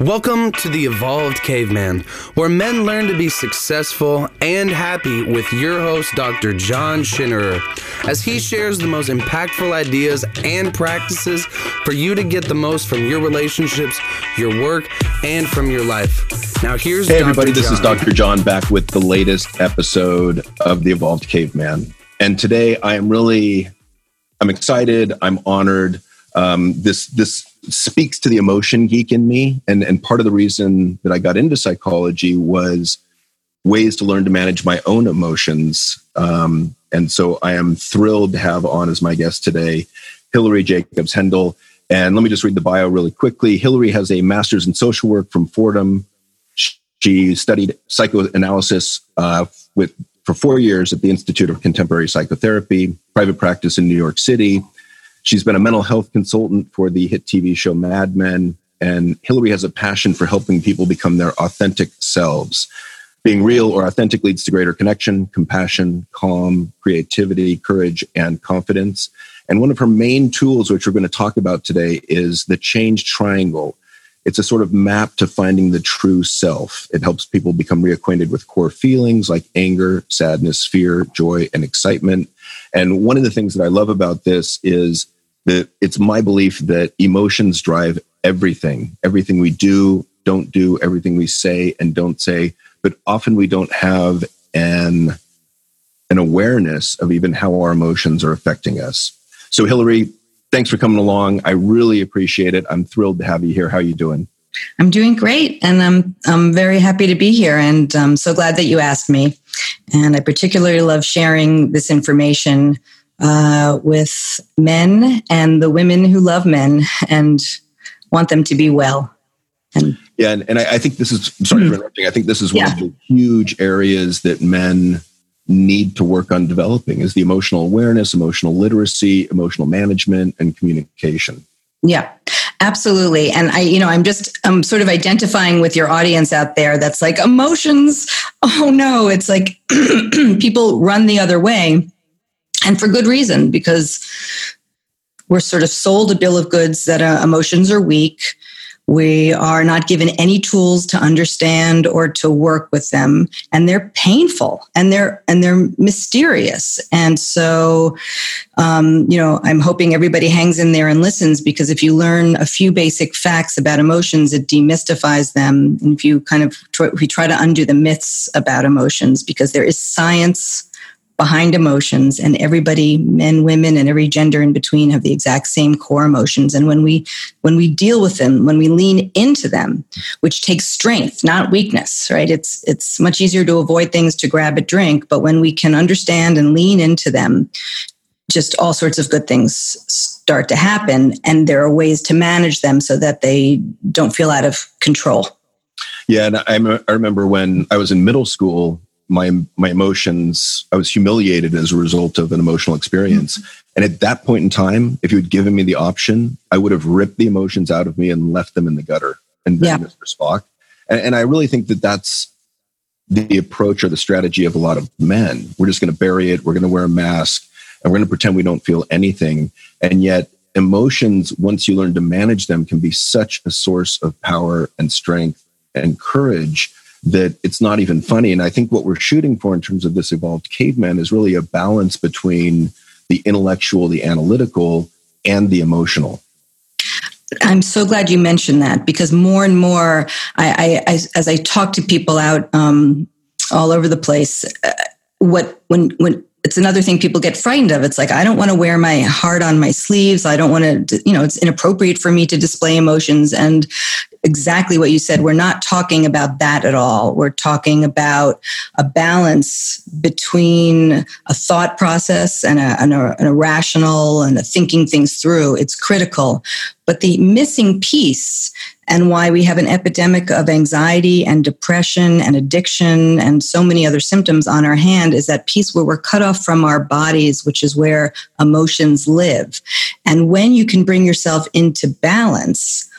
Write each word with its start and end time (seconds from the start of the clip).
Welcome 0.00 0.52
to 0.52 0.70
the 0.70 0.86
Evolved 0.86 1.42
Caveman, 1.42 2.00
where 2.32 2.48
men 2.48 2.84
learn 2.84 3.06
to 3.08 3.18
be 3.18 3.28
successful 3.28 4.30
and 4.40 4.70
happy 4.70 5.24
with 5.24 5.52
your 5.52 5.78
host, 5.78 6.14
Dr. 6.14 6.54
John 6.54 7.00
Schinnerer, 7.00 7.60
as 8.08 8.22
he 8.22 8.38
shares 8.38 8.78
the 8.78 8.86
most 8.86 9.10
impactful 9.10 9.72
ideas 9.72 10.24
and 10.42 10.72
practices 10.72 11.44
for 11.84 11.92
you 11.92 12.14
to 12.14 12.24
get 12.24 12.46
the 12.48 12.54
most 12.54 12.88
from 12.88 13.04
your 13.04 13.20
relationships, 13.20 14.00
your 14.38 14.62
work, 14.62 14.88
and 15.22 15.46
from 15.46 15.70
your 15.70 15.84
life. 15.84 16.62
Now, 16.62 16.78
here's 16.78 17.06
Hey, 17.06 17.18
Dr. 17.18 17.28
everybody, 17.28 17.52
this 17.52 17.70
is 17.70 17.78
Dr. 17.78 18.10
John 18.10 18.42
back 18.42 18.70
with 18.70 18.86
the 18.86 19.00
latest 19.00 19.60
episode 19.60 20.46
of 20.62 20.82
The 20.82 20.92
Evolved 20.92 21.28
Caveman. 21.28 21.92
And 22.20 22.38
today 22.38 22.78
I 22.80 22.94
am 22.94 23.10
really, 23.10 23.68
I'm 24.40 24.48
excited, 24.48 25.12
I'm 25.20 25.40
honored. 25.44 26.00
Um, 26.34 26.72
this, 26.80 27.08
this 27.08 27.49
speaks 27.68 28.18
to 28.20 28.28
the 28.28 28.36
emotion 28.36 28.86
geek 28.86 29.12
in 29.12 29.28
me. 29.28 29.60
And, 29.68 29.82
and 29.82 30.02
part 30.02 30.20
of 30.20 30.24
the 30.24 30.30
reason 30.30 30.98
that 31.02 31.12
I 31.12 31.18
got 31.18 31.36
into 31.36 31.56
psychology 31.56 32.36
was 32.36 32.98
ways 33.64 33.96
to 33.96 34.04
learn 34.04 34.24
to 34.24 34.30
manage 34.30 34.64
my 34.64 34.80
own 34.86 35.06
emotions. 35.06 36.02
Um, 36.16 36.74
and 36.92 37.12
so 37.12 37.38
I 37.42 37.52
am 37.52 37.76
thrilled 37.76 38.32
to 38.32 38.38
have 38.38 38.64
on 38.64 38.88
as 38.88 39.02
my 39.02 39.14
guest 39.14 39.44
today, 39.44 39.86
Hilary 40.32 40.62
Jacobs 40.62 41.14
Hendel. 41.14 41.56
And 41.88 42.14
let 42.14 42.22
me 42.22 42.30
just 42.30 42.44
read 42.44 42.54
the 42.54 42.60
bio 42.60 42.88
really 42.88 43.10
quickly. 43.10 43.58
Hilary 43.58 43.90
has 43.90 44.10
a 44.10 44.22
master's 44.22 44.66
in 44.66 44.74
social 44.74 45.08
work 45.08 45.30
from 45.30 45.46
Fordham. 45.46 46.06
She 47.00 47.34
studied 47.34 47.78
psychoanalysis 47.88 49.00
uh, 49.16 49.46
with 49.74 49.94
for 50.24 50.34
four 50.34 50.58
years 50.58 50.92
at 50.92 51.00
the 51.00 51.10
Institute 51.10 51.50
of 51.50 51.62
Contemporary 51.62 52.08
Psychotherapy, 52.08 52.96
private 53.14 53.38
practice 53.38 53.78
in 53.78 53.88
New 53.88 53.96
York 53.96 54.18
City. 54.18 54.62
She's 55.22 55.44
been 55.44 55.56
a 55.56 55.60
mental 55.60 55.82
health 55.82 56.12
consultant 56.12 56.72
for 56.72 56.90
the 56.90 57.06
hit 57.06 57.26
TV 57.26 57.56
show 57.56 57.74
Mad 57.74 58.16
Men. 58.16 58.56
And 58.80 59.18
Hilary 59.22 59.50
has 59.50 59.64
a 59.64 59.70
passion 59.70 60.14
for 60.14 60.26
helping 60.26 60.62
people 60.62 60.86
become 60.86 61.18
their 61.18 61.32
authentic 61.32 61.90
selves. 61.98 62.68
Being 63.22 63.42
real 63.42 63.70
or 63.70 63.86
authentic 63.86 64.24
leads 64.24 64.44
to 64.44 64.50
greater 64.50 64.72
connection, 64.72 65.26
compassion, 65.26 66.06
calm, 66.12 66.72
creativity, 66.80 67.58
courage, 67.58 68.02
and 68.14 68.40
confidence. 68.40 69.10
And 69.48 69.60
one 69.60 69.70
of 69.70 69.78
her 69.78 69.86
main 69.86 70.30
tools, 70.30 70.70
which 70.70 70.86
we're 70.86 70.94
going 70.94 71.02
to 71.02 71.08
talk 71.08 71.36
about 71.36 71.64
today, 71.64 72.00
is 72.08 72.46
the 72.46 72.56
change 72.56 73.04
triangle. 73.04 73.76
It's 74.30 74.38
a 74.38 74.44
sort 74.44 74.62
of 74.62 74.72
map 74.72 75.16
to 75.16 75.26
finding 75.26 75.72
the 75.72 75.80
true 75.80 76.22
self. 76.22 76.86
It 76.94 77.02
helps 77.02 77.26
people 77.26 77.52
become 77.52 77.82
reacquainted 77.82 78.30
with 78.30 78.46
core 78.46 78.70
feelings 78.70 79.28
like 79.28 79.42
anger, 79.56 80.04
sadness, 80.08 80.64
fear, 80.64 81.04
joy, 81.06 81.48
and 81.52 81.64
excitement. 81.64 82.30
And 82.72 83.04
one 83.04 83.16
of 83.16 83.24
the 83.24 83.30
things 83.32 83.54
that 83.54 83.64
I 83.64 83.66
love 83.66 83.88
about 83.88 84.22
this 84.22 84.60
is 84.62 85.06
that 85.46 85.68
it's 85.80 85.98
my 85.98 86.20
belief 86.20 86.60
that 86.60 86.92
emotions 86.96 87.60
drive 87.60 87.98
everything, 88.22 88.96
everything 89.02 89.40
we 89.40 89.50
do, 89.50 90.06
don't 90.24 90.52
do, 90.52 90.78
everything 90.78 91.16
we 91.16 91.26
say 91.26 91.74
and 91.80 91.92
don't 91.92 92.20
say. 92.20 92.54
But 92.82 92.98
often 93.08 93.34
we 93.34 93.48
don't 93.48 93.72
have 93.72 94.22
an, 94.54 95.16
an 96.08 96.18
awareness 96.18 96.94
of 97.00 97.10
even 97.10 97.32
how 97.32 97.60
our 97.60 97.72
emotions 97.72 98.22
are 98.22 98.30
affecting 98.30 98.80
us. 98.80 99.10
So, 99.50 99.64
Hilary, 99.64 100.12
thanks 100.52 100.70
for 100.70 100.76
coming 100.76 100.98
along. 100.98 101.40
I 101.44 101.50
really 101.50 102.00
appreciate 102.00 102.54
it. 102.54 102.64
I'm 102.70 102.84
thrilled 102.84 103.18
to 103.18 103.24
have 103.24 103.44
you 103.44 103.54
here. 103.54 103.68
How 103.68 103.78
are 103.78 103.82
you 103.82 103.94
doing? 103.94 104.28
I'm 104.78 104.90
doing 104.90 105.14
great, 105.14 105.62
and 105.62 105.80
I'm 105.82 106.14
I'm 106.26 106.52
very 106.52 106.80
happy 106.80 107.06
to 107.06 107.14
be 107.14 107.32
here, 107.32 107.56
and 107.56 107.94
I'm 107.94 108.16
so 108.16 108.34
glad 108.34 108.56
that 108.56 108.64
you 108.64 108.80
asked 108.80 109.08
me. 109.08 109.38
And 109.94 110.16
I 110.16 110.20
particularly 110.20 110.80
love 110.80 111.04
sharing 111.04 111.72
this 111.72 111.90
information 111.90 112.78
uh, 113.20 113.78
with 113.82 114.40
men 114.58 115.22
and 115.30 115.62
the 115.62 115.70
women 115.70 116.04
who 116.04 116.20
love 116.20 116.46
men 116.46 116.82
and 117.08 117.40
want 118.10 118.28
them 118.28 118.42
to 118.44 118.54
be 118.54 118.70
well. 118.70 119.14
And 119.74 119.96
Yeah, 120.16 120.32
and, 120.32 120.44
and 120.48 120.58
I, 120.58 120.74
I 120.74 120.78
think 120.78 120.96
this 120.96 121.12
is 121.12 121.32
sorry 121.44 121.68
for 121.68 121.74
interrupting. 121.74 122.06
I 122.06 122.10
think 122.10 122.26
this 122.26 122.42
is 122.42 122.52
one 122.52 122.66
of 122.66 122.78
the 122.78 122.92
huge 123.06 123.60
areas 123.60 124.22
that 124.22 124.40
men 124.40 125.00
need 125.50 125.96
to 125.96 126.04
work 126.04 126.30
on 126.30 126.46
developing 126.46 127.00
is 127.00 127.14
the 127.14 127.20
emotional 127.20 127.62
awareness, 127.62 128.14
emotional 128.14 128.56
literacy, 128.56 129.28
emotional 129.30 129.66
management, 129.66 130.34
and 130.38 130.56
communication. 130.56 131.44
Yeah, 131.82 132.12
absolutely. 132.60 133.30
And 133.30 133.50
I, 133.50 133.60
you 133.60 133.80
know, 133.80 133.88
I'm 133.88 134.04
just, 134.04 134.38
I'm 134.44 134.62
sort 134.62 134.82
of 134.82 134.88
identifying 134.88 135.60
with 135.60 135.74
your 135.74 135.90
audience 135.90 136.32
out 136.32 136.56
there 136.56 136.78
that's 136.78 137.02
like 137.02 137.18
emotions. 137.18 138.08
Oh 138.42 138.70
no, 138.70 139.08
it's 139.08 139.28
like 139.28 139.60
people 139.68 140.80
run 140.80 141.04
the 141.04 141.18
other 141.18 141.38
way. 141.38 141.86
And 142.64 142.80
for 142.80 142.88
good 142.88 143.06
reason, 143.06 143.50
because 143.50 144.02
we're 145.28 145.40
sort 145.40 145.62
of 145.62 145.68
sold 145.68 146.10
a 146.10 146.14
bill 146.14 146.38
of 146.38 146.48
goods 146.48 146.86
that 146.86 147.02
uh, 147.02 147.20
emotions 147.22 147.70
are 147.70 147.82
weak. 147.82 148.22
We 148.90 149.32
are 149.32 149.62
not 149.62 149.86
given 149.86 150.08
any 150.18 150.40
tools 150.40 150.84
to 150.86 150.96
understand 150.96 151.86
or 151.86 152.08
to 152.08 152.28
work 152.28 152.68
with 152.72 152.90
them, 152.90 153.28
and 153.52 153.68
they're 153.68 153.88
painful 153.94 154.66
and 154.74 154.92
they're 154.92 155.22
and 155.28 155.44
they're 155.44 155.68
mysterious. 155.78 156.80
And 156.90 157.16
so, 157.16 157.96
um, 158.56 159.06
you 159.08 159.16
know, 159.16 159.38
I'm 159.44 159.60
hoping 159.60 159.94
everybody 159.94 160.28
hangs 160.28 160.58
in 160.58 160.72
there 160.72 160.88
and 160.88 161.00
listens 161.00 161.40
because 161.40 161.70
if 161.70 161.84
you 161.84 161.94
learn 161.94 162.34
a 162.36 162.46
few 162.46 162.72
basic 162.72 163.14
facts 163.14 163.56
about 163.56 163.78
emotions, 163.78 164.32
it 164.32 164.48
demystifies 164.48 165.34
them. 165.34 165.78
And 165.80 165.94
if 165.94 166.04
you 166.04 166.20
kind 166.22 166.42
of 166.42 166.56
try, 166.72 166.88
we 166.88 167.06
try 167.06 167.28
to 167.28 167.40
undo 167.40 167.64
the 167.64 167.74
myths 167.74 168.28
about 168.34 168.64
emotions, 168.64 169.22
because 169.22 169.52
there 169.52 169.64
is 169.64 169.78
science 169.78 170.64
behind 171.20 171.54
emotions 171.54 172.18
and 172.18 172.34
everybody 172.40 172.96
men 172.96 173.44
women 173.44 173.76
and 173.76 173.90
every 173.90 174.08
gender 174.08 174.40
in 174.40 174.54
between 174.54 174.88
have 174.88 175.02
the 175.02 175.12
exact 175.12 175.48
same 175.48 175.74
core 175.74 176.06
emotions. 176.06 176.54
And 176.54 176.66
when 176.66 176.82
we 176.82 177.04
when 177.42 177.56
we 177.56 177.68
deal 177.68 178.00
with 178.00 178.16
them 178.16 178.46
when 178.46 178.56
we 178.56 178.68
lean 178.68 179.10
into 179.14 179.46
them 179.46 179.84
which 180.20 180.40
takes 180.40 180.64
strength 180.64 181.22
not 181.22 181.50
weakness 181.50 182.10
right? 182.10 182.30
It's 182.30 182.66
it's 182.66 182.98
much 182.98 183.20
easier 183.20 183.44
to 183.44 183.58
avoid 183.58 183.92
things 183.92 184.16
to 184.16 184.28
grab 184.28 184.56
a 184.56 184.62
drink 184.62 185.10
but 185.10 185.20
when 185.20 185.42
we 185.42 185.52
can 185.52 185.74
understand 185.74 186.38
and 186.38 186.54
lean 186.54 186.80
into 186.80 187.10
them 187.10 187.50
just 188.32 188.56
all 188.58 188.72
sorts 188.72 188.98
of 188.98 189.10
good 189.10 189.26
things 189.26 189.76
start 189.92 190.48
to 190.48 190.56
happen 190.56 191.12
and 191.22 191.46
there 191.46 191.62
are 191.62 191.70
ways 191.70 192.00
to 192.00 192.14
manage 192.14 192.62
them 192.62 192.80
so 192.80 192.96
that 192.96 193.20
they 193.20 193.56
don't 193.92 194.16
feel 194.16 194.30
out 194.30 194.46
of 194.46 194.70
control. 194.80 195.28
Yeah, 196.08 196.26
and 196.26 196.38
I, 196.68 196.80
I 196.88 196.92
remember 196.92 197.26
when 197.26 197.66
I 197.70 197.76
was 197.76 197.92
in 197.92 198.04
middle 198.04 198.24
school, 198.24 198.80
my 199.10 199.30
my 199.56 199.70
emotions, 199.70 200.64
I 200.72 200.76
was 200.76 200.90
humiliated 200.90 201.54
as 201.54 201.72
a 201.72 201.76
result 201.76 202.16
of 202.18 202.32
an 202.32 202.40
emotional 202.40 202.76
experience. 202.76 203.38
Mm-hmm. 203.38 203.60
And 203.76 203.84
at 203.84 204.00
that 204.00 204.24
point 204.24 204.44
in 204.44 204.50
time, 204.50 204.98
if 205.02 205.12
you 205.12 205.18
had 205.18 205.30
given 205.30 205.54
me 205.54 205.62
the 205.62 205.74
option, 205.74 206.38
I 206.50 206.58
would 206.58 206.72
have 206.72 206.86
ripped 206.86 207.18
the 207.18 207.26
emotions 207.26 207.70
out 207.70 207.86
of 207.86 207.98
me 207.98 208.10
and 208.10 208.32
left 208.32 208.54
them 208.54 208.66
in 208.66 208.76
the 208.76 208.82
gutter 208.82 209.18
and 209.44 209.60
been 209.60 209.80
Yeah. 209.80 209.86
Mr. 209.86 210.16
Spock. 210.16 210.44
And, 210.88 211.00
and 211.00 211.14
I 211.14 211.20
really 211.20 211.46
think 211.46 211.68
that 211.68 211.80
that's 211.80 212.28
the 213.08 213.38
approach 213.38 213.82
or 213.84 213.88
the 213.88 213.96
strategy 213.96 214.44
of 214.44 214.54
a 214.54 214.58
lot 214.58 214.76
of 214.76 214.90
men. 214.98 215.50
We're 215.58 215.66
just 215.66 215.80
going 215.80 215.92
to 215.92 215.98
bury 215.98 216.30
it. 216.30 216.44
We're 216.44 216.54
going 216.54 216.62
to 216.62 216.68
wear 216.68 216.84
a 216.84 216.88
mask 216.88 217.48
and 217.82 217.92
we're 217.92 217.98
going 217.98 218.06
to 218.06 218.10
pretend 218.10 218.36
we 218.36 218.42
don't 218.42 218.64
feel 218.64 218.84
anything. 218.90 219.50
And 219.80 220.02
yet, 220.02 220.30
emotions, 220.54 221.32
once 221.34 221.68
you 221.68 221.74
learn 221.74 221.94
to 221.94 222.00
manage 222.00 222.46
them, 222.46 222.64
can 222.64 222.80
be 222.80 222.90
such 222.90 223.40
a 223.44 223.50
source 223.50 224.00
of 224.02 224.20
power 224.20 224.68
and 224.78 224.92
strength 224.92 225.44
and 225.74 225.98
courage 225.98 226.74
that 227.02 227.38
it's 227.42 227.60
not 227.60 227.80
even 227.80 228.00
funny. 228.00 228.32
And 228.32 228.42
I 228.42 228.50
think 228.50 228.70
what 228.70 228.84
we're 228.84 228.96
shooting 228.96 229.38
for 229.38 229.54
in 229.54 229.60
terms 229.60 229.84
of 229.84 229.94
this 229.94 230.12
evolved 230.12 230.50
caveman 230.50 230.98
is 230.98 231.12
really 231.12 231.34
a 231.34 231.42
balance 231.42 231.96
between 231.96 232.72
the 233.08 233.22
intellectual, 233.24 233.88
the 233.88 234.04
analytical, 234.04 234.90
and 235.24 235.50
the 235.50 235.60
emotional. 235.60 236.22
I'm 237.42 237.62
so 237.62 237.86
glad 237.86 238.10
you 238.10 238.18
mentioned 238.18 238.60
that 238.62 238.84
because 238.84 239.12
more 239.12 239.44
and 239.44 239.58
more, 239.58 240.08
I, 240.36 240.82
I, 240.86 240.92
I 240.92 240.98
as 241.14 241.28
I 241.28 241.36
talk 241.36 241.72
to 241.74 241.82
people 241.82 242.18
out 242.18 242.52
um, 242.54 243.06
all 243.52 243.70
over 243.70 243.86
the 243.88 243.96
place, 243.96 244.44
uh, 244.64 244.72
what 245.18 245.62
when 245.68 245.90
when 245.98 246.24
it's 246.42 246.56
another 246.56 246.82
thing 246.82 246.98
people 246.98 247.20
get 247.20 247.36
frightened 247.36 247.70
of. 247.70 247.84
It's 247.84 247.98
like 247.98 248.10
I 248.10 248.24
don't 248.24 248.36
want 248.36 248.50
to 248.50 248.56
wear 248.56 248.78
my 248.78 249.00
heart 249.00 249.42
on 249.42 249.60
my 249.60 249.70
sleeves. 249.70 250.26
I 250.26 250.36
don't 250.36 250.50
want 250.50 250.88
to, 250.88 251.02
you 251.04 251.12
know, 251.12 251.22
it's 251.22 251.38
inappropriate 251.38 251.98
for 251.98 252.10
me 252.10 252.26
to 252.26 252.36
display 252.36 252.76
emotions. 252.76 253.32
And 253.32 253.66
exactly 254.22 254.76
what 254.78 254.90
you 254.90 254.98
said, 254.98 255.22
we're 255.22 255.32
not 255.32 255.62
talking 255.62 256.04
about 256.04 256.38
that 256.38 256.64
at 256.64 256.74
all. 256.74 257.14
We're 257.14 257.30
talking 257.30 257.84
about 257.84 258.42
a 258.76 258.84
balance 258.84 259.80
between 260.00 261.06
a 261.26 261.34
thought 261.34 261.78
process 261.78 262.44
and 262.44 262.58
a, 262.58 262.76
and 262.80 262.92
a, 262.92 263.16
and 263.18 263.28
a 263.28 263.32
rational 263.32 264.22
and 264.22 264.38
a 264.38 264.42
thinking 264.42 264.86
things 264.86 265.20
through. 265.20 265.56
It's 265.56 265.74
critical. 265.74 266.44
But 266.84 267.00
the 267.00 267.18
missing 267.18 267.80
piece 267.80 268.52
and 268.88 269.08
why 269.08 269.30
we 269.30 269.44
have 269.44 269.56
an 269.56 269.68
epidemic 269.68 270.30
of 270.30 270.48
anxiety 270.48 271.24
and 271.24 271.44
depression 271.44 272.20
and 272.20 272.34
addiction 272.34 273.20
and 273.20 273.42
so 273.42 273.62
many 273.62 273.86
other 273.86 274.00
symptoms 274.00 274.48
on 274.48 274.64
our 274.64 274.74
hand 274.74 275.14
is 275.14 275.26
that 275.28 275.46
piece 275.46 275.72
where 275.72 275.84
we're 275.84 275.96
cut 275.96 276.22
off 276.22 276.44
from 276.44 276.64
our 276.64 276.82
bodies, 276.82 277.46
which 277.46 277.62
is 277.62 277.76
where 277.76 278.12
emotions 278.40 279.06
live. 279.06 279.60
And 280.04 280.28
when 280.28 280.52
you 280.52 280.66
can 280.66 280.84
bring 280.84 281.06
yourself 281.06 281.46
into 281.54 281.88
balance, 281.88 282.89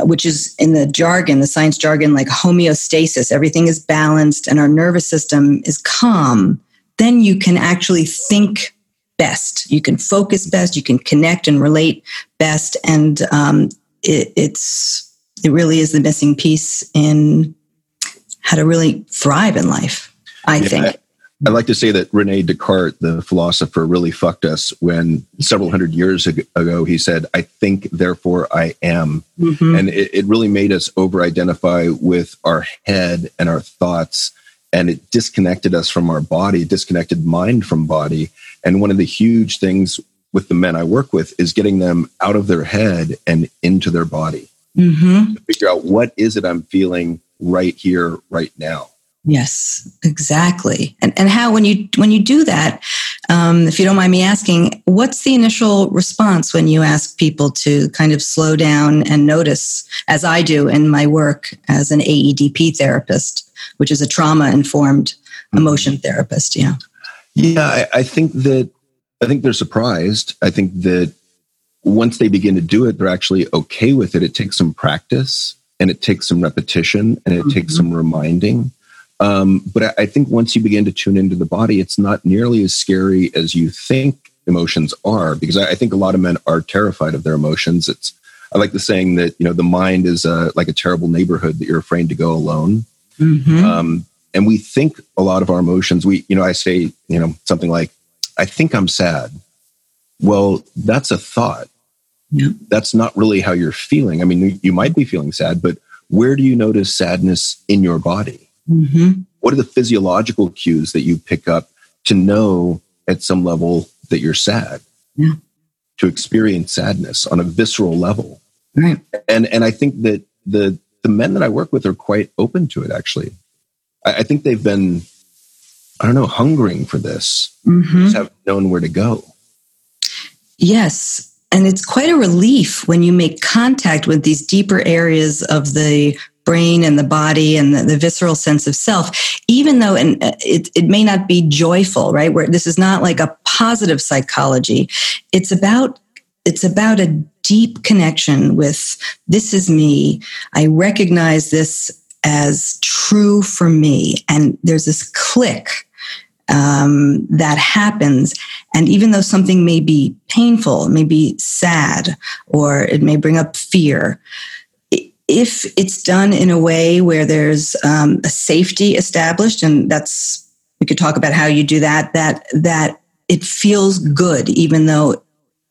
which 0.00 0.24
is 0.24 0.54
in 0.58 0.72
the 0.72 0.86
jargon, 0.86 1.40
the 1.40 1.46
science 1.46 1.78
jargon, 1.78 2.14
like 2.14 2.28
homeostasis, 2.28 3.32
everything 3.32 3.68
is 3.68 3.78
balanced 3.78 4.46
and 4.46 4.58
our 4.58 4.68
nervous 4.68 5.06
system 5.06 5.60
is 5.64 5.78
calm, 5.78 6.60
then 6.98 7.20
you 7.20 7.38
can 7.38 7.56
actually 7.56 8.04
think 8.04 8.74
best. 9.18 9.70
You 9.70 9.80
can 9.80 9.96
focus 9.96 10.46
best, 10.46 10.76
you 10.76 10.82
can 10.82 10.98
connect 10.98 11.46
and 11.48 11.60
relate 11.60 12.04
best. 12.38 12.76
And 12.84 13.22
um, 13.32 13.68
it, 14.02 14.32
it's 14.36 15.08
it 15.44 15.50
really 15.50 15.80
is 15.80 15.92
the 15.92 16.00
missing 16.00 16.36
piece 16.36 16.88
in 16.94 17.54
how 18.40 18.56
to 18.56 18.64
really 18.64 19.04
thrive 19.10 19.56
in 19.56 19.68
life, 19.68 20.14
I 20.46 20.56
yeah, 20.56 20.68
think. 20.68 20.96
I, 21.44 21.50
I 21.50 21.52
like 21.52 21.66
to 21.66 21.74
say 21.74 21.90
that 21.92 22.08
Rene 22.12 22.42
Descartes, 22.42 22.98
the 22.98 23.22
philosopher, 23.22 23.86
really 23.86 24.10
fucked 24.10 24.44
us 24.44 24.72
when 24.80 25.26
several 25.38 25.70
hundred 25.70 25.92
years 25.92 26.26
ago 26.26 26.84
he 26.84 26.98
said, 26.98 27.26
I 27.34 27.42
think, 27.42 27.90
therefore 27.90 28.48
I 28.52 28.74
am. 28.82 29.24
Mm-hmm. 29.38 29.74
And 29.74 29.88
it, 29.88 30.14
it 30.14 30.24
really 30.26 30.48
made 30.48 30.72
us 30.72 30.90
over 30.96 31.22
identify 31.22 31.88
with 31.88 32.36
our 32.44 32.64
head 32.84 33.30
and 33.38 33.48
our 33.48 33.60
thoughts. 33.60 34.32
And 34.72 34.88
it 34.88 35.10
disconnected 35.10 35.74
us 35.74 35.88
from 35.90 36.08
our 36.08 36.20
body, 36.20 36.64
disconnected 36.64 37.26
mind 37.26 37.66
from 37.66 37.86
body. 37.86 38.30
And 38.64 38.80
one 38.80 38.90
of 38.90 38.96
the 38.96 39.04
huge 39.04 39.58
things 39.58 40.00
with 40.32 40.48
the 40.48 40.54
men 40.54 40.76
I 40.76 40.84
work 40.84 41.12
with 41.12 41.38
is 41.38 41.52
getting 41.52 41.78
them 41.78 42.10
out 42.20 42.36
of 42.36 42.46
their 42.46 42.64
head 42.64 43.16
and 43.26 43.50
into 43.62 43.90
their 43.90 44.06
body. 44.06 44.48
Mm-hmm. 44.76 45.34
figure 45.44 45.68
out 45.68 45.84
what 45.84 46.14
is 46.16 46.38
it 46.38 46.46
I'm 46.46 46.62
feeling 46.62 47.20
right 47.38 47.74
here, 47.74 48.18
right 48.30 48.52
now. 48.56 48.88
Yes, 49.24 49.88
exactly. 50.02 50.96
And 51.00 51.16
and 51.16 51.28
how 51.28 51.52
when 51.52 51.64
you 51.64 51.88
when 51.96 52.10
you 52.10 52.20
do 52.20 52.44
that, 52.44 52.82
um, 53.28 53.68
if 53.68 53.78
you 53.78 53.84
don't 53.84 53.94
mind 53.94 54.10
me 54.10 54.22
asking, 54.22 54.82
what's 54.86 55.22
the 55.22 55.34
initial 55.34 55.88
response 55.90 56.52
when 56.52 56.66
you 56.66 56.82
ask 56.82 57.16
people 57.18 57.50
to 57.50 57.88
kind 57.90 58.12
of 58.12 58.20
slow 58.20 58.56
down 58.56 59.04
and 59.04 59.24
notice, 59.24 59.88
as 60.08 60.24
I 60.24 60.42
do 60.42 60.66
in 60.66 60.88
my 60.88 61.06
work 61.06 61.54
as 61.68 61.92
an 61.92 62.00
AEDP 62.00 62.76
therapist, 62.76 63.48
which 63.76 63.92
is 63.92 64.02
a 64.02 64.08
trauma 64.08 64.50
informed 64.50 65.14
mm-hmm. 65.14 65.58
emotion 65.58 65.98
therapist? 65.98 66.56
Yeah. 66.56 66.74
Yeah, 67.34 67.62
I, 67.62 67.86
I 68.00 68.02
think 68.02 68.32
that 68.32 68.70
I 69.22 69.26
think 69.26 69.42
they're 69.42 69.52
surprised. 69.52 70.34
I 70.42 70.50
think 70.50 70.72
that 70.82 71.14
once 71.84 72.18
they 72.18 72.28
begin 72.28 72.56
to 72.56 72.60
do 72.60 72.86
it, 72.86 72.98
they're 72.98 73.08
actually 73.08 73.46
okay 73.54 73.92
with 73.92 74.16
it. 74.16 74.22
It 74.24 74.34
takes 74.34 74.56
some 74.56 74.74
practice 74.74 75.54
and 75.78 75.90
it 75.90 76.02
takes 76.02 76.26
some 76.26 76.40
repetition 76.40 77.22
and 77.24 77.34
it 77.36 77.40
mm-hmm. 77.40 77.50
takes 77.50 77.76
some 77.76 77.92
reminding. 77.92 78.72
Um, 79.22 79.62
but 79.72 79.96
I, 79.96 80.06
think 80.06 80.28
once 80.28 80.56
you 80.56 80.62
begin 80.62 80.84
to 80.84 80.90
tune 80.90 81.16
into 81.16 81.36
the 81.36 81.46
body, 81.46 81.78
it's 81.78 81.96
not 81.96 82.24
nearly 82.24 82.64
as 82.64 82.74
scary 82.74 83.30
as 83.36 83.54
you 83.54 83.70
think 83.70 84.32
emotions 84.48 84.92
are, 85.04 85.36
because 85.36 85.56
I, 85.56 85.70
I 85.70 85.74
think 85.76 85.92
a 85.92 85.96
lot 85.96 86.16
of 86.16 86.20
men 86.20 86.38
are 86.44 86.60
terrified 86.60 87.14
of 87.14 87.22
their 87.22 87.34
emotions. 87.34 87.88
It's 87.88 88.12
I 88.52 88.58
like 88.58 88.72
the 88.72 88.80
saying 88.80 89.14
that 89.14 89.36
you 89.38 89.44
know 89.44 89.52
the 89.52 89.62
mind 89.62 90.06
is 90.06 90.24
a, 90.24 90.50
like 90.56 90.66
a 90.66 90.72
terrible 90.72 91.06
neighborhood 91.06 91.60
that 91.60 91.68
you're 91.68 91.78
afraid 91.78 92.08
to 92.08 92.16
go 92.16 92.32
alone. 92.32 92.84
Mm-hmm. 93.20 93.64
Um, 93.64 94.06
and 94.34 94.44
we 94.44 94.58
think 94.58 95.00
a 95.16 95.22
lot 95.22 95.42
of 95.42 95.50
our 95.50 95.60
emotions. 95.60 96.04
We 96.04 96.24
you 96.28 96.34
know 96.34 96.42
I 96.42 96.52
say 96.52 96.92
you 97.06 97.20
know 97.20 97.34
something 97.44 97.70
like 97.70 97.92
I 98.36 98.44
think 98.44 98.74
I'm 98.74 98.88
sad. 98.88 99.30
Well, 100.20 100.64
that's 100.74 101.12
a 101.12 101.18
thought. 101.18 101.68
Yeah. 102.32 102.48
That's 102.68 102.92
not 102.92 103.16
really 103.16 103.40
how 103.40 103.52
you're 103.52 103.70
feeling. 103.70 104.20
I 104.20 104.24
mean, 104.24 104.58
you 104.64 104.72
might 104.72 104.96
be 104.96 105.04
feeling 105.04 105.32
sad, 105.32 105.62
but 105.62 105.78
where 106.08 106.34
do 106.34 106.42
you 106.42 106.56
notice 106.56 106.94
sadness 106.94 107.62
in 107.68 107.84
your 107.84 107.98
body? 107.98 108.48
Mm-hmm. 108.68 109.22
What 109.40 109.52
are 109.52 109.56
the 109.56 109.64
physiological 109.64 110.50
cues 110.50 110.92
that 110.92 111.00
you 111.02 111.18
pick 111.18 111.48
up 111.48 111.70
to 112.04 112.14
know 112.14 112.80
at 113.08 113.22
some 113.22 113.44
level 113.44 113.88
that 114.10 114.20
you're 114.20 114.34
sad? 114.34 114.80
Yeah. 115.16 115.34
To 115.98 116.06
experience 116.06 116.74
sadness 116.74 117.26
on 117.26 117.40
a 117.40 117.44
visceral 117.44 117.96
level. 117.96 118.40
Right. 118.74 118.98
And 119.28 119.46
and 119.46 119.64
I 119.64 119.70
think 119.70 120.02
that 120.02 120.22
the 120.46 120.78
the 121.02 121.08
men 121.08 121.34
that 121.34 121.42
I 121.42 121.48
work 121.48 121.72
with 121.72 121.84
are 121.86 121.94
quite 121.94 122.30
open 122.38 122.68
to 122.68 122.82
it 122.82 122.90
actually. 122.90 123.32
I, 124.04 124.14
I 124.16 124.22
think 124.22 124.42
they've 124.42 124.62
been 124.62 125.02
I 126.00 126.06
don't 126.06 126.16
know, 126.16 126.26
hungering 126.26 126.84
for 126.84 126.98
this. 126.98 127.56
Mm-hmm. 127.64 128.04
Just 128.04 128.16
have 128.16 128.30
known 128.44 128.70
where 128.70 128.80
to 128.80 128.88
go. 128.88 129.24
Yes. 130.58 131.32
And 131.52 131.66
it's 131.66 131.84
quite 131.84 132.08
a 132.08 132.16
relief 132.16 132.88
when 132.88 133.02
you 133.02 133.12
make 133.12 133.40
contact 133.40 134.06
with 134.06 134.24
these 134.24 134.44
deeper 134.44 134.80
areas 134.86 135.42
of 135.42 135.74
the 135.74 136.18
brain 136.44 136.82
and 136.82 136.98
the 136.98 137.04
body 137.04 137.56
and 137.56 137.74
the, 137.74 137.82
the 137.82 137.96
visceral 137.96 138.34
sense 138.34 138.66
of 138.66 138.74
self, 138.74 139.40
even 139.48 139.78
though 139.78 139.94
and 139.94 140.22
uh, 140.22 140.32
it, 140.40 140.68
it 140.74 140.84
may 140.84 141.04
not 141.04 141.28
be 141.28 141.46
joyful, 141.48 142.12
right? 142.12 142.32
Where 142.32 142.46
this 142.46 142.66
is 142.66 142.78
not 142.78 143.02
like 143.02 143.20
a 143.20 143.36
positive 143.44 144.00
psychology. 144.00 144.88
It's 145.32 145.52
about 145.52 145.98
it's 146.44 146.64
about 146.64 146.98
a 146.98 147.22
deep 147.42 147.82
connection 147.82 148.56
with 148.56 148.96
this 149.28 149.54
is 149.54 149.70
me. 149.70 150.20
I 150.54 150.66
recognize 150.66 151.50
this 151.50 151.90
as 152.24 152.78
true 152.80 153.42
for 153.42 153.68
me. 153.68 154.16
And 154.28 154.58
there's 154.62 154.84
this 154.84 155.08
click 155.10 155.68
um, 156.48 157.26
that 157.28 157.58
happens. 157.58 158.34
And 158.74 158.88
even 158.88 159.10
though 159.10 159.20
something 159.20 159.64
may 159.64 159.80
be 159.80 160.14
painful, 160.28 160.88
may 160.88 161.04
be 161.04 161.36
sad, 161.38 162.16
or 162.46 162.82
it 162.82 163.02
may 163.02 163.16
bring 163.16 163.38
up 163.38 163.56
fear, 163.56 164.20
if 165.28 165.64
it's 165.76 166.02
done 166.02 166.32
in 166.32 166.50
a 166.50 166.58
way 166.58 167.00
where 167.00 167.24
there's 167.24 167.76
um, 167.84 168.20
a 168.24 168.28
safety 168.28 168.96
established, 168.96 169.62
and 169.62 169.90
that's 169.90 170.48
we 170.80 170.86
could 170.86 170.98
talk 170.98 171.16
about 171.16 171.32
how 171.32 171.46
you 171.46 171.64
do 171.64 171.80
that. 171.80 172.12
That 172.12 172.44
that 172.52 173.00
it 173.28 173.44
feels 173.44 173.98
good, 173.98 174.48
even 174.48 174.86
though 174.86 175.22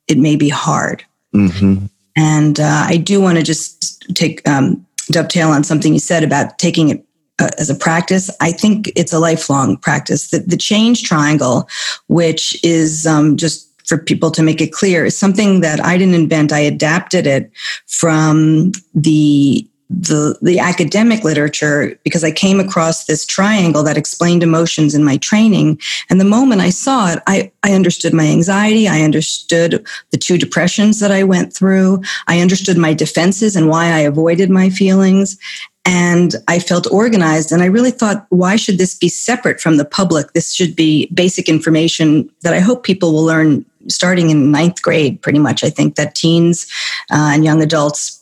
it 0.08 0.18
may 0.18 0.36
be 0.36 0.50
hard. 0.50 1.04
Mm-hmm. 1.36 1.86
And 2.18 2.60
uh, 2.60 2.86
I 2.88 2.98
do 2.98 3.22
want 3.22 3.38
to 3.38 3.44
just 3.44 4.04
take 4.16 4.48
um, 4.48 4.86
dovetail 5.08 5.50
on 5.50 5.64
something 5.64 5.94
you 5.94 6.00
said 6.00 6.24
about 6.24 6.60
taking 6.60 6.90
it 6.90 7.06
uh, 7.40 7.50
as 7.58 7.70
a 7.70 7.76
practice. 7.76 8.30
I 8.40 8.52
think 8.52 8.92
it's 8.96 9.14
a 9.14 9.20
lifelong 9.20 9.78
practice. 9.78 10.30
The, 10.30 10.40
the 10.40 10.58
change 10.58 11.04
triangle, 11.04 11.68
which 12.08 12.60
is 12.64 13.08
um, 13.08 13.38
just 13.38 13.71
for 13.92 13.98
people 13.98 14.32
to 14.32 14.42
make 14.42 14.62
it 14.62 14.72
clear 14.72 15.04
is 15.04 15.18
something 15.18 15.60
that 15.60 15.84
I 15.84 15.98
didn't 15.98 16.14
invent. 16.14 16.54
I 16.54 16.60
adapted 16.60 17.28
it 17.28 17.52
from 17.88 18.72
the 18.96 19.68
the 19.90 20.38
the 20.42 20.60
academic 20.60 21.26
literature 21.26 22.00
because 22.06 22.24
I 22.24 22.32
came 22.32 22.62
across 22.62 23.04
this 23.04 23.26
triangle 23.26 23.84
that 23.84 23.98
explained 23.98 24.44
emotions 24.44 24.96
in 24.96 25.04
my 25.04 25.18
training. 25.18 25.78
And 26.10 26.22
the 26.22 26.34
moment 26.38 26.62
I 26.62 26.70
saw 26.70 27.12
it, 27.12 27.20
I, 27.28 27.52
I 27.64 27.74
understood 27.74 28.14
my 28.14 28.28
anxiety. 28.28 28.88
I 28.88 29.02
understood 29.02 29.86
the 30.12 30.18
two 30.18 30.38
depressions 30.38 31.02
that 31.02 31.12
I 31.12 31.26
went 31.26 31.54
through. 31.54 32.02
I 32.28 32.40
understood 32.40 32.78
my 32.78 32.94
defenses 32.94 33.58
and 33.58 33.68
why 33.68 33.88
I 33.88 34.00
avoided 34.00 34.50
my 34.50 34.70
feelings 34.70 35.38
and 35.84 36.36
I 36.48 36.60
felt 36.60 36.92
organized. 36.92 37.52
And 37.52 37.62
I 37.62 37.66
really 37.66 37.92
thought, 37.92 38.26
why 38.30 38.56
should 38.56 38.78
this 38.78 38.96
be 38.96 39.10
separate 39.10 39.60
from 39.60 39.78
the 39.78 39.86
public? 39.86 40.32
This 40.32 40.54
should 40.54 40.76
be 40.76 41.08
basic 41.08 41.50
information 41.50 42.30
that 42.42 42.54
I 42.54 42.60
hope 42.60 42.84
people 42.84 43.12
will 43.12 43.26
learn 43.26 43.66
starting 43.88 44.30
in 44.30 44.52
ninth 44.52 44.82
grade, 44.82 45.22
pretty 45.22 45.40
much. 45.40 45.64
I 45.64 45.70
think 45.70 45.96
that 45.96 46.16
teens 46.16 46.68
uh, 47.12 47.32
and 47.34 47.44
young 47.44 47.62
adults 47.62 48.22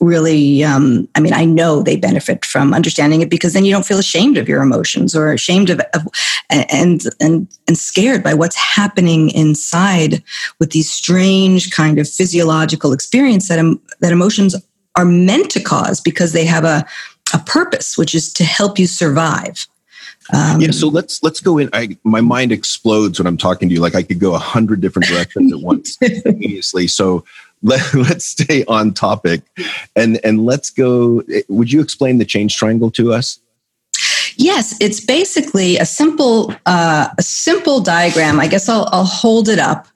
really 0.00 0.62
um, 0.62 1.08
i 1.14 1.20
mean 1.20 1.32
i 1.32 1.44
know 1.44 1.82
they 1.82 1.96
benefit 1.96 2.44
from 2.44 2.72
understanding 2.72 3.20
it 3.20 3.30
because 3.30 3.52
then 3.52 3.64
you 3.64 3.72
don't 3.72 3.86
feel 3.86 3.98
ashamed 3.98 4.36
of 4.36 4.48
your 4.48 4.62
emotions 4.62 5.14
or 5.14 5.32
ashamed 5.32 5.70
of, 5.70 5.80
of, 5.94 6.06
and 6.50 7.02
and 7.20 7.48
and 7.66 7.78
scared 7.78 8.22
by 8.22 8.34
what's 8.34 8.56
happening 8.56 9.30
inside 9.30 10.22
with 10.60 10.70
these 10.70 10.90
strange 10.90 11.70
kind 11.72 11.98
of 11.98 12.08
physiological 12.08 12.92
experience 12.92 13.48
that 13.48 13.58
um, 13.58 13.80
that 14.00 14.12
emotions 14.12 14.54
are 14.94 15.04
meant 15.04 15.50
to 15.50 15.60
cause 15.60 16.00
because 16.00 16.32
they 16.32 16.44
have 16.44 16.64
a 16.64 16.86
a 17.34 17.38
purpose 17.40 17.98
which 17.98 18.14
is 18.14 18.32
to 18.32 18.44
help 18.44 18.78
you 18.78 18.86
survive 18.86 19.66
um, 20.34 20.60
yeah, 20.60 20.70
so 20.70 20.88
let's 20.88 21.22
let's 21.22 21.40
go 21.40 21.58
in. 21.58 21.70
I 21.72 21.96
my 22.04 22.20
mind 22.20 22.52
explodes 22.52 23.18
when 23.18 23.26
I'm 23.26 23.38
talking 23.38 23.68
to 23.68 23.74
you. 23.74 23.80
Like 23.80 23.94
I 23.94 24.02
could 24.02 24.20
go 24.20 24.34
a 24.34 24.38
hundred 24.38 24.80
different 24.80 25.08
directions 25.08 25.52
at 25.52 25.60
once 25.60 25.96
simultaneously. 26.02 26.86
So 26.86 27.24
let, 27.62 27.94
let's 27.94 28.26
stay 28.26 28.64
on 28.66 28.92
topic, 28.92 29.42
and 29.96 30.20
and 30.24 30.44
let's 30.44 30.70
go. 30.70 31.22
Would 31.48 31.72
you 31.72 31.80
explain 31.80 32.18
the 32.18 32.24
change 32.24 32.56
triangle 32.56 32.90
to 32.92 33.12
us? 33.12 33.40
Yes, 34.36 34.76
it's 34.80 35.00
basically 35.00 35.78
a 35.78 35.86
simple 35.86 36.54
uh, 36.66 37.08
a 37.16 37.22
simple 37.22 37.80
diagram. 37.80 38.38
I 38.38 38.48
guess 38.48 38.68
I'll 38.68 38.88
I'll 38.92 39.04
hold 39.04 39.48
it 39.48 39.58
up. 39.58 39.88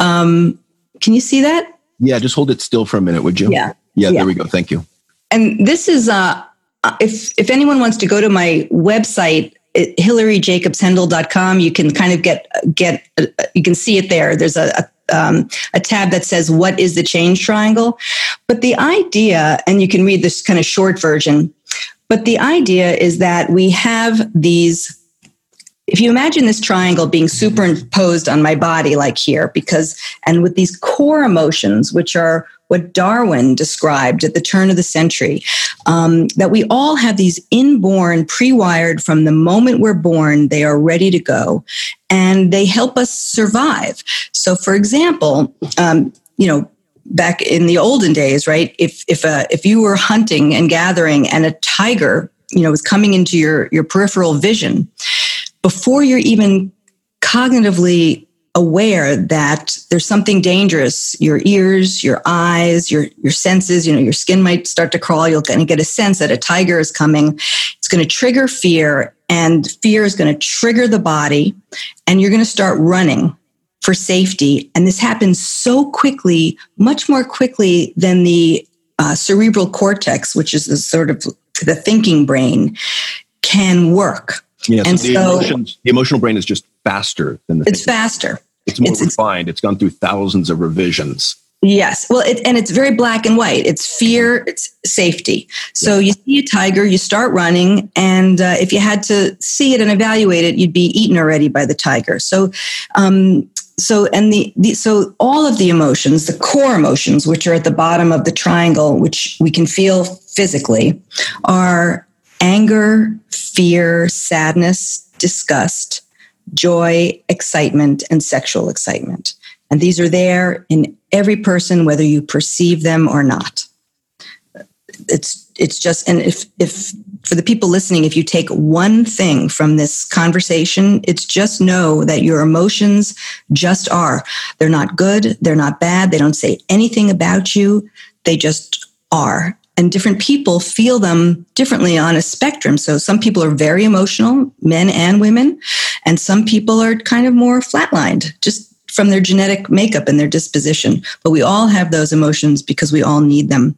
Um, 0.00 0.58
can 1.00 1.12
you 1.12 1.20
see 1.20 1.42
that? 1.42 1.78
Yeah, 1.98 2.18
just 2.18 2.34
hold 2.34 2.50
it 2.50 2.60
still 2.60 2.86
for 2.86 2.96
a 2.96 3.00
minute, 3.00 3.22
would 3.22 3.38
you? 3.38 3.50
Yeah. 3.52 3.74
Yeah, 3.94 4.08
yeah. 4.08 4.20
there 4.20 4.26
we 4.26 4.34
go. 4.34 4.44
Thank 4.44 4.70
you. 4.70 4.84
And 5.30 5.66
this 5.66 5.88
is 5.88 6.08
uh 6.08 6.42
if 7.00 7.32
if 7.38 7.50
anyone 7.50 7.80
wants 7.80 7.96
to 7.98 8.06
go 8.06 8.20
to 8.20 8.28
my 8.28 8.68
website 8.72 9.54
hilaryjacobshendel.com 9.74 11.60
you 11.60 11.72
can 11.72 11.90
kind 11.90 12.12
of 12.12 12.22
get 12.22 12.46
get 12.74 13.06
you 13.54 13.62
can 13.62 13.74
see 13.74 13.98
it 13.98 14.08
there. 14.08 14.36
There's 14.36 14.56
a, 14.56 14.72
a 14.78 14.88
um, 15.14 15.50
a 15.74 15.80
tab 15.80 16.10
that 16.12 16.24
says 16.24 16.50
what 16.50 16.80
is 16.80 16.94
the 16.94 17.02
change 17.02 17.44
triangle? 17.44 17.98
But 18.46 18.62
the 18.62 18.74
idea 18.76 19.58
and 19.66 19.82
you 19.82 19.88
can 19.88 20.04
read 20.04 20.22
this 20.22 20.40
kind 20.40 20.58
of 20.58 20.64
short 20.64 20.98
version 21.00 21.52
but 22.08 22.24
the 22.24 22.38
idea 22.38 22.94
is 22.94 23.18
that 23.18 23.50
we 23.50 23.70
have 23.70 24.30
these 24.34 25.03
if 25.86 26.00
you 26.00 26.10
imagine 26.10 26.46
this 26.46 26.60
triangle 26.60 27.06
being 27.06 27.28
superimposed 27.28 28.28
on 28.28 28.42
my 28.42 28.54
body 28.54 28.96
like 28.96 29.18
here 29.18 29.48
because 29.48 30.00
and 30.24 30.42
with 30.42 30.54
these 30.54 30.76
core 30.76 31.22
emotions 31.22 31.92
which 31.92 32.16
are 32.16 32.46
what 32.68 32.92
Darwin 32.92 33.54
described 33.54 34.24
at 34.24 34.34
the 34.34 34.40
turn 34.40 34.70
of 34.70 34.76
the 34.76 34.82
century 34.82 35.42
um, 35.86 36.28
that 36.28 36.50
we 36.50 36.64
all 36.70 36.96
have 36.96 37.16
these 37.16 37.38
inborn, 37.50 38.24
pre 38.24 38.52
wired 38.52 39.02
from 39.02 39.24
the 39.24 39.32
moment 39.32 39.80
we're 39.80 39.94
born, 39.94 40.48
they 40.48 40.64
are 40.64 40.78
ready 40.78 41.10
to 41.10 41.18
go 41.18 41.64
and 42.10 42.52
they 42.52 42.64
help 42.64 42.96
us 42.96 43.12
survive. 43.12 44.02
So, 44.32 44.56
for 44.56 44.74
example, 44.74 45.54
um, 45.78 46.12
you 46.36 46.46
know, 46.46 46.70
back 47.06 47.42
in 47.42 47.66
the 47.66 47.78
olden 47.78 48.12
days, 48.12 48.46
right? 48.46 48.74
If 48.78 49.04
if 49.08 49.24
uh, 49.24 49.44
if 49.50 49.66
you 49.66 49.82
were 49.82 49.96
hunting 49.96 50.54
and 50.54 50.68
gathering, 50.68 51.28
and 51.28 51.44
a 51.44 51.52
tiger, 51.62 52.30
you 52.50 52.62
know, 52.62 52.70
was 52.70 52.82
coming 52.82 53.14
into 53.14 53.38
your 53.38 53.68
your 53.72 53.84
peripheral 53.84 54.34
vision, 54.34 54.88
before 55.64 56.04
you're 56.04 56.18
even 56.18 56.70
cognitively 57.22 58.26
aware 58.54 59.16
that 59.16 59.78
there's 59.88 60.04
something 60.04 60.42
dangerous 60.42 61.18
your 61.20 61.40
ears 61.46 62.04
your 62.04 62.20
eyes 62.26 62.90
your 62.90 63.06
your 63.22 63.32
senses 63.32 63.84
you 63.86 63.92
know 63.92 63.98
your 63.98 64.12
skin 64.12 64.42
might 64.42 64.68
start 64.68 64.92
to 64.92 64.98
crawl. 64.98 65.26
You'll 65.26 65.42
kind 65.42 65.62
of 65.62 65.66
get 65.66 65.80
a 65.80 65.84
sense 65.84 66.18
that 66.18 66.30
a 66.30 66.36
tiger 66.36 66.78
is 66.78 66.92
coming. 66.92 67.32
It's 67.78 67.88
going 67.88 68.02
to 68.02 68.08
trigger 68.08 68.46
fear 68.46 69.16
and 69.30 69.68
fear 69.82 70.04
is 70.04 70.14
going 70.14 70.32
to 70.32 70.38
trigger 70.38 70.86
the 70.86 70.98
body 70.98 71.54
and 72.06 72.20
you're 72.20 72.30
going 72.30 72.42
to 72.42 72.46
start 72.58 72.78
running 72.78 73.34
for 73.80 73.94
safety. 73.94 74.70
And 74.74 74.86
this 74.86 74.98
happens 74.98 75.44
so 75.44 75.90
quickly 75.90 76.58
much 76.76 77.08
more 77.08 77.24
quickly 77.24 77.94
than 77.96 78.22
the 78.22 78.68
uh, 78.98 79.14
cerebral 79.14 79.70
cortex 79.70 80.36
which 80.36 80.52
is 80.52 80.66
the 80.66 80.76
sort 80.76 81.10
of 81.10 81.24
the 81.64 81.74
thinking 81.74 82.26
brain 82.26 82.76
can 83.40 83.92
work 83.92 84.44
yeah, 84.68 84.82
and 84.86 84.98
so 84.98 85.08
the, 85.08 85.14
so, 85.14 85.20
emotions, 85.20 85.78
the 85.82 85.90
emotional 85.90 86.20
brain 86.20 86.36
is 86.36 86.44
just 86.44 86.66
faster 86.84 87.38
than 87.46 87.58
the. 87.58 87.64
It's 87.66 87.84
faster. 87.84 88.40
It's 88.66 88.80
more 88.80 88.92
it's, 88.92 89.00
refined. 89.00 89.48
It's 89.48 89.60
gone 89.60 89.76
through 89.76 89.90
thousands 89.90 90.50
of 90.50 90.60
revisions. 90.60 91.36
Yes. 91.64 92.06
Well, 92.10 92.20
it, 92.20 92.40
and 92.44 92.58
it's 92.58 92.70
very 92.70 92.94
black 92.94 93.24
and 93.24 93.38
white. 93.38 93.64
It's 93.64 93.86
fear, 93.98 94.44
it's 94.46 94.74
safety. 94.84 95.48
So 95.72 95.98
yeah. 95.98 96.08
you 96.08 96.12
see 96.12 96.38
a 96.38 96.42
tiger, 96.42 96.84
you 96.84 96.98
start 96.98 97.32
running, 97.32 97.90
and 97.96 98.40
uh, 98.40 98.56
if 98.58 98.70
you 98.70 98.80
had 98.80 99.02
to 99.04 99.34
see 99.40 99.72
it 99.72 99.80
and 99.80 99.90
evaluate 99.90 100.44
it, 100.44 100.56
you'd 100.56 100.74
be 100.74 100.86
eaten 100.98 101.16
already 101.16 101.48
by 101.48 101.64
the 101.64 101.74
tiger. 101.74 102.18
So, 102.18 102.52
um, 102.96 103.48
so 103.78 104.06
and 104.12 104.30
the, 104.30 104.52
the 104.56 104.74
so 104.74 105.14
all 105.18 105.46
of 105.46 105.56
the 105.56 105.70
emotions, 105.70 106.26
the 106.26 106.38
core 106.38 106.74
emotions, 106.74 107.26
which 107.26 107.46
are 107.46 107.54
at 107.54 107.64
the 107.64 107.70
bottom 107.70 108.12
of 108.12 108.24
the 108.24 108.32
triangle, 108.32 108.98
which 108.98 109.38
we 109.40 109.50
can 109.50 109.66
feel 109.66 110.04
physically, 110.04 111.00
are 111.44 112.06
anger, 112.40 113.18
fear, 113.30 114.08
sadness, 114.08 115.10
disgust, 115.18 116.02
joy, 116.52 117.22
excitement, 117.28 118.02
and 118.10 118.22
sexual 118.22 118.68
excitement. 118.68 119.34
And 119.70 119.80
these 119.80 119.98
are 119.98 120.08
there 120.08 120.66
in 120.68 120.96
every 121.12 121.36
person, 121.36 121.84
whether 121.84 122.02
you 122.02 122.22
perceive 122.22 122.82
them 122.82 123.08
or 123.08 123.22
not. 123.22 123.64
It's 125.08 125.50
it's 125.58 125.78
just 125.78 126.08
and 126.08 126.20
if 126.20 126.44
if 126.58 126.92
for 127.24 127.34
the 127.34 127.42
people 127.42 127.68
listening, 127.68 128.04
if 128.04 128.16
you 128.16 128.22
take 128.22 128.48
one 128.50 129.04
thing 129.04 129.48
from 129.48 129.76
this 129.76 130.04
conversation, 130.04 131.00
it's 131.04 131.24
just 131.24 131.60
know 131.60 132.04
that 132.04 132.22
your 132.22 132.40
emotions 132.40 133.16
just 133.52 133.90
are. 133.90 134.22
They're 134.58 134.68
not 134.68 134.96
good, 134.96 135.38
they're 135.40 135.56
not 135.56 135.80
bad, 135.80 136.10
they 136.10 136.18
don't 136.18 136.34
say 136.34 136.58
anything 136.68 137.10
about 137.10 137.56
you, 137.56 137.88
they 138.24 138.36
just 138.36 138.86
are 139.10 139.58
and 139.76 139.90
different 139.90 140.20
people 140.20 140.60
feel 140.60 140.98
them 140.98 141.44
differently 141.54 141.98
on 141.98 142.16
a 142.16 142.22
spectrum. 142.22 142.78
So 142.78 142.98
some 142.98 143.18
people 143.18 143.42
are 143.42 143.50
very 143.50 143.84
emotional, 143.84 144.52
men 144.62 144.88
and 144.88 145.20
women, 145.20 145.58
and 146.04 146.20
some 146.20 146.44
people 146.44 146.80
are 146.80 146.96
kind 146.96 147.26
of 147.26 147.34
more 147.34 147.60
flatlined, 147.60 148.38
just 148.40 148.72
from 148.88 149.10
their 149.10 149.20
genetic 149.20 149.68
makeup 149.68 150.06
and 150.06 150.20
their 150.20 150.28
disposition. 150.28 151.02
But 151.24 151.30
we 151.30 151.42
all 151.42 151.66
have 151.66 151.90
those 151.90 152.12
emotions 152.12 152.62
because 152.62 152.92
we 152.92 153.02
all 153.02 153.20
need 153.20 153.48
them 153.48 153.76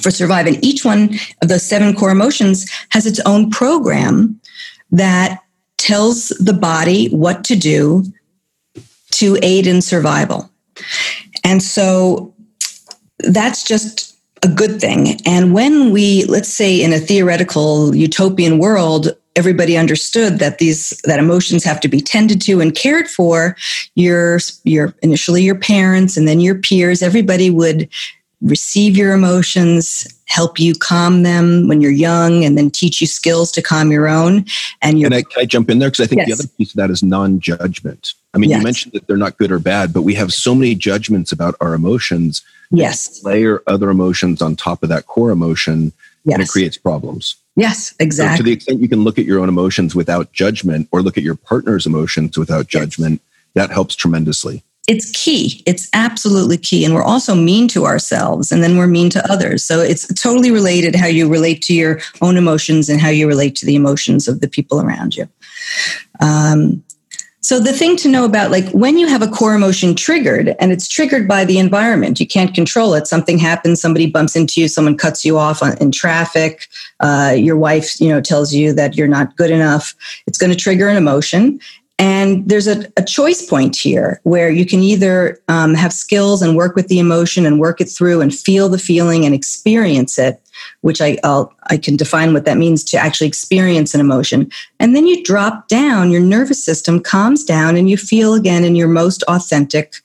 for 0.00 0.10
survival. 0.10 0.54
And 0.54 0.64
each 0.64 0.84
one 0.84 1.18
of 1.42 1.48
those 1.48 1.66
seven 1.66 1.94
core 1.94 2.10
emotions 2.10 2.70
has 2.90 3.06
its 3.06 3.20
own 3.26 3.50
program 3.50 4.40
that 4.90 5.40
tells 5.76 6.28
the 6.28 6.52
body 6.52 7.08
what 7.08 7.44
to 7.44 7.56
do 7.56 8.04
to 9.12 9.38
aid 9.42 9.66
in 9.66 9.82
survival. 9.82 10.50
And 11.44 11.62
so 11.62 12.34
that's 13.18 13.64
just 13.64 14.09
a 14.42 14.48
good 14.48 14.80
thing. 14.80 15.20
And 15.26 15.52
when 15.52 15.90
we, 15.90 16.24
let's 16.24 16.48
say 16.48 16.82
in 16.82 16.92
a 16.92 16.98
theoretical 16.98 17.94
utopian 17.94 18.58
world, 18.58 19.14
everybody 19.36 19.76
understood 19.76 20.38
that 20.38 20.58
these 20.58 21.00
that 21.04 21.18
emotions 21.18 21.62
have 21.64 21.80
to 21.80 21.88
be 21.88 22.00
tended 22.00 22.40
to 22.42 22.60
and 22.60 22.74
cared 22.74 23.08
for 23.08 23.56
your 23.94 24.40
your 24.64 24.94
initially 25.02 25.42
your 25.42 25.54
parents 25.54 26.16
and 26.16 26.26
then 26.26 26.40
your 26.40 26.56
peers 26.56 27.00
everybody 27.00 27.48
would 27.48 27.88
receive 28.42 28.96
your 28.96 29.12
emotions 29.12 30.06
help 30.26 30.58
you 30.58 30.74
calm 30.74 31.22
them 31.22 31.68
when 31.68 31.80
you're 31.80 31.90
young 31.92 32.44
and 32.44 32.58
then 32.58 32.70
teach 32.70 33.00
you 33.00 33.06
skills 33.06 33.52
to 33.52 33.62
calm 33.62 33.92
your 33.92 34.08
own 34.08 34.44
and 34.82 34.98
you 34.98 35.06
can 35.06 35.12
I, 35.12 35.22
can 35.22 35.42
I 35.42 35.44
jump 35.44 35.70
in 35.70 35.78
there 35.78 35.90
because 35.90 36.04
i 36.04 36.08
think 36.08 36.26
yes. 36.26 36.28
the 36.28 36.34
other 36.34 36.52
piece 36.58 36.70
of 36.70 36.76
that 36.76 36.90
is 36.90 37.02
non-judgment 37.02 38.14
i 38.34 38.38
mean 38.38 38.50
yes. 38.50 38.58
you 38.58 38.64
mentioned 38.64 38.92
that 38.92 39.06
they're 39.06 39.16
not 39.16 39.36
good 39.38 39.52
or 39.52 39.58
bad 39.58 39.92
but 39.92 40.02
we 40.02 40.14
have 40.14 40.32
so 40.32 40.54
many 40.54 40.74
judgments 40.74 41.32
about 41.32 41.54
our 41.60 41.74
emotions 41.74 42.42
Yes. 42.70 43.22
Layer 43.24 43.62
other 43.66 43.90
emotions 43.90 44.40
on 44.40 44.56
top 44.56 44.82
of 44.82 44.88
that 44.88 45.06
core 45.06 45.30
emotion, 45.30 45.92
yes. 46.24 46.34
and 46.34 46.42
it 46.42 46.48
creates 46.48 46.76
problems. 46.76 47.36
Yes, 47.56 47.94
exactly. 47.98 48.36
So 48.36 48.38
to 48.38 48.42
the 48.44 48.52
extent 48.52 48.80
you 48.80 48.88
can 48.88 49.02
look 49.02 49.18
at 49.18 49.24
your 49.24 49.40
own 49.40 49.48
emotions 49.48 49.94
without 49.94 50.32
judgment 50.32 50.88
or 50.92 51.02
look 51.02 51.18
at 51.18 51.24
your 51.24 51.34
partner's 51.34 51.84
emotions 51.84 52.38
without 52.38 52.68
judgment, 52.68 53.20
yes. 53.20 53.66
that 53.66 53.74
helps 53.74 53.96
tremendously. 53.96 54.62
It's 54.86 55.10
key. 55.10 55.62
It's 55.66 55.88
absolutely 55.92 56.56
key. 56.56 56.84
And 56.84 56.94
we're 56.94 57.02
also 57.02 57.34
mean 57.34 57.68
to 57.68 57.84
ourselves 57.84 58.50
and 58.50 58.62
then 58.62 58.76
we're 58.76 58.86
mean 58.86 59.10
to 59.10 59.32
others. 59.32 59.64
So 59.64 59.80
it's 59.80 60.12
totally 60.20 60.50
related 60.50 60.96
how 60.96 61.06
you 61.06 61.28
relate 61.28 61.62
to 61.62 61.74
your 61.74 62.00
own 62.22 62.36
emotions 62.36 62.88
and 62.88 63.00
how 63.00 63.08
you 63.08 63.28
relate 63.28 63.54
to 63.56 63.66
the 63.66 63.76
emotions 63.76 64.26
of 64.26 64.40
the 64.40 64.48
people 64.48 64.80
around 64.80 65.16
you. 65.16 65.28
Um, 66.20 66.82
so 67.42 67.58
the 67.58 67.72
thing 67.72 67.96
to 67.96 68.08
know 68.08 68.26
about 68.26 68.50
like 68.50 68.68
when 68.70 68.98
you 68.98 69.06
have 69.06 69.22
a 69.22 69.28
core 69.28 69.54
emotion 69.54 69.94
triggered 69.94 70.54
and 70.60 70.72
it's 70.72 70.86
triggered 70.86 71.26
by 71.26 71.44
the 71.46 71.58
environment, 71.58 72.20
you 72.20 72.26
can't 72.26 72.54
control 72.54 72.92
it. 72.92 73.06
Something 73.06 73.38
happens, 73.38 73.80
somebody 73.80 74.06
bumps 74.06 74.36
into 74.36 74.60
you, 74.60 74.68
someone 74.68 74.96
cuts 74.96 75.24
you 75.24 75.38
off 75.38 75.62
on, 75.62 75.76
in 75.78 75.90
traffic, 75.90 76.68
uh, 77.00 77.34
your 77.34 77.56
wife, 77.56 77.98
you 77.98 78.10
know, 78.10 78.20
tells 78.20 78.52
you 78.52 78.74
that 78.74 78.94
you're 78.94 79.08
not 79.08 79.36
good 79.36 79.50
enough. 79.50 79.94
It's 80.26 80.36
going 80.36 80.52
to 80.52 80.56
trigger 80.56 80.88
an 80.88 80.98
emotion. 80.98 81.60
And 81.98 82.48
there's 82.48 82.66
a, 82.66 82.90
a, 82.96 83.04
choice 83.04 83.44
point 83.44 83.76
here 83.76 84.20
where 84.22 84.48
you 84.48 84.64
can 84.64 84.80
either 84.80 85.38
um, 85.48 85.74
have 85.74 85.92
skills 85.92 86.40
and 86.40 86.56
work 86.56 86.74
with 86.74 86.88
the 86.88 86.98
emotion 86.98 87.44
and 87.44 87.60
work 87.60 87.78
it 87.78 87.90
through 87.90 88.22
and 88.22 88.34
feel 88.34 88.70
the 88.70 88.78
feeling 88.78 89.26
and 89.26 89.34
experience 89.34 90.18
it, 90.18 90.40
which 90.82 91.00
I, 91.00 91.18
I'll, 91.24 91.52
I 91.68 91.76
can 91.76 91.96
define 91.96 92.32
what 92.32 92.44
that 92.44 92.56
means 92.56 92.82
to 92.84 92.96
actually 92.96 93.26
experience 93.26 93.94
an 93.94 94.00
emotion. 94.00 94.50
And 94.78 94.96
then 94.96 95.06
you 95.06 95.22
drop 95.22 95.68
down, 95.68 96.10
your 96.10 96.20
nervous 96.20 96.64
system 96.64 97.00
calms 97.00 97.44
down, 97.44 97.76
and 97.76 97.90
you 97.90 97.96
feel 97.96 98.34
again 98.34 98.64
in 98.64 98.76
your 98.76 98.88
most 98.88 99.22
authentic 99.24 99.96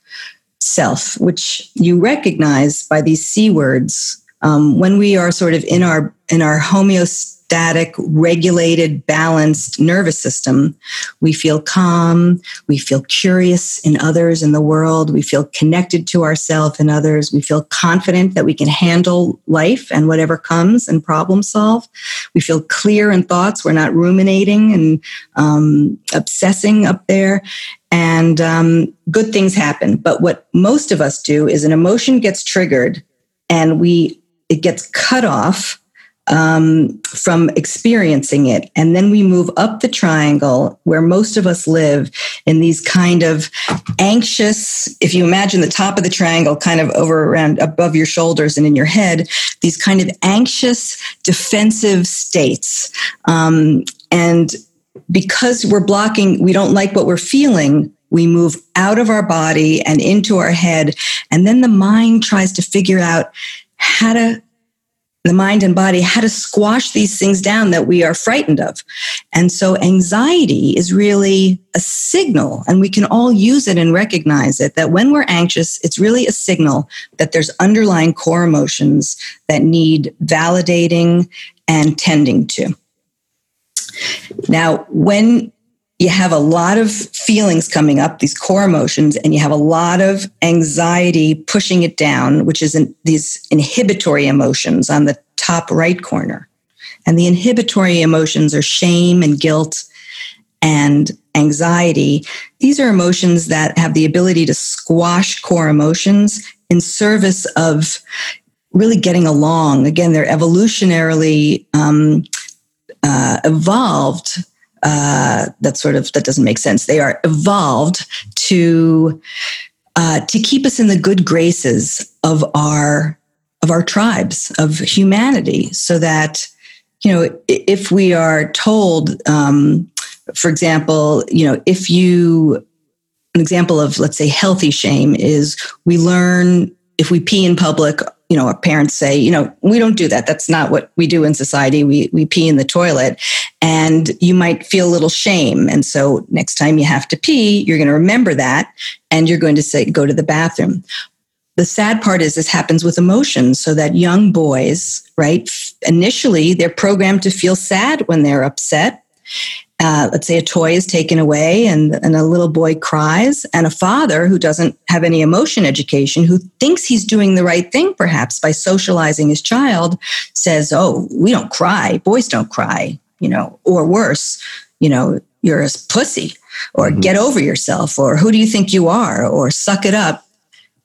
self, 0.60 1.20
which 1.20 1.70
you 1.76 2.00
recognize 2.00 2.88
by 2.88 3.02
these 3.02 3.26
C 3.26 3.50
words. 3.50 4.22
Um, 4.42 4.80
when 4.80 4.98
we 4.98 5.18
are 5.18 5.32
sort 5.32 5.54
of 5.54 5.64
in 5.64 5.82
our 5.82 6.14
in 6.30 6.42
our 6.42 6.60
homeostasis 6.60 7.35
static, 7.46 7.94
regulated, 8.00 9.06
balanced 9.06 9.80
nervous 9.80 10.18
system, 10.18 10.76
we 11.22 11.32
feel 11.32 11.62
calm. 11.62 12.42
We 12.68 12.80
feel 12.80 13.04
curious 13.04 13.78
in 13.86 14.00
others 14.02 14.42
in 14.42 14.52
the 14.52 14.62
world. 14.62 15.14
We 15.14 15.22
feel 15.22 15.46
connected 15.54 16.08
to 16.08 16.24
ourselves 16.24 16.80
and 16.80 16.90
others. 16.90 17.32
We 17.32 17.42
feel 17.42 17.64
confident 17.66 18.34
that 18.34 18.46
we 18.46 18.56
can 18.56 18.68
handle 18.68 19.40
life 19.46 19.92
and 19.92 20.08
whatever 20.08 20.40
comes 20.40 20.88
and 20.88 21.04
problem 21.04 21.44
solve. 21.44 21.88
We 22.34 22.42
feel 22.42 22.62
clear 22.62 23.12
in 23.12 23.22
thoughts. 23.22 23.64
We're 23.64 23.74
not 23.74 23.94
ruminating 23.94 24.74
and 24.74 25.04
um, 25.36 26.00
obsessing 26.16 26.88
up 26.88 27.06
there. 27.06 27.44
And 27.92 28.42
um, 28.42 28.92
good 29.12 29.32
things 29.32 29.54
happen. 29.54 29.98
But 29.98 30.20
what 30.20 30.48
most 30.54 30.92
of 30.92 31.00
us 31.00 31.22
do 31.22 31.48
is 31.48 31.64
an 31.64 31.72
emotion 31.72 32.20
gets 32.20 32.44
triggered 32.44 33.04
and 33.50 33.80
we 33.80 34.20
it 34.50 34.62
gets 34.62 34.88
cut 34.88 35.26
off 35.26 35.80
um, 36.28 37.00
from 37.08 37.50
experiencing 37.52 38.48
it. 38.48 38.70
And 38.76 38.96
then 38.96 39.12
we 39.12 39.24
move 39.24 39.50
up 39.58 39.80
the 39.80 39.88
triangle 39.88 40.80
where 40.84 41.02
most 41.02 41.38
of 41.38 41.46
us 41.46 41.68
live 41.68 42.10
in 42.46 42.60
these 42.60 42.82
kind 42.82 43.24
of 43.24 43.50
anxious, 44.00 44.96
if 45.02 45.14
you 45.14 45.24
imagine 45.24 45.62
the 45.62 45.68
top 45.68 45.98
of 45.98 46.04
the 46.04 46.10
triangle 46.10 46.56
kind 46.56 46.80
of 46.80 46.90
over 46.92 47.26
around 47.26 47.60
above 47.60 47.96
your 47.96 48.06
shoulders 48.06 48.58
and 48.58 48.66
in 48.66 48.76
your 48.76 48.86
head, 48.86 49.28
these 49.62 49.78
kind 49.78 50.02
of 50.02 50.10
anxious, 50.24 51.02
defensive 51.24 52.08
states. 52.08 52.92
Um, 53.26 53.84
and 54.12 54.52
because 55.12 55.66
we're 55.66 55.86
blocking, 55.86 56.42
we 56.42 56.54
don't 56.54 56.74
like 56.74 56.96
what 56.96 57.06
we're 57.06 57.18
feeling, 57.18 57.92
we 58.10 58.28
move 58.28 58.56
out 58.76 58.98
of 58.98 59.10
our 59.10 59.24
body 59.24 59.82
and 59.82 60.02
into 60.02 60.38
our 60.38 60.52
head. 60.52 60.96
And 61.32 61.46
then 61.46 61.62
the 61.62 61.68
mind 61.68 62.24
tries 62.24 62.52
to 62.54 62.62
figure 62.62 63.00
out 63.00 63.32
how 63.78 64.14
to 64.14 64.42
the 65.26 65.34
mind 65.34 65.64
and 65.64 65.76
body 65.76 66.02
how 66.02 66.22
to 66.22 66.30
squash 66.30 66.92
these 66.92 67.18
things 67.18 67.42
down 67.42 67.72
that 67.72 67.88
we 67.88 68.04
are 68.04 68.14
frightened 68.14 68.60
of. 68.60 68.84
And 69.34 69.52
so 69.52 69.76
anxiety 69.78 70.78
is 70.78 70.94
really 70.94 71.60
a 71.76 71.80
signal, 71.80 72.64
and 72.68 72.80
we 72.80 72.90
can 72.90 73.06
all 73.06 73.32
use 73.32 73.68
it 73.68 73.78
and 73.78 73.92
recognize 73.92 74.60
it 74.60 74.76
that 74.76 74.92
when 74.92 75.12
we're 75.12 75.26
anxious, 75.28 75.80
it's 75.84 76.00
really 76.00 76.28
a 76.28 76.32
signal 76.32 76.88
that 77.18 77.32
there's 77.32 77.50
underlying 77.60 78.14
core 78.14 78.44
emotions 78.44 79.18
that 79.48 79.64
need 79.64 80.16
validating 80.24 81.28
and 81.68 81.98
tending 81.98 82.46
to. 82.48 82.76
Now, 84.48 84.86
when 84.90 85.52
you 86.00 86.10
have 86.10 86.32
a 86.32 86.38
lot 86.38 86.78
of 86.78 86.92
feelings 86.92 87.68
coming 87.68 88.00
up, 88.00 88.20
these 88.20 88.38
core 88.38 88.64
emotions, 88.64 89.16
and 89.18 89.34
you 89.34 89.40
have 89.40 89.52
a 89.52 89.56
lot 89.56 90.02
of 90.02 90.30
anxiety 90.42 91.36
pushing 91.36 91.84
it 91.84 91.96
down, 91.96 92.46
which 92.46 92.62
is 92.62 92.76
in 92.76 92.94
these 93.06 93.46
inhibitory 93.50 94.28
emotions 94.28 94.90
on 94.90 95.06
the 95.06 95.18
top 95.38 95.72
right 95.72 96.02
corner. 96.02 96.50
And 97.06 97.18
the 97.18 97.28
inhibitory 97.28 98.02
emotions 98.02 98.54
are 98.54 98.62
shame 98.62 99.24
and 99.24 99.40
guilt 99.40 99.86
and 100.62 101.12
anxiety. 101.36 102.26
These 102.60 102.80
are 102.80 102.90
emotions 102.90 103.48
that 103.48 103.78
have 103.78 103.94
the 103.94 104.06
ability 104.06 104.46
to 104.48 104.54
squash 104.54 105.40
core 105.42 105.70
emotions 105.70 106.46
in 106.70 106.82
service 106.82 107.46
of 107.56 108.00
really 108.74 108.98
getting 108.98 109.28
along. 109.28 109.86
Again, 109.86 110.12
they're 110.12 110.26
evolutionarily 110.26 111.66
um, 111.74 112.24
uh, 113.04 113.40
evolved 113.46 114.44
uh, 114.86 115.48
that 115.62 115.78
sort 115.78 115.96
of 115.96 116.12
that 116.14 116.24
doesn't 116.24 116.44
make 116.44 116.60
sense. 116.60 116.86
They 116.86 117.00
are 117.00 117.20
evolved 117.24 118.06
to 118.48 119.20
uh, 119.96 120.22
to 120.28 120.40
keep 120.40 120.66
us 120.66 120.80
in 120.80 120.88
the 120.88 121.00
good 121.00 121.26
graces 121.26 122.14
of 122.24 122.46
our 122.56 123.20
of 123.64 123.72
our 123.72 123.82
tribes 123.82 124.52
of 124.60 124.78
humanity, 124.78 125.74
so 125.74 125.98
that 125.98 126.48
you 127.04 127.12
know 127.12 127.38
if 127.48 127.92
we 127.92 128.14
are 128.14 128.52
told, 128.52 129.28
um, 129.28 129.92
for 130.36 130.50
example, 130.50 131.24
you 131.30 131.46
know 131.46 131.62
if 131.66 131.90
you 131.90 132.64
an 133.34 133.42
example 133.42 133.82
of 133.82 133.98
let's 133.98 134.18
say 134.18 134.28
healthy 134.28 134.70
shame 134.70 135.16
is 135.16 135.58
we 135.86 135.98
learn 135.98 136.74
if 136.98 137.10
we 137.10 137.20
pee 137.20 137.44
in 137.44 137.56
public 137.56 138.00
you 138.30 138.36
know, 138.36 138.48
our 138.48 138.58
parents 138.58 138.94
say, 138.94 139.16
you 139.16 139.30
know, 139.30 139.56
we 139.62 139.78
don't 139.78 139.98
do 139.98 140.08
that. 140.08 140.26
That's 140.26 140.50
not 140.50 140.72
what 140.72 140.92
we 140.96 141.06
do 141.06 141.24
in 141.24 141.34
society. 141.34 141.84
We 141.84 142.10
we 142.12 142.26
pee 142.26 142.48
in 142.48 142.58
the 142.58 142.64
toilet, 142.64 143.22
and 143.62 144.12
you 144.20 144.34
might 144.34 144.66
feel 144.66 144.88
a 144.88 144.90
little 144.90 145.10
shame. 145.10 145.70
And 145.70 145.86
so 145.86 146.26
next 146.30 146.56
time 146.56 146.78
you 146.78 146.86
have 146.86 147.08
to 147.10 147.18
pee, 147.18 147.62
you're 147.62 147.78
going 147.78 147.88
to 147.88 147.94
remember 147.94 148.34
that, 148.34 148.74
and 149.12 149.30
you're 149.30 149.38
going 149.38 149.56
to 149.56 149.64
say, 149.64 149.86
go 149.86 150.06
to 150.06 150.14
the 150.14 150.24
bathroom. 150.24 150.84
The 151.58 151.66
sad 151.66 152.02
part 152.02 152.22
is 152.22 152.36
this 152.36 152.50
happens 152.50 152.84
with 152.84 152.98
emotions, 152.98 153.62
so 153.62 153.74
that 153.76 153.96
young 153.96 154.32
boys, 154.32 155.04
right, 155.18 155.50
initially 155.88 156.54
they're 156.54 156.70
programmed 156.70 157.24
to 157.24 157.30
feel 157.30 157.56
sad 157.56 158.02
when 158.08 158.24
they're 158.24 158.44
upset, 158.44 159.04
uh, 159.82 160.10
let's 160.12 160.26
say 160.26 160.38
a 160.38 160.42
toy 160.42 160.72
is 160.72 160.86
taken 160.86 161.20
away 161.20 161.68
and, 161.68 161.96
and 162.04 162.16
a 162.16 162.24
little 162.24 162.48
boy 162.48 162.76
cries, 162.76 163.46
and 163.54 163.68
a 163.68 163.72
father 163.72 164.28
who 164.28 164.40
doesn't 164.40 164.78
have 164.88 165.04
any 165.04 165.22
emotion 165.22 165.66
education, 165.66 166.24
who 166.24 166.38
thinks 166.60 166.86
he's 166.86 167.04
doing 167.04 167.36
the 167.36 167.44
right 167.44 167.72
thing 167.72 167.94
perhaps 167.94 168.40
by 168.40 168.52
socializing 168.52 169.28
his 169.28 169.42
child, 169.42 170.00
says, 170.34 170.72
Oh, 170.72 171.08
we 171.12 171.32
don't 171.32 171.52
cry. 171.52 171.98
Boys 172.00 172.28
don't 172.28 172.50
cry, 172.50 172.98
you 173.20 173.28
know, 173.28 173.60
or 173.66 173.86
worse, 173.86 174.42
you 174.80 174.88
know, 174.88 175.20
you're 175.42 175.62
a 175.62 175.70
pussy, 175.90 176.34
or 176.74 176.90
mm-hmm. 176.90 177.02
get 177.02 177.18
over 177.18 177.42
yourself, 177.42 178.00
or 178.00 178.16
who 178.16 178.32
do 178.32 178.38
you 178.38 178.48
think 178.48 178.74
you 178.74 178.88
are, 178.88 179.26
or 179.28 179.52
suck 179.52 179.86
it 179.86 179.94
up. 179.94 180.26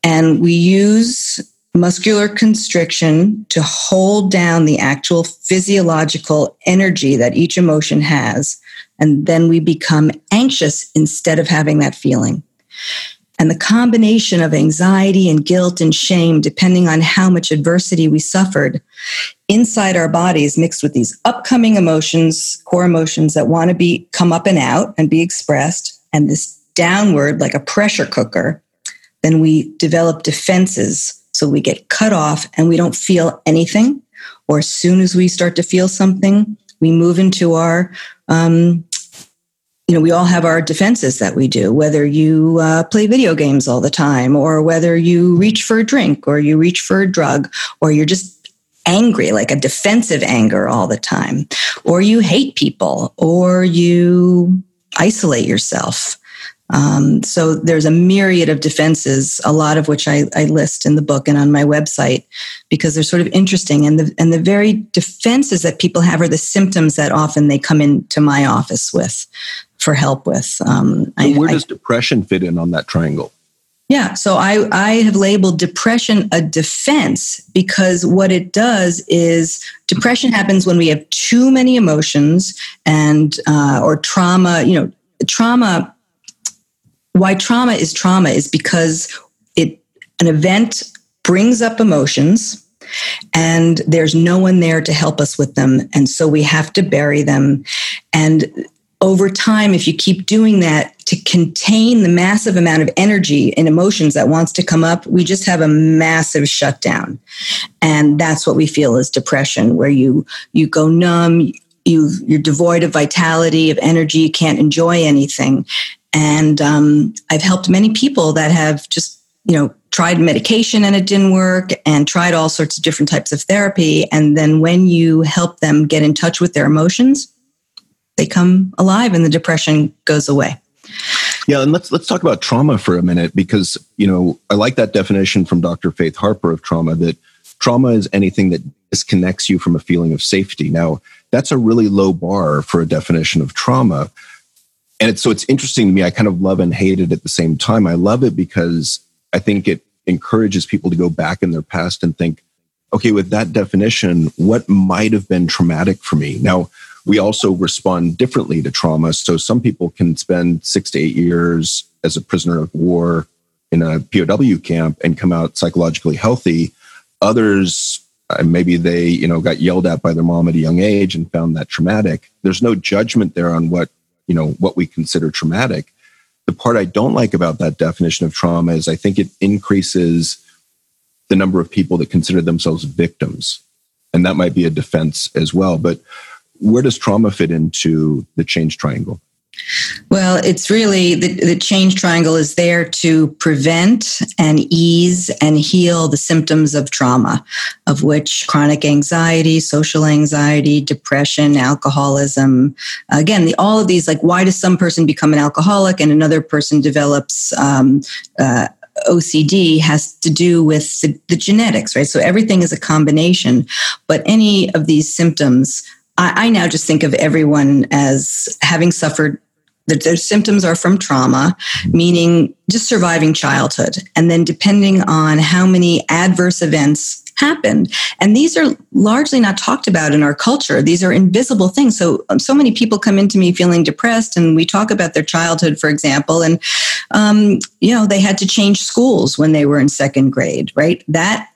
And 0.03 0.41
we 0.41 0.53
use 0.53 1.41
muscular 1.75 2.29
constriction 2.29 3.47
to 3.51 3.63
hold 3.63 4.33
down 4.33 4.65
the 4.65 4.79
actual 4.79 5.23
physiological 5.23 6.57
energy 6.67 7.15
that 7.17 7.37
each 7.37 7.57
emotion 7.57 8.01
has 8.01 8.61
and 9.01 9.27
then 9.27 9.49
we 9.49 9.59
become 9.59 10.11
anxious 10.31 10.91
instead 10.95 11.39
of 11.39 11.49
having 11.49 11.79
that 11.79 11.95
feeling. 11.95 12.43
And 13.39 13.51
the 13.51 13.57
combination 13.57 14.43
of 14.43 14.53
anxiety 14.53 15.31
and 15.31 15.47
guilt 15.47 15.81
and 15.81 15.95
shame, 15.95 16.43
depending 16.43 16.89
on 16.89 17.01
how 17.01 17.31
much 17.31 17.51
adversity 17.51 18.07
we 18.07 18.19
suffered 18.19 18.83
inside 19.49 19.97
our 19.97 20.11
bodies, 20.11 20.59
mixed 20.59 20.83
with 20.83 20.93
these 20.93 21.19
upcoming 21.25 21.77
emotions, 21.77 22.63
core 22.67 22.85
emotions 22.85 23.33
that 23.33 23.49
want 23.49 23.71
to 23.71 23.75
be 23.75 24.07
come 24.13 24.31
up 24.31 24.47
and 24.47 24.59
out 24.59 24.93
and 24.99 25.09
be 25.09 25.23
expressed, 25.23 25.99
and 26.13 26.29
this 26.29 26.61
downward 26.75 27.41
like 27.41 27.55
a 27.55 27.61
pressure 27.61 28.05
cooker, 28.05 28.63
then 29.23 29.41
we 29.41 29.75
develop 29.79 30.23
defenses. 30.23 31.15
So 31.33 31.49
we 31.49 31.63
get 31.63 31.89
cut 31.89 32.13
off 32.13 32.47
and 32.59 32.69
we 32.69 32.77
don't 32.77 32.95
feel 32.95 33.41
anything. 33.47 34.03
Or 34.49 34.59
as 34.59 34.69
soon 34.69 35.01
as 35.01 35.15
we 35.15 35.29
start 35.29 35.57
to 35.57 35.63
feel 35.63 35.89
something, 35.89 36.59
we 36.81 36.91
move 36.91 37.19
into 37.19 37.55
our 37.55 37.91
um, 38.29 38.85
you 39.91 39.97
know, 39.97 40.01
we 40.01 40.13
all 40.13 40.25
have 40.25 40.45
our 40.45 40.63
defenses 40.63 41.19
that 41.19 41.35
we 41.35 41.49
do, 41.49 41.73
whether 41.73 42.07
you 42.07 42.61
uh, 42.61 42.85
play 42.85 43.09
video 43.09 43.35
games 43.35 43.67
all 43.67 43.81
the 43.81 43.91
time, 43.91 44.37
or 44.37 44.63
whether 44.63 44.97
you 44.97 45.37
reach 45.37 45.65
for 45.65 45.81
a 45.81 45.85
drink, 45.85 46.29
or 46.29 46.39
you 46.39 46.57
reach 46.57 46.81
for 46.81 47.01
a 47.01 47.11
drug, 47.11 47.53
or 47.81 47.91
you're 47.91 48.07
just 48.07 48.53
angry, 48.87 49.33
like 49.33 49.51
a 49.51 49.57
defensive 49.57 50.23
anger 50.23 50.69
all 50.69 50.87
the 50.87 50.97
time, 50.97 51.49
or 51.83 52.01
you 52.01 52.21
hate 52.21 52.55
people, 52.55 53.13
or 53.17 53.65
you 53.65 54.63
isolate 54.97 55.45
yourself. 55.45 56.17
Um, 56.73 57.25
so 57.25 57.57
there's 57.57 57.85
a 57.85 57.91
myriad 57.91 58.49
of 58.49 58.61
defenses, 58.61 59.41
a 59.45 59.53
lot 59.53 59.77
of 59.77 59.89
which 59.89 60.07
I, 60.07 60.27
I, 60.37 60.45
list 60.45 60.87
in 60.87 60.95
the 60.95 61.03
book 61.03 61.27
and 61.27 61.37
on 61.37 61.51
my 61.51 61.65
website, 61.65 62.25
because 62.69 62.95
they're 62.95 63.03
sort 63.03 63.23
of 63.23 63.27
interesting. 63.33 63.87
And 63.87 63.99
the 63.99 64.15
and 64.19 64.33
the 64.33 64.39
very 64.39 64.75
defenses 64.93 65.63
that 65.63 65.81
people 65.81 66.01
have 66.03 66.21
are 66.21 66.29
the 66.29 66.39
symptoms 66.39 66.95
that 66.95 67.11
often 67.11 67.49
they 67.49 67.59
come 67.59 67.81
into 67.81 68.21
my 68.21 68.47
office 68.47 68.93
with 68.93 69.27
for 69.81 69.95
help 69.95 70.27
with. 70.27 70.61
Um, 70.67 71.13
I, 71.17 71.33
where 71.33 71.49
does 71.49 71.65
I, 71.65 71.69
depression 71.69 72.23
fit 72.23 72.43
in 72.45 72.59
on 72.59 72.71
that 72.71 72.87
triangle? 72.87 73.33
Yeah, 73.89 74.15
so 74.15 74.37
I, 74.37 74.69
I 74.71 74.91
have 75.03 75.17
labeled 75.17 75.59
depression 75.59 76.29
a 76.31 76.41
defense 76.41 77.41
because 77.53 78.07
what 78.07 78.31
it 78.31 78.53
does 78.53 79.05
is 79.09 79.65
depression 79.89 80.31
happens 80.31 80.65
when 80.65 80.79
we 80.79 80.87
have 80.87 81.11
too 81.11 81.51
many 81.51 81.75
emotions 81.75 82.57
and 82.87 83.37
uh, 83.49 83.81
or 83.83 83.97
trauma. 83.97 84.63
You 84.63 84.75
know, 84.75 84.93
trauma. 85.27 85.93
Why 87.15 87.35
trauma 87.35 87.73
is 87.73 87.93
trauma 87.93 88.29
is 88.29 88.47
because 88.47 89.19
it 89.57 89.83
an 90.21 90.29
event 90.29 90.85
brings 91.25 91.61
up 91.61 91.81
emotions 91.81 92.65
and 93.35 93.79
there's 93.89 94.15
no 94.15 94.39
one 94.39 94.61
there 94.61 94.81
to 94.81 94.93
help 94.93 95.21
us 95.21 95.37
with 95.37 95.55
them 95.55 95.81
and 95.93 96.09
so 96.09 96.27
we 96.27 96.43
have 96.43 96.73
to 96.73 96.83
bury 96.83 97.23
them 97.23 97.65
and 98.13 98.51
over 99.01 99.31
time, 99.31 99.73
if 99.73 99.89
you 99.89 99.95
keep 99.95 100.27
doing 100.27 100.61
that 100.61 100.99
to 101.07 101.21
contain 101.23 102.03
the 102.03 102.09
massive 102.09 102.57
amount 102.57 102.83
of 102.83 102.91
energy 102.97 103.57
and 103.57 103.67
emotions 103.67 104.15
that 104.15 104.29
wants 104.29 104.53
to 104.53 104.63
come 104.63 104.85
up, 104.85 105.07
we 105.07 105.25
just 105.25 105.47
have 105.47 105.63
a 105.63 105.69
massive 105.69 106.49
shutdown. 106.49 107.19
And 107.81 108.21
that's 108.21 108.47
what 108.47 108.57
we 108.57 108.67
feel 108.67 108.97
is 108.97 109.09
depression, 109.09 109.77
where 109.77 109.89
you 109.89 110.27
you 110.53 110.67
go 110.67 110.89
numb, 110.89 111.53
you 111.85 112.11
you're 112.27 112.39
devoid 112.39 112.83
of 112.83 112.93
vitality, 112.93 113.71
of 113.71 113.79
energy, 113.81 114.19
you 114.19 114.31
can't 114.31 114.59
enjoy 114.59 115.03
anything. 115.03 115.65
And 116.13 116.61
um, 116.61 117.15
I've 117.31 117.43
helped 117.43 117.69
many 117.69 117.93
people 117.93 118.33
that 118.35 118.51
have 118.51 118.89
just 118.91 119.19
you 119.47 119.57
know 119.57 119.75
tried 119.91 120.21
medication 120.21 120.85
and 120.85 120.95
it 120.95 121.07
didn't 121.07 121.33
work 121.33 121.71
and 121.87 122.07
tried 122.07 122.35
all 122.35 122.51
sorts 122.51 122.77
of 122.77 122.85
different 122.85 123.09
types 123.09 123.33
of 123.33 123.41
therapy 123.41 124.05
and 124.13 124.37
then 124.37 124.61
when 124.61 124.87
you 124.87 125.23
help 125.23 125.61
them 125.61 125.87
get 125.87 126.03
in 126.03 126.15
touch 126.15 126.41
with 126.41 126.53
their 126.53 126.67
emotions 126.67 127.33
they 128.17 128.27
come 128.27 128.75
alive 128.79 129.15
and 129.15 129.25
the 129.25 129.31
depression 129.31 129.95
goes 130.05 130.29
away. 130.29 130.61
Yeah, 131.47 131.63
and 131.63 131.73
let's 131.73 131.91
let's 131.91 132.07
talk 132.07 132.23
about 132.23 132.41
trauma 132.41 132.79
for 132.79 132.99
a 132.99 133.03
minute 133.03 133.35
because 133.35 133.77
you 133.97 134.07
know 134.07 134.39
I 134.51 134.55
like 134.55 134.77
that 134.77 134.93
definition 134.93 135.45
from 135.45 135.61
Dr. 135.61 135.91
Faith 135.91 136.17
Harper 136.17 136.51
of 136.53 136.63
trauma 136.63 136.95
that 136.97 137.17
trauma 137.59 137.89
is 137.89 138.09
anything 138.13 138.51
that 138.51 138.63
disconnects 138.91 139.49
you 139.49 139.59
from 139.59 139.77
a 139.77 139.81
feeling 139.81 140.13
of 140.13 140.23
safety. 140.23 140.69
Now 140.69 141.01
that's 141.31 141.53
a 141.53 141.59
really 141.59 141.89
low 141.89 142.13
bar 142.13 142.63
for 142.63 142.81
a 142.81 142.87
definition 142.87 143.41
of 143.43 143.55
trauma, 143.55 144.11
and 145.01 145.11
it's 145.11 145.23
so 145.23 145.31
it's 145.31 145.47
interesting 145.49 145.89
to 145.89 145.93
me. 145.93 146.03
I 146.03 146.11
kind 146.11 146.29
of 146.29 146.41
love 146.41 146.61
and 146.61 146.75
hate 146.75 147.01
it 147.01 147.13
at 147.13 147.23
the 147.23 147.29
same 147.29 147.57
time. 147.57 147.87
I 147.87 147.95
love 147.95 148.23
it 148.23 148.37
because 148.37 149.01
I 149.33 149.39
think 149.39 149.67
it 149.67 149.83
encourages 150.07 150.67
people 150.67 150.91
to 150.91 150.97
go 150.97 151.09
back 151.09 151.43
in 151.43 151.53
their 151.53 151.63
past 151.63 152.03
and 152.03 152.17
think, 152.17 152.43
okay, 152.93 153.13
with 153.13 153.31
that 153.31 153.53
definition, 153.53 154.27
what 154.37 154.69
might 154.69 155.13
have 155.13 155.29
been 155.29 155.47
traumatic 155.47 155.99
for 156.03 156.17
me 156.17 156.39
now 156.41 156.69
we 157.07 157.19
also 157.19 157.53
respond 157.53 158.19
differently 158.19 158.63
to 158.63 158.71
trauma. 158.71 159.13
So 159.13 159.37
some 159.37 159.61
people 159.61 159.91
can 159.91 160.17
spend 160.17 160.65
six 160.65 160.91
to 160.93 160.99
eight 160.99 161.17
years 161.17 161.85
as 162.05 162.17
a 162.17 162.23
prisoner 162.23 162.61
of 162.61 162.75
war 162.75 163.27
in 163.73 163.83
a 163.83 164.01
POW 164.01 164.59
camp 164.63 164.99
and 165.03 165.19
come 165.19 165.33
out 165.33 165.57
psychologically 165.57 166.17
healthy. 166.17 166.73
Others, 167.23 168.01
uh, 168.31 168.43
maybe 168.43 168.77
they, 168.77 169.07
you 169.07 169.29
know, 169.29 169.41
got 169.41 169.61
yelled 169.61 169.87
at 169.87 170.03
by 170.03 170.13
their 170.13 170.25
mom 170.25 170.49
at 170.49 170.55
a 170.55 170.59
young 170.59 170.81
age 170.81 171.15
and 171.15 171.31
found 171.31 171.57
that 171.57 171.69
traumatic. 171.69 172.31
There's 172.43 172.63
no 172.63 172.75
judgment 172.75 173.35
there 173.35 173.51
on 173.51 173.71
what, 173.71 173.91
you 174.27 174.35
know, 174.35 174.49
what 174.53 174.77
we 174.77 174.87
consider 174.87 175.31
traumatic. 175.31 175.93
The 176.47 176.53
part 176.53 176.77
I 176.77 176.85
don't 176.85 177.15
like 177.15 177.35
about 177.35 177.59
that 177.59 177.79
definition 177.79 178.27
of 178.27 178.35
trauma 178.35 178.73
is 178.73 178.89
I 178.89 178.97
think 178.97 179.19
it 179.19 179.29
increases 179.41 180.45
the 181.29 181.37
number 181.37 181.61
of 181.61 181.71
people 181.71 181.97
that 181.99 182.11
consider 182.11 182.41
themselves 182.41 182.85
victims. 182.85 183.61
And 184.13 184.27
that 184.27 184.37
might 184.37 184.55
be 184.55 184.65
a 184.65 184.71
defense 184.71 185.31
as 185.37 185.55
well. 185.55 185.79
But 185.79 186.01
where 186.61 186.83
does 186.83 186.99
trauma 186.99 187.31
fit 187.31 187.51
into 187.51 188.27
the 188.37 188.45
change 188.45 188.79
triangle? 188.79 189.21
Well, 190.11 190.41
it's 190.45 190.71
really 190.71 191.15
the, 191.15 191.35
the 191.35 191.57
change 191.57 191.97
triangle 191.97 192.35
is 192.35 192.55
there 192.55 192.89
to 192.89 193.29
prevent 193.35 194.21
and 194.39 194.61
ease 194.73 195.31
and 195.41 195.59
heal 195.59 196.09
the 196.09 196.17
symptoms 196.17 196.75
of 196.75 196.91
trauma, 196.91 197.45
of 197.87 198.03
which 198.03 198.47
chronic 198.49 198.85
anxiety, 198.85 199.61
social 199.61 200.05
anxiety, 200.05 200.81
depression, 200.81 201.57
alcoholism. 201.57 202.75
Again, 203.11 203.45
the, 203.45 203.55
all 203.59 203.79
of 203.79 203.87
these, 203.87 204.09
like, 204.09 204.21
why 204.23 204.45
does 204.45 204.59
some 204.59 204.77
person 204.77 205.07
become 205.07 205.33
an 205.33 205.39
alcoholic 205.39 206.01
and 206.01 206.11
another 206.11 206.41
person 206.41 206.81
develops 206.81 207.53
um, 207.59 208.01
uh, 208.39 208.69
OCD 209.09 209.81
has 209.81 210.15
to 210.15 210.31
do 210.31 210.63
with 210.65 211.01
the, 211.01 211.19
the, 211.29 211.37
genetics, 211.37 211.95
right? 211.97 212.07
So 212.07 212.21
everything 212.21 212.63
is 212.63 212.73
a 212.73 212.81
combination, 212.81 213.67
but 214.07 214.23
any 214.27 214.73
of 214.75 214.87
these 214.87 215.13
symptoms, 215.13 215.83
I, 216.21 216.47
I 216.47 216.51
now 216.51 216.69
just 216.69 216.87
think 216.87 217.03
of 217.03 217.15
everyone 217.15 217.87
as 217.91 218.57
having 218.61 218.93
suffered 218.93 219.41
that 219.87 220.05
their 220.05 220.17
symptoms 220.17 220.65
are 220.65 220.77
from 220.77 220.99
trauma, 220.99 221.57
meaning 221.89 222.55
just 222.71 222.87
surviving 222.87 223.35
childhood. 223.35 223.97
And 224.15 224.31
then 224.31 224.45
depending 224.45 225.03
on 225.03 225.39
how 225.39 225.67
many 225.67 226.05
adverse 226.09 226.63
events 226.63 227.25
happened. 227.37 227.93
And 228.21 228.37
these 228.37 228.55
are 228.57 228.77
largely 228.93 229.41
not 229.41 229.57
talked 229.57 229.89
about 229.89 230.13
in 230.13 230.23
our 230.23 230.35
culture. 230.35 230.83
These 230.83 231.03
are 231.03 231.11
invisible 231.11 231.69
things. 231.69 231.99
So, 231.99 232.23
um, 232.29 232.39
so 232.39 232.55
many 232.55 232.71
people 232.71 232.99
come 232.99 233.19
into 233.19 233.39
me 233.39 233.51
feeling 233.53 233.83
depressed, 233.83 234.37
and 234.37 234.55
we 234.55 234.67
talk 234.67 234.91
about 234.91 235.15
their 235.15 235.23
childhood, 235.23 235.79
for 235.79 235.89
example, 235.89 236.43
and, 236.43 236.63
um, 237.13 237.59
you 237.81 237.95
know, 237.95 238.07
they 238.07 238.21
had 238.21 238.37
to 238.39 238.47
change 238.47 238.83
schools 238.83 239.39
when 239.39 239.53
they 239.53 239.65
were 239.65 239.81
in 239.81 239.89
second 239.89 240.31
grade, 240.31 240.71
right? 240.77 241.03
That 241.09 241.49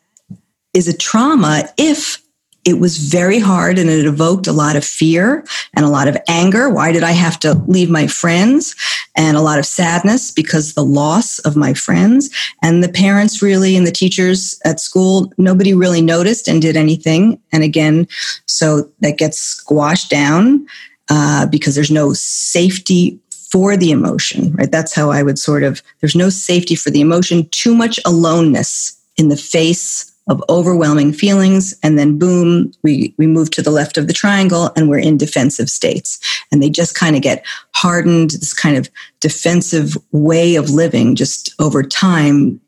is 0.72 0.88
a 0.88 0.96
trauma 0.96 1.68
if 1.76 2.23
it 2.64 2.78
was 2.78 2.96
very 2.96 3.38
hard 3.38 3.78
and 3.78 3.90
it 3.90 4.06
evoked 4.06 4.46
a 4.46 4.52
lot 4.52 4.76
of 4.76 4.84
fear 4.84 5.44
and 5.74 5.84
a 5.84 5.90
lot 5.90 6.08
of 6.08 6.16
anger. 6.28 6.70
Why 6.70 6.92
did 6.92 7.02
I 7.02 7.12
have 7.12 7.38
to 7.40 7.54
leave 7.66 7.90
my 7.90 8.06
friends? 8.06 8.74
And 9.16 9.36
a 9.36 9.42
lot 9.42 9.58
of 9.58 9.66
sadness 9.66 10.30
because 10.30 10.74
the 10.74 10.84
loss 10.84 11.38
of 11.40 11.56
my 11.56 11.74
friends. 11.74 12.30
And 12.62 12.82
the 12.82 12.88
parents 12.88 13.42
really 13.42 13.76
and 13.76 13.86
the 13.86 13.92
teachers 13.92 14.58
at 14.64 14.80
school, 14.80 15.30
nobody 15.36 15.74
really 15.74 16.00
noticed 16.00 16.48
and 16.48 16.60
did 16.60 16.76
anything. 16.76 17.40
And 17.52 17.62
again, 17.62 18.08
so 18.46 18.90
that 19.00 19.18
gets 19.18 19.38
squashed 19.38 20.10
down 20.10 20.66
uh, 21.10 21.46
because 21.46 21.74
there's 21.74 21.90
no 21.90 22.14
safety 22.14 23.20
for 23.50 23.76
the 23.76 23.92
emotion, 23.92 24.52
right? 24.54 24.72
That's 24.72 24.94
how 24.94 25.10
I 25.10 25.22
would 25.22 25.38
sort 25.38 25.62
of, 25.62 25.82
there's 26.00 26.16
no 26.16 26.30
safety 26.30 26.74
for 26.74 26.90
the 26.90 27.00
emotion, 27.00 27.48
too 27.50 27.74
much 27.74 28.00
aloneness 28.04 29.00
in 29.16 29.28
the 29.28 29.36
face 29.36 30.13
of 30.26 30.42
overwhelming 30.48 31.12
feelings 31.12 31.74
and 31.82 31.98
then 31.98 32.18
boom 32.18 32.72
we 32.82 33.14
we 33.18 33.26
move 33.26 33.50
to 33.50 33.62
the 33.62 33.70
left 33.70 33.98
of 33.98 34.06
the 34.06 34.12
triangle 34.12 34.70
and 34.74 34.88
we're 34.88 34.98
in 34.98 35.18
defensive 35.18 35.68
states 35.68 36.18
and 36.50 36.62
they 36.62 36.70
just 36.70 36.94
kind 36.94 37.14
of 37.14 37.22
get 37.22 37.44
hardened 37.74 38.30
this 38.30 38.54
kind 38.54 38.76
of 38.76 38.88
defensive 39.20 39.96
way 40.12 40.54
of 40.54 40.70
living 40.70 41.14
just 41.14 41.54
over 41.60 41.82
time 41.82 42.60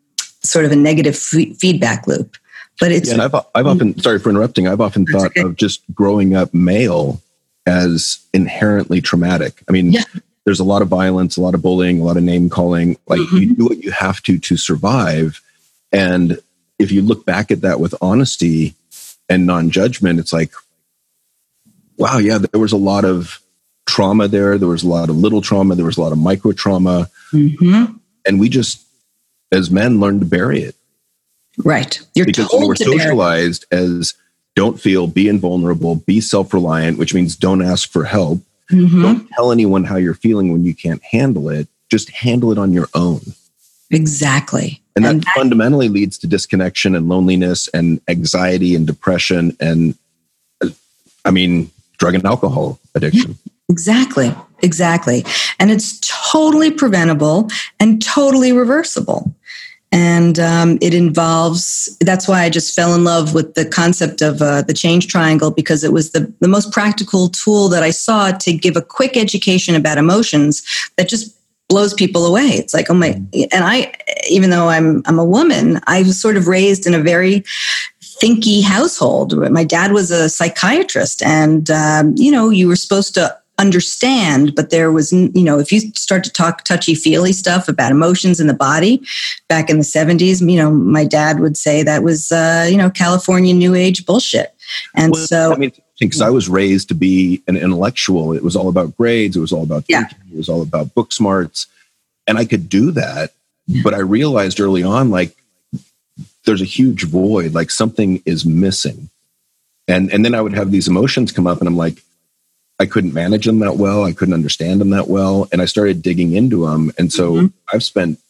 sort 0.43 0.65
of 0.65 0.73
a 0.73 0.77
negative 0.77 1.15
f- 1.15 1.57
feedback 1.57 2.07
loop 2.07 2.37
but 2.79 2.93
it's 2.93 3.09
yeah, 3.09 3.15
and 3.15 3.23
I've, 3.23 3.35
I've 3.55 3.67
often 3.67 3.99
sorry 4.01 4.19
for 4.19 4.29
interrupting 4.31 4.69
i've 4.69 4.81
often 4.81 5.07
thought 5.07 5.27
okay. 5.27 5.41
of 5.41 5.57
just 5.57 5.83
growing 5.95 6.35
up 6.37 6.53
male 6.53 7.23
as 7.67 8.19
inherently 8.35 9.01
traumatic 9.01 9.63
i 9.67 9.73
mean 9.73 9.93
yeah. 9.93 10.05
there's 10.45 10.61
a 10.61 10.65
lot 10.65 10.83
of 10.83 10.89
violence 10.89 11.39
a 11.39 11.41
lot 11.41 11.55
of 11.55 11.63
bullying 11.63 12.01
a 12.01 12.05
lot 12.05 12.19
of 12.19 12.23
name 12.23 12.51
calling 12.51 12.99
like 13.07 13.19
mm-hmm. 13.21 13.37
you 13.39 13.55
do 13.55 13.65
what 13.65 13.83
you 13.83 13.91
have 13.93 14.23
to 14.25 14.39
to 14.39 14.59
survive 14.59 15.41
and 15.91 16.39
if 16.79 16.93
you 16.93 17.03
look 17.03 17.25
back 17.25 17.51
at 17.51 17.63
that 17.63 17.81
with 17.81 17.95
honesty 18.01 18.75
and 19.29 19.47
non-judgment 19.47 20.19
it's 20.19 20.33
like 20.33 20.53
wow 21.97 22.19
yeah 22.19 22.39
there 22.39 22.61
was 22.61 22.73
a 22.73 22.77
lot 22.77 23.05
of 23.05 23.41
trauma 23.87 24.29
there. 24.29 24.59
There 24.59 24.69
was 24.69 24.83
a 24.83 24.89
lot 24.89 25.09
of 25.09 25.17
little 25.17 25.41
trauma. 25.41 25.75
There 25.75 25.87
was 25.87 25.97
a 25.97 26.03
lot 26.03 26.13
of 26.13 26.19
micro 26.19 26.53
trauma. 26.53 27.09
Mm-hmm. 27.33 27.97
and 28.25 28.41
we 28.41 28.49
just 28.49 28.85
as 29.51 29.71
men 29.71 30.01
learned 30.01 30.21
to 30.21 30.27
bury 30.27 30.61
it. 30.61 30.77
Right. 31.59 32.01
You're 32.15 32.27
because 32.27 32.49
we 32.53 32.67
were 32.67 32.77
socialized 32.77 33.65
as 33.71 34.15
don't 34.55 34.81
feel 34.81 35.07
be 35.07 35.29
invulnerable 35.29 35.97
be 35.97 36.21
self-reliant 36.21 36.99
which 36.99 37.15
means 37.15 37.37
don't 37.37 37.63
ask 37.63 37.91
for 37.91 38.05
help. 38.05 38.41
Mm-hmm. 38.71 39.03
don't 39.03 39.29
tell 39.31 39.53
anyone 39.53 39.85
how 39.85 39.97
you're 39.97 40.15
feeling 40.15 40.53
when 40.53 40.65
you 40.65 40.75
can't 40.75 41.03
handle 41.03 41.49
it. 41.49 41.69
Just 41.89 42.11
handle 42.11 42.53
it 42.53 42.59
on 42.59 42.73
your 42.73 42.89
own 42.95 43.21
exactly 43.91 44.83
and 44.97 45.05
that, 45.05 45.11
and 45.11 45.23
that 45.23 45.35
fundamentally 45.35 45.89
leads 45.91 46.17
to 46.19 46.27
disconnection 46.27 46.95
and 46.95 47.09
loneliness 47.09 47.69
and 47.69 48.01
anxiety 48.09 48.75
and 48.75 48.87
depression 48.87 49.55
and, 49.61 49.95
I 51.25 51.31
mean, 51.31 51.71
drug 51.99 52.15
and 52.15 52.25
alcohol 52.25 52.81
addiction. 52.95 53.37
Exactly. 53.69 54.35
Exactly. 54.63 55.25
And 55.59 55.71
it's 55.71 56.01
totally 56.33 56.71
preventable 56.71 57.51
and 57.79 58.03
totally 58.03 58.53
reversible. 58.53 59.35
And 59.93 60.39
um, 60.39 60.79
it 60.81 60.95
involves, 60.95 61.95
that's 62.01 62.27
why 62.27 62.43
I 62.43 62.51
just 62.51 62.75
fell 62.75 62.95
in 62.95 63.05
love 63.05 63.35
with 63.35 63.55
the 63.55 63.67
concept 63.67 64.23
of 64.23 64.41
uh, 64.41 64.63
the 64.63 64.75
change 64.75 65.09
triangle 65.09 65.51
because 65.51 65.85
it 65.85 65.93
was 65.93 66.13
the, 66.13 66.33
the 66.41 66.49
most 66.49 66.73
practical 66.73 67.29
tool 67.29 67.69
that 67.69 67.83
I 67.83 67.91
saw 67.91 68.33
to 68.33 68.53
give 68.53 68.77
a 68.77 68.83
quick 68.83 69.17
education 69.17 69.75
about 69.75 69.99
emotions 69.99 70.63
that 70.97 71.09
just 71.09 71.36
blows 71.69 71.95
people 71.95 72.27
away. 72.27 72.43
It's 72.43 72.75
like, 72.75 72.91
oh 72.91 72.95
my, 72.95 73.21
and 73.35 73.65
I, 73.65 73.93
even 74.31 74.51
though 74.51 74.69
I'm, 74.69 75.03
I'm 75.07 75.19
a 75.19 75.25
woman, 75.25 75.81
I 75.87 76.03
was 76.03 76.21
sort 76.21 76.37
of 76.37 76.47
raised 76.47 76.87
in 76.87 76.95
a 76.95 77.01
very 77.01 77.45
thinky 78.01 78.63
household. 78.63 79.37
My 79.51 79.65
dad 79.65 79.93
was 79.93 80.11
a 80.11 80.29
psychiatrist 80.29 81.23
and, 81.23 81.71
um, 81.71 82.15
you 82.17 82.31
know, 82.31 82.51
you 82.51 82.69
were 82.69 82.77
supposed 82.77 83.15
to 83.15 83.37
understand, 83.59 84.55
but 84.55 84.71
there 84.71 84.93
was, 84.93 85.13
you 85.13 85.43
know, 85.43 85.59
if 85.59 85.73
you 85.73 85.81
start 85.95 86.23
to 86.25 86.31
talk 86.31 86.63
touchy 86.65 86.95
feely 86.95 87.33
stuff 87.33 87.69
about 87.69 87.91
emotions 87.91 88.39
in 88.39 88.47
the 88.47 88.55
body 88.55 89.03
back 89.49 89.71
in 89.71 89.79
the 89.79 89.85
70s, 89.85 90.47
you 90.49 90.57
know, 90.57 90.71
my 90.71 91.05
dad 91.05 91.41
would 91.41 91.57
say 91.57 91.83
that 91.83 92.03
was, 92.03 92.31
uh, 92.33 92.67
you 92.71 92.77
know, 92.77 92.91
California 92.91 93.55
new 93.55 93.75
age 93.75 94.05
bullshit. 94.05 94.55
And 94.95 95.13
well, 95.13 95.27
so, 95.27 95.53
I 95.53 95.57
mean, 95.57 95.73
because 95.99 96.21
I 96.21 96.31
was 96.31 96.49
raised 96.49 96.89
to 96.89 96.95
be 96.95 97.43
an 97.47 97.57
intellectual. 97.57 98.33
It 98.33 98.43
was 98.43 98.57
all 98.57 98.69
about 98.69 98.97
grades. 98.97 99.37
It 99.37 99.41
was 99.41 99.53
all 99.53 99.63
about 99.63 99.85
thinking. 99.85 100.19
Yeah. 100.27 100.33
It 100.33 100.37
was 100.37 100.49
all 100.49 100.63
about 100.63 100.95
book 100.95 101.13
smarts. 101.13 101.67
And 102.27 102.39
I 102.39 102.45
could 102.45 102.69
do 102.69 102.91
that. 102.93 103.33
But 103.83 103.95
I 103.95 103.99
realized 103.99 104.61
early 104.61 104.85
on, 104.85 105.11
like, 105.11 105.35
there's 106.45 106.63
a 106.63 106.67
huge 106.67 107.05
void, 107.05 107.53
like 107.53 107.71
something 107.71 108.23
is 108.25 108.47
missing. 108.47 109.11
And, 109.89 110.13
and 110.13 110.25
then 110.25 110.35
I 110.35 110.41
would 110.41 110.55
have 110.55 110.71
these 110.71 110.89
emotions 110.89 111.33
come 111.33 111.47
up 111.47 111.59
and 111.59 111.69
I'm 111.69 111.77
like, 111.77 112.03
I 112.79 112.87
couldn't 112.87 113.15
manage 113.15 113.47
them 113.47 113.59
that 113.61 113.77
well. 113.77 114.05
I 114.05 114.13
couldn't 114.13 114.35
understand 114.35 114.81
them 114.81 114.91
that 114.91 115.09
well. 115.09 115.49
And 115.51 115.63
I 115.63 115.65
started 115.65 116.03
digging 116.03 116.35
into 116.35 116.67
them. 116.67 116.93
And 116.99 117.13
so 117.13 117.33
mm-hmm. 117.33 117.47
I've 117.73 117.83
spent 117.83 118.21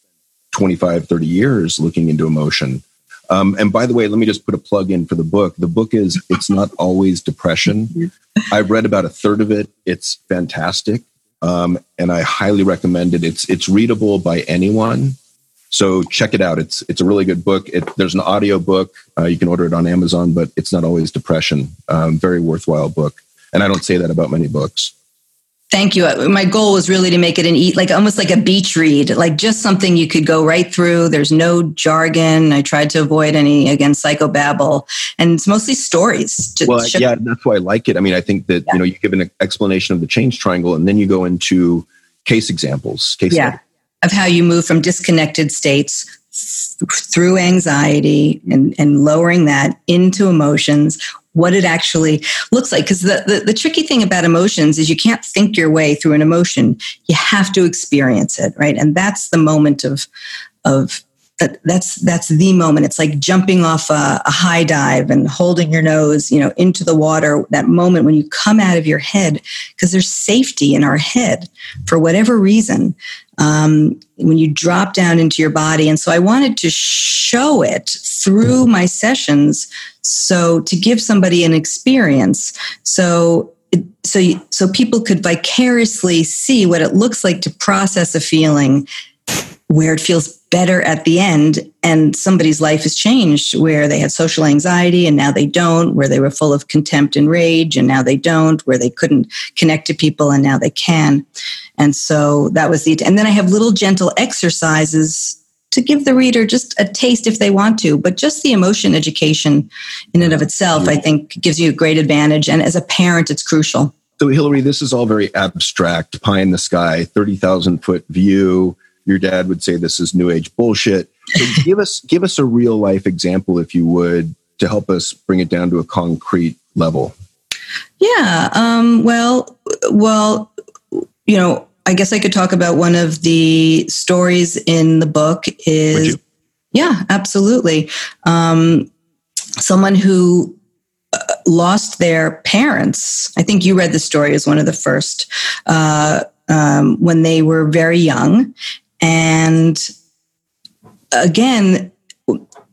25, 0.52 1.06
30 1.06 1.26
years 1.26 1.78
looking 1.78 2.08
into 2.08 2.26
emotion 2.26 2.82
um, 3.30 3.56
and 3.58 3.72
by 3.72 3.86
the 3.86 3.94
way, 3.94 4.08
let 4.08 4.18
me 4.18 4.26
just 4.26 4.44
put 4.44 4.54
a 4.54 4.58
plug 4.58 4.90
in 4.90 5.06
for 5.06 5.14
the 5.14 5.24
book. 5.24 5.56
The 5.56 5.66
book 5.66 5.94
is 5.94 6.22
It's 6.28 6.50
Not 6.50 6.70
Always 6.78 7.22
Depression. 7.22 8.10
I've 8.52 8.70
read 8.70 8.84
about 8.84 9.04
a 9.04 9.08
third 9.08 9.40
of 9.40 9.50
it. 9.50 9.68
It's 9.84 10.18
fantastic. 10.28 11.02
Um, 11.42 11.78
and 11.98 12.10
I 12.12 12.22
highly 12.22 12.62
recommend 12.62 13.14
it. 13.14 13.22
It's 13.22 13.48
it's 13.48 13.68
readable 13.68 14.18
by 14.18 14.40
anyone. 14.40 15.16
So 15.68 16.02
check 16.04 16.32
it 16.32 16.40
out. 16.40 16.58
It's 16.58 16.82
it's 16.88 17.00
a 17.00 17.04
really 17.04 17.24
good 17.24 17.44
book. 17.44 17.68
It, 17.68 17.84
there's 17.96 18.14
an 18.14 18.20
audio 18.20 18.58
book. 18.58 18.94
Uh, 19.18 19.24
you 19.24 19.38
can 19.38 19.48
order 19.48 19.66
it 19.66 19.72
on 19.72 19.86
Amazon, 19.86 20.32
but 20.32 20.50
it's 20.56 20.72
not 20.72 20.84
always 20.84 21.10
depression. 21.10 21.68
Um, 21.88 22.18
very 22.18 22.40
worthwhile 22.40 22.88
book. 22.88 23.22
And 23.52 23.62
I 23.62 23.68
don't 23.68 23.84
say 23.84 23.96
that 23.96 24.10
about 24.10 24.30
many 24.30 24.48
books. 24.48 24.92
Thank 25.72 25.96
you. 25.96 26.28
My 26.28 26.44
goal 26.44 26.74
was 26.74 26.88
really 26.88 27.10
to 27.10 27.18
make 27.18 27.40
it 27.40 27.46
an 27.46 27.56
eat 27.56 27.76
like 27.76 27.90
almost 27.90 28.18
like 28.18 28.30
a 28.30 28.36
beach 28.36 28.76
read, 28.76 29.10
like 29.16 29.36
just 29.36 29.62
something 29.62 29.96
you 29.96 30.06
could 30.06 30.24
go 30.24 30.44
right 30.44 30.72
through. 30.72 31.08
There's 31.08 31.32
no 31.32 31.64
jargon. 31.64 32.52
I 32.52 32.62
tried 32.62 32.88
to 32.90 33.00
avoid 33.00 33.34
any 33.34 33.68
again 33.68 33.92
psychobabble, 33.92 34.86
and 35.18 35.32
it's 35.32 35.48
mostly 35.48 35.74
stories. 35.74 36.54
well, 36.68 36.86
yeah, 36.88 37.16
that's 37.18 37.44
why 37.44 37.56
I 37.56 37.58
like 37.58 37.88
it. 37.88 37.96
I 37.96 38.00
mean, 38.00 38.14
I 38.14 38.20
think 38.20 38.46
that 38.46 38.64
yeah. 38.64 38.72
you 38.74 38.78
know 38.78 38.84
you 38.84 38.96
give 38.98 39.12
an 39.12 39.28
explanation 39.40 39.94
of 39.94 40.00
the 40.00 40.06
change 40.06 40.38
triangle, 40.38 40.76
and 40.76 40.86
then 40.86 40.98
you 40.98 41.06
go 41.06 41.24
into 41.24 41.84
case 42.26 42.48
examples. 42.48 43.16
Case 43.18 43.34
yeah, 43.34 43.58
of 44.04 44.12
how 44.12 44.24
you 44.24 44.44
move 44.44 44.64
from 44.64 44.80
disconnected 44.80 45.50
states 45.50 46.06
through 46.92 47.38
anxiety 47.38 48.40
and, 48.50 48.74
and 48.78 49.04
lowering 49.04 49.46
that 49.46 49.80
into 49.86 50.28
emotions 50.28 50.98
what 51.36 51.52
it 51.52 51.64
actually 51.64 52.24
looks 52.50 52.72
like. 52.72 52.84
Because 52.84 53.02
the, 53.02 53.22
the, 53.26 53.42
the, 53.44 53.54
tricky 53.54 53.82
thing 53.82 54.02
about 54.02 54.24
emotions 54.24 54.78
is 54.78 54.88
you 54.88 54.96
can't 54.96 55.24
think 55.24 55.56
your 55.56 55.70
way 55.70 55.94
through 55.94 56.14
an 56.14 56.22
emotion. 56.22 56.78
You 57.04 57.14
have 57.14 57.52
to 57.52 57.64
experience 57.64 58.38
it, 58.38 58.54
right? 58.56 58.76
And 58.76 58.94
that's 58.94 59.28
the 59.28 59.38
moment 59.38 59.84
of 59.84 60.06
of 60.64 61.04
that, 61.38 61.60
that's 61.64 61.96
that's 61.96 62.28
the 62.28 62.54
moment. 62.54 62.86
It's 62.86 62.98
like 62.98 63.18
jumping 63.18 63.62
off 63.62 63.90
a, 63.90 64.22
a 64.24 64.30
high 64.30 64.64
dive 64.64 65.10
and 65.10 65.28
holding 65.28 65.70
your 65.70 65.82
nose, 65.82 66.32
you 66.32 66.40
know, 66.40 66.52
into 66.56 66.82
the 66.82 66.96
water. 66.96 67.44
That 67.50 67.68
moment 67.68 68.06
when 68.06 68.14
you 68.14 68.26
come 68.30 68.58
out 68.58 68.78
of 68.78 68.86
your 68.86 68.98
head, 68.98 69.42
because 69.74 69.92
there's 69.92 70.08
safety 70.08 70.74
in 70.74 70.82
our 70.82 70.96
head 70.96 71.50
for 71.86 71.98
whatever 71.98 72.38
reason. 72.38 72.94
Um, 73.38 74.00
when 74.16 74.38
you 74.38 74.50
drop 74.50 74.94
down 74.94 75.18
into 75.18 75.42
your 75.42 75.50
body, 75.50 75.90
and 75.90 76.00
so 76.00 76.10
I 76.10 76.18
wanted 76.18 76.56
to 76.56 76.70
show 77.36 77.62
it 77.62 77.90
through 78.22 78.66
my 78.66 78.86
sessions. 78.86 79.68
So 80.02 80.60
to 80.62 80.76
give 80.76 81.00
somebody 81.00 81.44
an 81.44 81.52
experience, 81.52 82.58
so 82.82 83.52
so 84.04 84.20
so 84.50 84.68
people 84.72 85.02
could 85.02 85.22
vicariously 85.22 86.24
see 86.24 86.64
what 86.64 86.80
it 86.80 86.94
looks 86.94 87.24
like 87.24 87.42
to 87.42 87.50
process 87.50 88.14
a 88.14 88.20
feeling 88.20 88.88
where 89.68 89.92
it 89.92 90.00
feels 90.00 90.38
better 90.50 90.80
at 90.82 91.04
the 91.04 91.18
end 91.18 91.58
and 91.82 92.14
somebody's 92.14 92.60
life 92.60 92.84
has 92.84 92.94
changed 92.94 93.58
where 93.58 93.88
they 93.88 93.98
had 93.98 94.12
social 94.12 94.44
anxiety 94.44 95.06
and 95.06 95.16
now 95.16 95.32
they 95.32 95.44
don't 95.44 95.96
where 95.96 96.08
they 96.08 96.20
were 96.20 96.30
full 96.30 96.52
of 96.52 96.68
contempt 96.68 97.16
and 97.16 97.28
rage 97.28 97.76
and 97.76 97.88
now 97.88 98.00
they 98.00 98.16
don't 98.16 98.64
where 98.64 98.78
they 98.78 98.88
couldn't 98.88 99.26
connect 99.56 99.86
to 99.88 99.92
people 99.92 100.30
and 100.30 100.42
now 100.42 100.56
they 100.56 100.70
can. 100.70 101.26
And 101.76 101.96
so 101.96 102.48
that 102.50 102.70
was 102.70 102.84
the 102.84 102.96
and 103.04 103.18
then 103.18 103.26
i 103.26 103.30
have 103.30 103.50
little 103.50 103.72
gentle 103.72 104.12
exercises 104.16 105.42
to 105.70 105.82
give 105.82 106.04
the 106.04 106.14
reader 106.14 106.46
just 106.46 106.78
a 106.80 106.84
taste 106.84 107.26
if 107.26 107.38
they 107.38 107.50
want 107.50 107.78
to 107.78 107.98
but 107.98 108.16
just 108.16 108.42
the 108.42 108.52
emotion 108.52 108.94
education 108.94 109.68
in 110.14 110.22
and 110.22 110.32
of 110.32 110.42
itself 110.42 110.88
i 110.88 110.96
think 110.96 111.40
gives 111.40 111.60
you 111.60 111.70
a 111.70 111.72
great 111.72 111.98
advantage 111.98 112.48
and 112.48 112.62
as 112.62 112.76
a 112.76 112.82
parent 112.82 113.30
it's 113.30 113.42
crucial 113.42 113.94
so 114.18 114.28
hilary 114.28 114.60
this 114.60 114.80
is 114.80 114.92
all 114.92 115.06
very 115.06 115.34
abstract 115.34 116.20
pie 116.22 116.40
in 116.40 116.50
the 116.50 116.58
sky 116.58 117.04
30000 117.04 117.84
foot 117.84 118.04
view 118.08 118.76
your 119.06 119.18
dad 119.18 119.48
would 119.48 119.62
say 119.62 119.76
this 119.76 119.98
is 119.98 120.14
new 120.14 120.30
age 120.30 120.54
bullshit. 120.56 121.08
So 121.28 121.44
give 121.64 121.78
us 121.78 122.00
give 122.00 122.22
us 122.22 122.38
a 122.38 122.44
real 122.44 122.76
life 122.76 123.06
example, 123.06 123.58
if 123.58 123.74
you 123.74 123.86
would, 123.86 124.34
to 124.58 124.68
help 124.68 124.90
us 124.90 125.12
bring 125.12 125.40
it 125.40 125.48
down 125.48 125.70
to 125.70 125.78
a 125.78 125.84
concrete 125.84 126.58
level. 126.74 127.14
Yeah. 127.98 128.50
Um, 128.52 129.04
well, 129.04 129.56
well, 129.90 130.52
you 131.24 131.38
know, 131.38 131.66
I 131.86 131.94
guess 131.94 132.12
I 132.12 132.18
could 132.18 132.32
talk 132.32 132.52
about 132.52 132.76
one 132.76 132.94
of 132.94 133.22
the 133.22 133.86
stories 133.88 134.56
in 134.56 134.98
the 134.98 135.06
book. 135.06 135.44
Is 135.66 136.18
yeah, 136.72 137.04
absolutely. 137.08 137.88
Um, 138.24 138.90
someone 139.40 139.94
who 139.94 140.56
uh, 141.12 141.18
lost 141.46 141.98
their 141.98 142.42
parents. 142.42 143.32
I 143.38 143.42
think 143.42 143.64
you 143.64 143.78
read 143.78 143.92
the 143.92 143.98
story 143.98 144.34
as 144.34 144.46
one 144.46 144.58
of 144.58 144.66
the 144.66 144.72
first 144.72 145.32
uh, 145.66 146.24
um, 146.48 146.96
when 147.00 147.22
they 147.22 147.42
were 147.42 147.66
very 147.66 147.98
young, 147.98 148.54
and 149.00 149.78
again, 151.12 151.92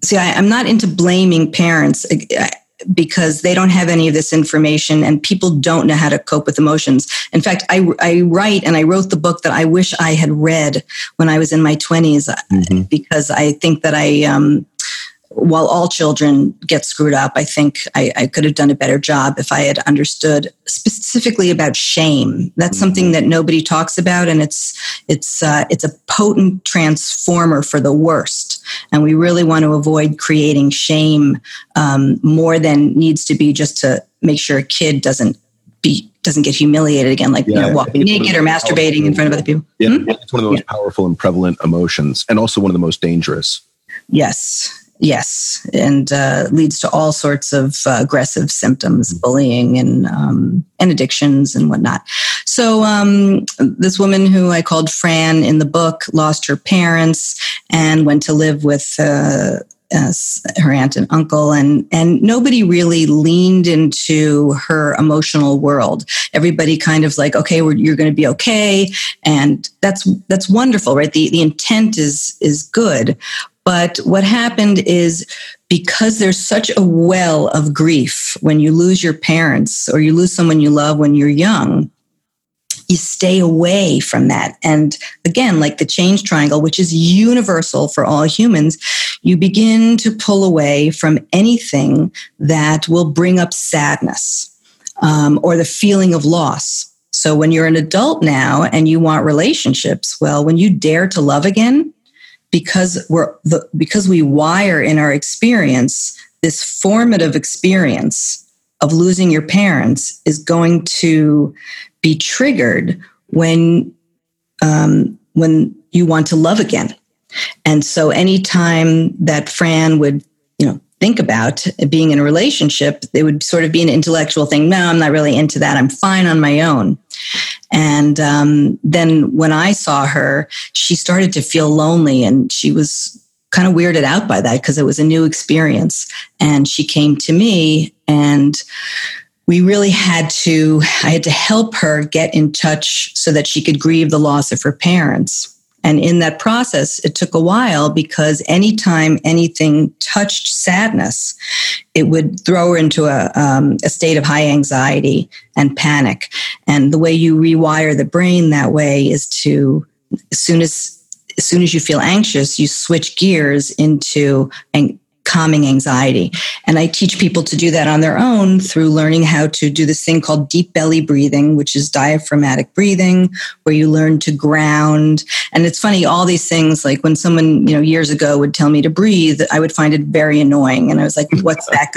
see, 0.03 0.17
I, 0.17 0.25
am 0.25 0.49
not 0.49 0.65
into 0.65 0.87
blaming 0.87 1.51
parents 1.51 2.05
because 2.93 3.41
they 3.41 3.53
don't 3.53 3.69
have 3.69 3.89
any 3.89 4.07
of 4.07 4.13
this 4.13 4.33
information 4.33 5.03
and 5.03 5.21
people 5.21 5.49
don't 5.49 5.87
know 5.87 5.95
how 5.95 6.09
to 6.09 6.19
cope 6.19 6.45
with 6.45 6.57
emotions. 6.57 7.07
In 7.31 7.41
fact, 7.41 7.63
I, 7.69 7.87
I 7.99 8.21
write 8.21 8.63
and 8.63 8.75
I 8.75 8.83
wrote 8.83 9.09
the 9.09 9.17
book 9.17 9.41
that 9.41 9.53
I 9.53 9.65
wish 9.65 9.93
I 9.99 10.13
had 10.13 10.31
read 10.31 10.83
when 11.17 11.29
I 11.29 11.37
was 11.37 11.51
in 11.51 11.61
my 11.61 11.75
20s 11.75 12.29
uh, 12.29 12.35
mm-hmm. 12.51 12.81
because 12.83 13.29
I 13.31 13.53
think 13.53 13.83
that 13.83 13.93
I, 13.93 14.23
um, 14.23 14.65
while 15.35 15.65
all 15.65 15.87
children 15.87 16.51
get 16.65 16.85
screwed 16.85 17.13
up, 17.13 17.33
I 17.35 17.43
think 17.43 17.79
I, 17.95 18.11
I, 18.15 18.27
could 18.27 18.43
have 18.43 18.53
done 18.53 18.69
a 18.69 18.75
better 18.75 18.99
job 18.99 19.39
if 19.39 19.51
I 19.51 19.61
had 19.61 19.79
understood 19.79 20.53
specifically 20.65 21.49
about 21.49 21.75
shame. 21.75 22.51
That's 22.55 22.77
mm-hmm. 22.77 22.83
something 22.83 23.11
that 23.13 23.23
nobody 23.23 23.61
talks 23.61 23.97
about, 23.97 24.27
and 24.27 24.41
it's 24.41 24.73
it's 25.07 25.41
uh, 25.41 25.65
it's 25.69 25.83
a 25.83 25.89
potent 26.07 26.65
transformer 26.65 27.63
for 27.63 27.79
the 27.79 27.93
worst. 27.93 28.63
And 28.91 29.01
we 29.01 29.15
really 29.15 29.43
want 29.43 29.63
to 29.63 29.73
avoid 29.73 30.19
creating 30.19 30.69
shame 30.69 31.39
um, 31.75 32.19
more 32.21 32.59
than 32.59 32.93
needs 32.93 33.25
to 33.25 33.35
be 33.35 33.53
just 33.53 33.77
to 33.79 34.03
make 34.21 34.39
sure 34.39 34.59
a 34.59 34.63
kid 34.63 35.01
doesn't 35.01 35.37
be 35.81 36.09
doesn't 36.21 36.43
get 36.43 36.55
humiliated 36.55 37.11
again, 37.11 37.31
like 37.31 37.47
yeah, 37.47 37.55
you 37.55 37.61
know, 37.61 37.73
walking 37.73 38.03
naked 38.03 38.35
or 38.35 38.41
masturbating 38.41 39.05
in 39.05 39.13
front 39.13 39.27
of 39.27 39.33
other 39.33 39.43
people. 39.43 39.65
Yeah, 39.79 39.89
hmm? 39.97 40.09
it's 40.09 40.31
one 40.31 40.43
of 40.43 40.45
the 40.45 40.51
most 40.51 40.59
yeah. 40.59 40.71
powerful 40.71 41.05
and 41.05 41.17
prevalent 41.17 41.57
emotions, 41.63 42.23
and 42.29 42.39
also 42.39 42.61
one 42.61 42.69
of 42.69 42.73
the 42.73 42.79
most 42.79 43.01
dangerous. 43.01 43.61
Yes, 44.09 44.82
Yes, 44.99 45.67
and 45.73 46.11
uh, 46.13 46.47
leads 46.51 46.79
to 46.79 46.89
all 46.91 47.11
sorts 47.11 47.51
of 47.51 47.81
uh, 47.85 47.97
aggressive 48.01 48.51
symptoms, 48.51 49.09
mm-hmm. 49.09 49.19
bullying 49.21 49.77
and 49.77 50.05
um, 50.05 50.65
and 50.79 50.91
addictions 50.91 51.55
and 51.55 51.69
whatnot. 51.69 52.07
So 52.45 52.83
um, 52.83 53.45
this 53.57 53.99
woman 53.99 54.27
who 54.27 54.51
I 54.51 54.61
called 54.61 54.91
Fran 54.91 55.43
in 55.43 55.59
the 55.59 55.65
book 55.65 56.05
lost 56.13 56.45
her 56.47 56.55
parents 56.55 57.59
and 57.69 58.05
went 58.05 58.23
to 58.23 58.33
live 58.33 58.63
with. 58.63 58.95
Uh, 58.99 59.59
her 60.57 60.71
aunt 60.71 60.95
and 60.95 61.05
uncle 61.11 61.51
and 61.51 61.87
and 61.91 62.19
nobody 62.19 62.63
really 62.63 63.05
leaned 63.05 63.67
into 63.67 64.53
her 64.53 64.95
emotional 64.95 65.59
world 65.59 66.03
everybody 66.33 66.77
kind 66.77 67.05
of 67.05 67.15
like 67.19 67.35
okay 67.35 67.57
you're 67.57 67.95
going 67.95 68.09
to 68.09 68.15
be 68.15 68.25
okay 68.25 68.87
and 69.21 69.69
that's 69.81 70.05
that's 70.29 70.49
wonderful 70.49 70.95
right 70.95 71.13
the 71.13 71.29
the 71.29 71.43
intent 71.43 71.95
is 71.95 72.35
is 72.41 72.63
good 72.63 73.15
but 73.65 73.97
what 73.99 74.23
happened 74.23 74.79
is 74.79 75.25
because 75.69 76.19
there's 76.19 76.39
such 76.39 76.69
a 76.75 76.81
well 76.81 77.47
of 77.49 77.73
grief 77.73 78.37
when 78.41 78.59
you 78.59 78.71
lose 78.71 79.03
your 79.03 79.13
parents 79.13 79.87
or 79.89 79.99
you 79.99 80.13
lose 80.13 80.33
someone 80.33 80.59
you 80.59 80.69
love 80.69 80.97
when 80.97 81.15
you're 81.15 81.29
young, 81.29 81.89
you 82.89 82.97
stay 82.97 83.39
away 83.39 83.99
from 83.99 84.27
that. 84.27 84.57
And 84.63 84.97
again, 85.25 85.59
like 85.59 85.77
the 85.77 85.85
change 85.85 86.23
triangle, 86.23 86.61
which 86.61 86.79
is 86.79 86.93
universal 86.93 87.87
for 87.87 88.03
all 88.03 88.23
humans, 88.23 88.77
you 89.21 89.37
begin 89.37 89.95
to 89.97 90.11
pull 90.11 90.43
away 90.43 90.91
from 90.91 91.19
anything 91.31 92.11
that 92.39 92.89
will 92.89 93.05
bring 93.05 93.39
up 93.39 93.53
sadness 93.53 94.49
um, 95.01 95.39
or 95.41 95.55
the 95.55 95.65
feeling 95.65 96.13
of 96.13 96.25
loss. 96.25 96.91
So 97.11 97.35
when 97.35 97.51
you're 97.51 97.67
an 97.67 97.77
adult 97.77 98.21
now 98.21 98.63
and 98.63 98.87
you 98.87 98.99
want 98.99 99.25
relationships, 99.25 100.19
well, 100.19 100.43
when 100.43 100.57
you 100.57 100.69
dare 100.69 101.07
to 101.07 101.21
love 101.21 101.45
again, 101.45 101.93
because 102.53 103.03
we're 103.09 103.33
the, 103.43 103.67
because 103.75 104.07
we 104.07 104.21
wire 104.21 104.79
in 104.79 104.99
our 104.99 105.11
experience 105.11 106.15
this 106.43 106.63
formative 106.63 107.35
experience 107.35 108.47
of 108.79 108.93
losing 108.93 109.31
your 109.31 109.41
parents 109.41 110.21
is 110.25 110.37
going 110.37 110.83
to 110.83 111.53
be 112.01 112.15
triggered 112.15 113.01
when 113.27 113.91
um, 114.61 115.17
when 115.33 115.75
you 115.91 116.05
want 116.05 116.27
to 116.27 116.35
love 116.35 116.59
again. 116.59 116.95
And 117.65 117.83
so 117.83 118.11
anytime 118.11 119.15
that 119.17 119.49
fran 119.49 119.97
would 119.97 120.23
you 120.59 120.67
know 120.67 120.79
think 120.99 121.19
about 121.19 121.65
being 121.89 122.11
in 122.11 122.19
a 122.19 122.23
relationship 122.23 123.03
it 123.13 123.23
would 123.23 123.41
sort 123.41 123.63
of 123.65 123.71
be 123.71 123.81
an 123.81 123.89
intellectual 123.89 124.45
thing. 124.45 124.69
No 124.69 124.77
i'm 124.77 124.99
not 124.99 125.11
really 125.11 125.35
into 125.35 125.57
that. 125.57 125.75
I'm 125.75 125.89
fine 125.89 126.27
on 126.27 126.39
my 126.39 126.61
own 126.61 126.99
and 127.73 128.19
um, 128.19 128.79
then 128.83 129.35
when 129.35 129.51
I 129.51 129.71
saw 129.71 130.05
her, 130.05 130.47
she 130.73 130.95
started 130.95 131.33
to 131.33 131.41
feel 131.41 131.69
lonely 131.69 132.23
and 132.23 132.51
she 132.51 132.71
was 132.71 133.19
kind 133.49 133.67
of 133.67 133.73
weirded 133.73 134.03
out 134.03 134.27
by 134.27 134.41
that 134.41 134.61
because 134.61 134.77
it 134.77 134.85
was 134.85 134.99
a 134.99 135.03
new 135.03 135.25
experience. 135.25 136.07
And 136.39 136.67
she 136.67 136.85
came 136.85 137.17
to 137.17 137.33
me 137.33 137.93
and 138.07 138.61
we 139.47 139.59
really 139.59 139.89
had 139.89 140.29
to, 140.29 140.81
I 141.03 141.09
had 141.09 141.23
to 141.23 141.31
help 141.31 141.75
her 141.75 142.03
get 142.03 142.33
in 142.33 142.51
touch 142.51 143.15
so 143.17 143.31
that 143.31 143.47
she 143.47 143.61
could 143.61 143.79
grieve 143.79 144.11
the 144.11 144.19
loss 144.19 144.51
of 144.51 144.61
her 144.61 144.71
parents. 144.71 145.52
And 145.83 145.99
in 145.99 146.19
that 146.19 146.39
process, 146.39 146.99
it 146.99 147.15
took 147.15 147.33
a 147.33 147.41
while 147.41 147.89
because 147.89 148.41
anytime 148.47 149.19
anything 149.23 149.93
touched 149.99 150.47
sadness, 150.47 151.35
it 151.93 152.03
would 152.03 152.39
throw 152.45 152.71
her 152.71 152.77
into 152.77 153.05
a, 153.05 153.31
um, 153.35 153.77
a 153.83 153.89
state 153.89 154.17
of 154.17 154.23
high 154.23 154.47
anxiety 154.47 155.29
and 155.57 155.75
panic. 155.75 156.31
And 156.67 156.93
the 156.93 156.97
way 156.99 157.11
you 157.11 157.35
rewire 157.35 157.95
the 157.95 158.05
brain 158.05 158.49
that 158.51 158.71
way 158.71 159.09
is 159.09 159.27
to, 159.41 159.85
as 160.31 160.39
soon 160.39 160.61
as 160.61 160.99
as 161.37 161.45
soon 161.45 161.63
as 161.63 161.73
you 161.73 161.79
feel 161.79 161.99
anxious, 161.99 162.59
you 162.59 162.67
switch 162.67 163.17
gears 163.17 163.71
into 163.71 164.51
calming 165.33 165.65
anxiety. 165.65 166.31
And 166.67 166.77
I 166.77 166.85
teach 166.85 167.17
people 167.17 167.41
to 167.41 167.57
do 167.57 167.71
that 167.71 167.87
on 167.87 168.01
their 168.01 168.19
own 168.19 168.59
through 168.59 168.89
learning 168.89 169.23
how 169.23 169.47
to 169.47 169.69
do 169.71 169.83
this 169.83 170.05
thing 170.05 170.21
called 170.21 170.47
deep 170.47 170.71
belly 170.73 171.01
breathing, 171.01 171.55
which 171.55 171.75
is 171.75 171.89
diaphragmatic 171.89 172.71
breathing, 172.75 173.33
where 173.63 173.73
you 173.73 173.89
learn 173.89 174.19
to 174.19 174.31
ground. 174.31 175.23
And 175.51 175.65
it's 175.65 175.79
funny, 175.79 176.05
all 176.05 176.25
these 176.25 176.47
things, 176.47 176.85
like 176.85 177.03
when 177.03 177.15
someone, 177.15 177.65
you 177.67 177.73
know, 177.73 177.81
years 177.81 178.11
ago 178.11 178.37
would 178.37 178.53
tell 178.53 178.69
me 178.69 178.83
to 178.83 178.91
breathe, 178.91 179.41
I 179.51 179.59
would 179.59 179.73
find 179.73 179.91
it 179.91 180.01
very 180.01 180.39
annoying. 180.39 180.91
And 180.91 181.01
I 181.01 181.03
was 181.03 181.17
like, 181.17 181.29
what's 181.41 181.65
that? 181.71 181.91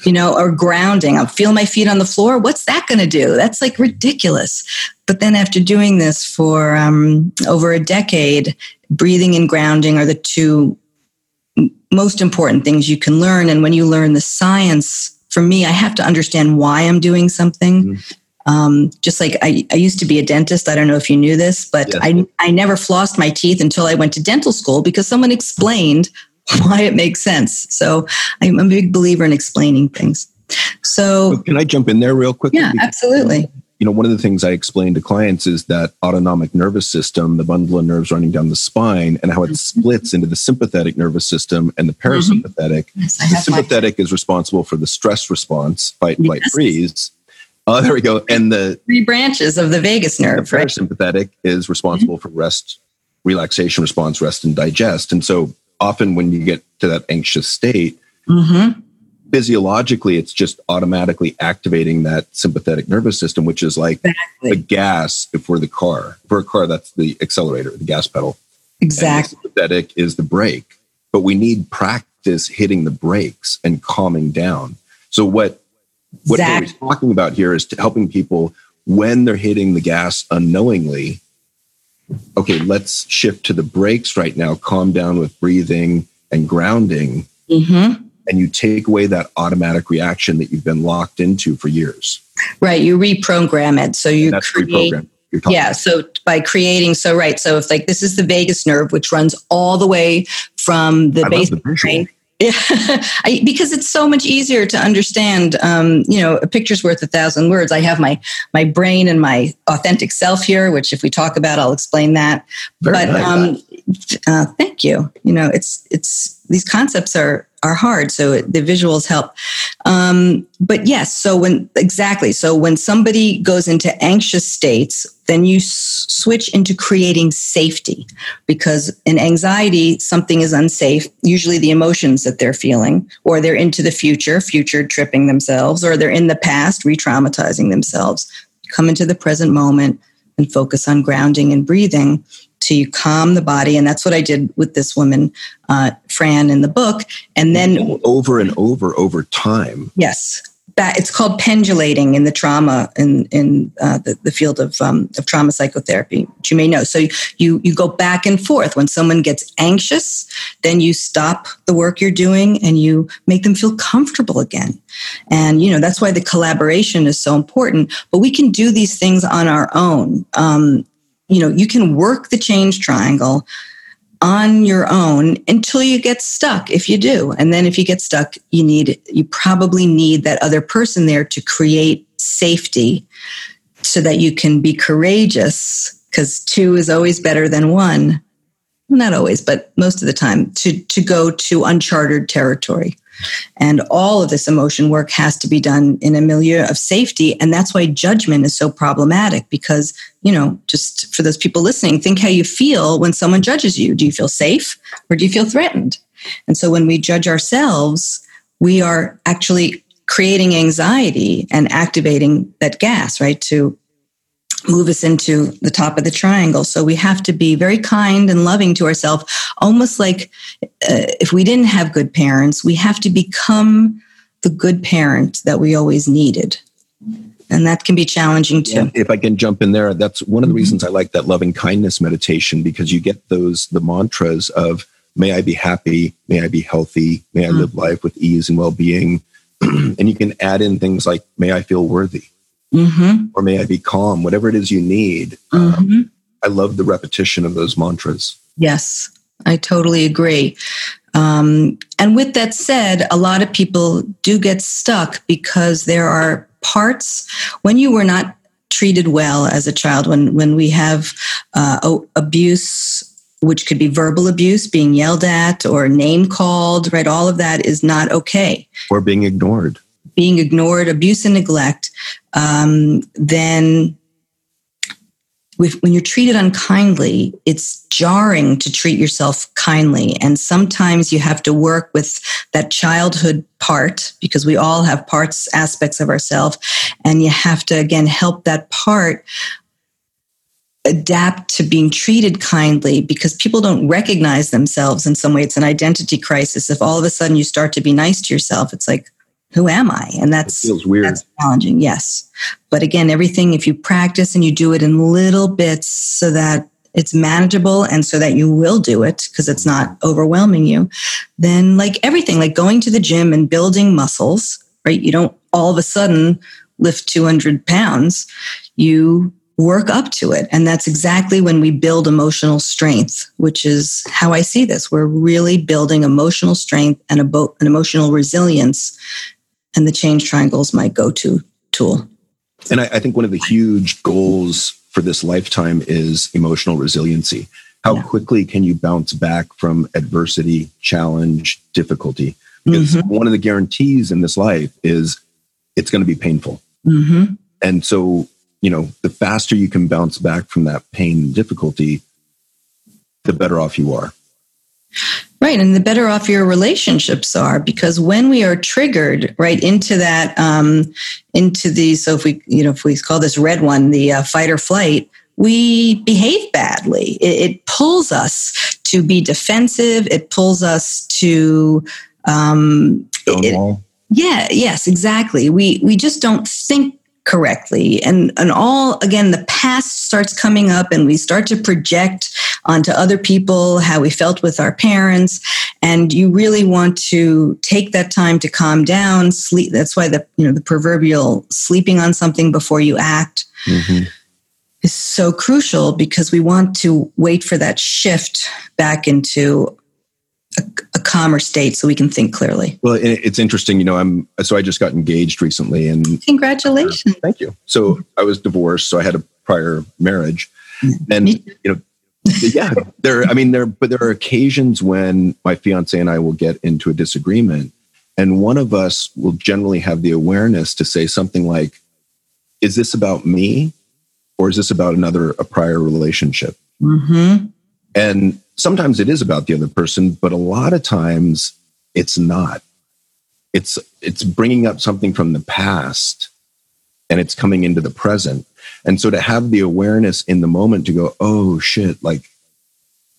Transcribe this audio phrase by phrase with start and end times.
[0.06, 1.18] you know, or grounding.
[1.18, 2.38] I'll feel my feet on the floor.
[2.38, 3.36] What's that going to do?
[3.36, 4.64] That's like ridiculous.
[5.04, 8.56] But then after doing this for um, over a decade,
[8.90, 10.78] breathing and grounding are the two
[11.90, 13.48] most important things you can learn.
[13.48, 17.28] And when you learn the science, for me, I have to understand why I'm doing
[17.28, 17.84] something.
[17.84, 18.50] Mm-hmm.
[18.50, 20.68] Um, just like I, I, used to be a dentist.
[20.68, 22.00] I don't know if you knew this, but yes.
[22.02, 26.08] I, I never flossed my teeth until I went to dental school because someone explained
[26.62, 27.66] why it makes sense.
[27.72, 28.06] So
[28.40, 30.26] I'm a big believer in explaining things.
[30.82, 32.54] So, can I jump in there real quick?
[32.54, 33.48] Yeah, absolutely
[33.80, 37.38] you know, one of the things I explain to clients is that autonomic nervous system,
[37.38, 39.80] the bundle of nerves running down the spine, and how it mm-hmm.
[39.80, 42.08] splits into the sympathetic nervous system and the mm-hmm.
[42.08, 42.84] parasympathetic.
[42.90, 43.00] Mm-hmm.
[43.00, 46.26] Yes, the sympathetic is responsible for the stress response, fight, yes.
[46.26, 47.10] flight, freeze.
[47.66, 48.22] Oh, there we go.
[48.28, 50.66] And the three branches of the vagus nerve, the right?
[50.66, 52.78] parasympathetic is responsible for rest,
[53.24, 55.10] relaxation response, rest, and digest.
[55.10, 57.98] And so often when you get to that anxious state,
[58.30, 58.80] Mm-hmm.
[59.30, 64.00] Physiologically, it's just automatically activating that sympathetic nervous system, which is like
[64.42, 66.18] the gas for the car.
[66.28, 68.36] For a car, that's the accelerator, the gas pedal.
[68.80, 69.36] And Exactly.
[69.36, 70.76] the sympathetic is the brake.
[71.12, 74.76] But we need practice hitting the brakes and calming down.
[75.10, 75.60] So what
[76.26, 76.74] what Exactly.
[76.80, 78.52] we're talking about here is to helping people
[78.86, 81.20] when they're hitting the gas unknowingly.
[82.36, 84.56] Okay, let's shift to the brakes right now.
[84.56, 88.06] Calm down with breathing and grounding, Mm-hmm.
[88.28, 92.20] And you take away that automatic reaction that you've been locked into for years.
[92.60, 92.80] Right.
[92.80, 93.96] You reprogram it.
[93.96, 94.94] So you create.
[95.46, 95.72] Yeah.
[95.72, 97.38] So by creating, so right.
[97.38, 101.24] So if like this is the vagus nerve, which runs all the way from the
[101.24, 102.08] I base the brain.
[102.40, 102.52] Yeah,
[103.24, 105.56] I, because it's so much easier to understand.
[105.62, 107.70] Um, you know, a picture's worth a thousand words.
[107.70, 108.18] I have my
[108.54, 112.46] my brain and my authentic self here, which if we talk about, I'll explain that.
[112.80, 113.26] Very but nice.
[113.26, 113.62] um,
[114.26, 115.12] uh, thank you.
[115.22, 119.32] You know, it's it's these concepts are are hard, so the visuals help.
[119.84, 125.58] Um, but yes, so when exactly, so when somebody goes into anxious states, then you
[125.58, 128.06] s- switch into creating safety
[128.46, 131.06] because in anxiety, something is unsafe.
[131.22, 135.96] Usually, the emotions that they're feeling, or they're into the future, future tripping themselves, or
[135.96, 138.30] they're in the past, re-traumatizing themselves.
[138.72, 140.00] Come into the present moment
[140.38, 142.24] and focus on grounding and breathing
[142.60, 143.76] to calm the body.
[143.76, 145.32] And that's what I did with this woman,
[145.68, 147.02] uh, Fran, in the book.
[147.36, 149.90] And then over and over over time.
[149.96, 150.42] Yes,
[150.76, 155.10] that it's called pendulating in the trauma in in uh, the, the field of um,
[155.18, 156.84] of trauma psychotherapy, which you may know.
[156.84, 158.76] So you you go back and forth.
[158.76, 160.26] When someone gets anxious,
[160.62, 164.80] then you stop the work you're doing and you make them feel comfortable again.
[165.30, 167.92] And you know that's why the collaboration is so important.
[168.10, 170.24] But we can do these things on our own.
[170.34, 170.86] Um,
[171.30, 173.46] you know, you can work the change triangle
[174.20, 177.32] on your own until you get stuck if you do.
[177.32, 181.24] And then if you get stuck you need you probably need that other person there
[181.24, 183.06] to create safety
[183.82, 188.20] so that you can be courageous because two is always better than one.
[188.90, 192.96] Not always but most of the time to to go to uncharted territory
[193.56, 197.40] and all of this emotion work has to be done in a milieu of safety.
[197.40, 202.00] And that's why judgment is so problematic because you know just for those people listening
[202.00, 203.94] think how you feel when someone judges you.
[203.94, 204.78] Do you feel safe
[205.08, 205.98] or do you feel threatened?
[206.46, 208.26] And so when we judge ourselves
[208.60, 213.76] we are actually creating anxiety and activating that gas right to
[214.68, 216.64] move us into the top of the triangle.
[216.64, 219.24] So we have to be very kind and loving to ourselves
[219.58, 220.30] almost like
[220.62, 224.02] uh, if we didn't have good parents we have to become
[224.42, 226.58] the good parent that we always needed.
[227.50, 228.90] And that can be challenging too.
[228.94, 230.58] If I can jump in there, that's one of the Mhm.
[230.58, 235.32] reasons I like that loving kindness meditation because you get those the mantras of may
[235.32, 239.22] I be happy, may I be healthy, may I live life with ease and well-being.
[239.60, 242.24] and you can add in things like may I feel worthy
[242.72, 245.38] hmm or may I be calm, whatever it is you need.
[245.52, 246.10] hmm Um,
[246.42, 248.36] I love the repetition of those mantras.
[248.56, 249.10] Yes,
[249.46, 250.56] I totally agree.
[251.14, 256.48] Um, and with that said, a lot of people do get stuck because there are
[256.62, 257.26] parts
[257.62, 258.36] when you were not
[258.70, 261.12] treated well as a child, when when we have
[261.54, 263.02] uh, o- abuse,
[263.42, 267.06] which could be verbal abuse, being yelled at or name called, right?
[267.06, 269.78] All of that is not okay Or being ignored.
[270.14, 271.90] Being ignored, abuse and neglect,
[272.34, 273.96] um, then
[275.82, 280.16] when you're treated unkindly, it's jarring to treat yourself kindly.
[280.22, 282.18] And sometimes you have to work with
[282.54, 286.56] that childhood part because we all have parts, aspects of ourselves.
[287.04, 289.22] And you have to, again, help that part
[290.86, 295.42] adapt to being treated kindly because people don't recognize themselves in some way.
[295.42, 296.70] It's an identity crisis.
[296.70, 299.10] If all of a sudden you start to be nice to yourself, it's like,
[299.52, 300.10] who am I?
[300.20, 301.06] And It that's feels weird.
[301.06, 302.30] that's challenging, yes.
[302.70, 306.68] But again, everything, if you practice and you do it in little bits so that
[306.94, 310.88] it's manageable and so that you will do it because it's not overwhelming you,
[311.38, 315.00] then like everything, like going to the gym and building muscles, right?
[315.00, 316.38] You don't all of a sudden
[316.78, 318.26] lift 200 pounds.
[318.76, 320.48] You work up to it.
[320.50, 324.90] And that's exactly when we build emotional strength, which is how I see this.
[324.90, 328.98] We're really building emotional strength and an emotional resilience.
[329.76, 331.42] And the change triangle is my go to
[331.72, 332.08] tool.
[332.70, 337.48] And I, I think one of the huge goals for this lifetime is emotional resiliency.
[337.84, 338.02] How Yeah.
[338.02, 342.34] quickly can you bounce back from adversity, challenge, difficulty?
[342.64, 343.06] Because Mhm.
[343.06, 345.18] one of the guarantees in this life is
[345.76, 346.60] it's going to be painful.
[346.84, 347.24] hmm
[347.62, 348.28] And so,
[348.62, 352.02] you know, the faster you can bounce back from that pain and difficulty,
[353.24, 354.12] the better off you are.
[355.40, 355.58] Right.
[355.58, 360.38] And the better off your relationships are because when we are triggered right into that,
[360.38, 360.92] um,
[361.32, 364.22] into the, so if we, you know, if we call this red one, the uh,
[364.22, 367.12] fight or flight, we behave badly.
[367.22, 370.06] It, it, pulls us to be defensive.
[370.08, 371.82] It pulls us to,
[372.26, 373.78] um, it,
[374.10, 375.48] yeah, yes, exactly.
[375.48, 380.90] We, we just don't think correctly and and all again the past starts coming up
[380.90, 382.30] and we start to project
[382.64, 385.40] onto other people how we felt with our parents
[385.82, 390.26] and you really want to take that time to calm down sleep that's why the
[390.36, 394.04] you know the proverbial sleeping on something before you act mm-hmm.
[394.82, 399.76] is so crucial because we want to wait for that shift back into
[400.58, 400.62] a,
[400.96, 402.78] a, calmer state so we can think clearly.
[402.82, 403.78] Well, it's interesting.
[403.78, 407.16] You know, I'm so I just got engaged recently, and congratulations.
[407.16, 407.56] Uh, thank you.
[407.66, 410.50] So I was divorced, so I had a prior marriage,
[411.10, 411.80] and you know,
[412.40, 413.24] yeah, there.
[413.24, 416.90] I mean, there, but there are occasions when my fiance and I will get into
[416.90, 417.72] a disagreement,
[418.16, 421.80] and one of us will generally have the awareness to say something like,
[422.60, 423.72] "Is this about me,
[424.36, 427.46] or is this about another a prior relationship?" Mm-hmm.
[427.94, 431.52] And sometimes it is about the other person, but a lot of times
[431.94, 432.62] it's not.
[433.52, 436.28] It's it's bringing up something from the past
[437.08, 438.46] and it's coming into the present.
[438.84, 442.22] And so to have the awareness in the moment to go, "Oh shit, like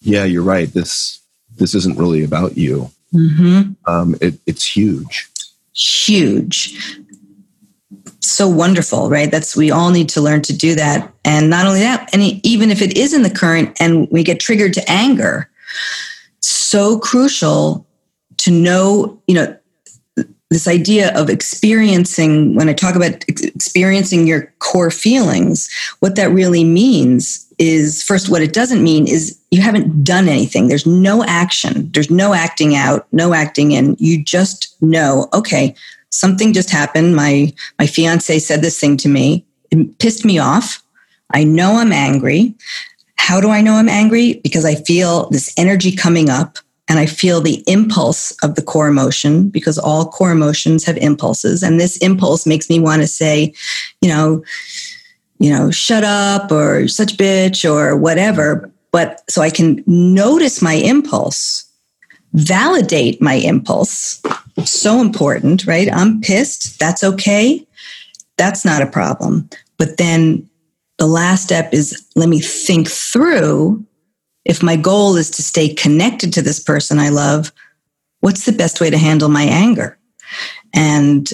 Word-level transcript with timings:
yeah, 0.02 0.24
you're 0.24 0.44
right. 0.44 0.72
This 0.72 1.20
this 1.58 1.76
isn't 1.76 1.98
really 1.98 2.24
about 2.24 2.58
you." 2.58 2.92
Mm-hmm. 3.14 3.74
Um, 3.86 4.16
it, 4.22 4.36
it's 4.46 4.64
huge. 4.64 5.30
Huge 5.74 7.00
so 8.22 8.48
wonderful, 8.48 9.10
right? 9.10 9.30
That's 9.32 9.56
we 9.56 9.72
all 9.72 9.90
need 9.90 10.10
to 10.10 10.22
learn 10.22 10.42
to 10.44 10.56
do 10.56 10.76
that. 10.76 11.12
And 11.26 11.50
not 11.50 11.66
only 11.66 11.80
that, 11.80 12.10
and 12.14 12.22
even 12.46 12.70
if 12.70 12.82
it 12.82 12.98
is 12.98 13.14
in 13.14 13.24
the 13.24 13.30
current 13.30 13.76
and 13.80 14.08
we 14.12 14.24
get 14.24 14.40
triggered 14.40 14.74
to 14.74 14.92
anger, 14.92 15.50
so 16.40 17.00
crucial 17.00 17.86
to 18.38 18.52
know, 18.52 19.22
you 19.28 19.36
know, 19.36 19.58
this 20.50 20.68
idea 20.68 21.18
of 21.18 21.30
experiencing 21.30 22.56
when 22.56 22.68
I 22.68 22.74
talk 22.74 22.96
about 22.96 23.24
experiencing 23.30 24.28
your 24.28 24.54
core 24.60 24.92
feelings, 24.92 25.70
what 26.00 26.18
that 26.18 26.30
really 26.30 26.66
means 26.66 27.48
is 27.58 28.04
first 28.04 28.30
what 28.30 28.42
it 28.42 28.54
doesn't 28.54 28.84
mean 28.84 29.08
is 29.08 29.40
you 29.52 29.62
haven't 29.62 30.04
done 30.04 30.28
anything. 30.28 30.68
There's 30.68 30.86
no 30.86 31.24
action. 31.24 31.90
There's 31.94 32.12
no 32.12 32.34
acting 32.34 32.76
out, 32.76 33.08
no 33.14 33.34
acting 33.34 33.72
in. 33.72 33.96
You 33.98 34.22
just 34.22 34.76
know, 34.82 35.30
okay, 35.34 35.74
something 36.12 36.54
just 36.54 36.70
happened. 36.70 37.16
My 37.16 37.54
my 37.80 37.88
fiance 37.88 38.40
said 38.40 38.62
this 38.62 38.80
thing 38.80 38.98
to 38.98 39.10
me. 39.10 39.46
It 39.72 39.98
pissed 40.00 40.26
me 40.26 40.38
off. 40.38 40.84
I 41.34 41.44
know 41.44 41.78
I'm 41.78 41.92
angry. 41.92 42.54
How 43.16 43.40
do 43.40 43.50
I 43.50 43.62
know 43.62 43.74
I'm 43.74 43.90
angry? 43.90 44.42
Because 44.44 44.66
I 44.66 44.76
feel 44.76 45.30
this 45.30 45.54
energy 45.58 45.96
coming 45.96 46.30
up 46.30 46.58
and 46.90 47.00
I 47.00 47.06
feel 47.06 47.40
the 47.40 47.64
impulse 47.68 48.32
of 48.44 48.56
the 48.56 48.62
core 48.62 48.90
emotion 48.90 49.50
because 49.50 49.78
all 49.78 50.12
core 50.12 50.32
emotions 50.32 50.84
have 50.84 50.98
impulses 50.98 51.64
and 51.64 51.80
this 51.80 51.98
impulse 51.98 52.46
makes 52.46 52.70
me 52.70 52.80
want 52.80 53.02
to 53.02 53.08
say, 53.08 53.54
you 54.02 54.10
know, 54.10 54.44
you 55.40 55.50
know, 55.50 55.72
shut 55.72 56.04
up 56.04 56.52
or 56.52 56.88
such 56.88 57.16
bitch 57.16 57.70
or 57.70 57.96
whatever, 57.96 58.70
but 58.92 59.24
so 59.30 59.42
I 59.42 59.50
can 59.50 59.84
notice 59.88 60.62
my 60.62 60.74
impulse 60.74 61.72
validate 62.34 63.22
my 63.22 63.34
impulse. 63.34 64.22
So 64.66 65.02
important, 65.02 65.66
right? 65.66 65.92
I'm 65.92 66.22
pissed. 66.22 66.80
That's 66.80 67.04
okay. 67.04 67.66
That's 68.38 68.66
not 68.66 68.82
a 68.82 68.88
problem. 68.88 69.50
But 69.78 69.98
then 69.98 70.50
the 70.98 71.08
last 71.08 71.44
step 71.44 71.74
is 71.74 72.06
let 72.16 72.30
me 72.30 72.40
think 72.40 72.90
through 72.90 73.86
if 74.46 74.64
my 74.64 74.76
goal 74.76 75.16
is 75.16 75.30
to 75.32 75.44
stay 75.44 75.74
connected 75.74 76.34
to 76.34 76.42
this 76.42 76.60
person 76.60 77.00
I 77.00 77.10
love, 77.10 77.52
what's 78.22 78.46
the 78.46 78.52
best 78.52 78.82
way 78.82 78.90
to 78.90 78.98
handle 78.98 79.30
my 79.30 79.44
anger? 79.44 79.98
And 80.74 81.32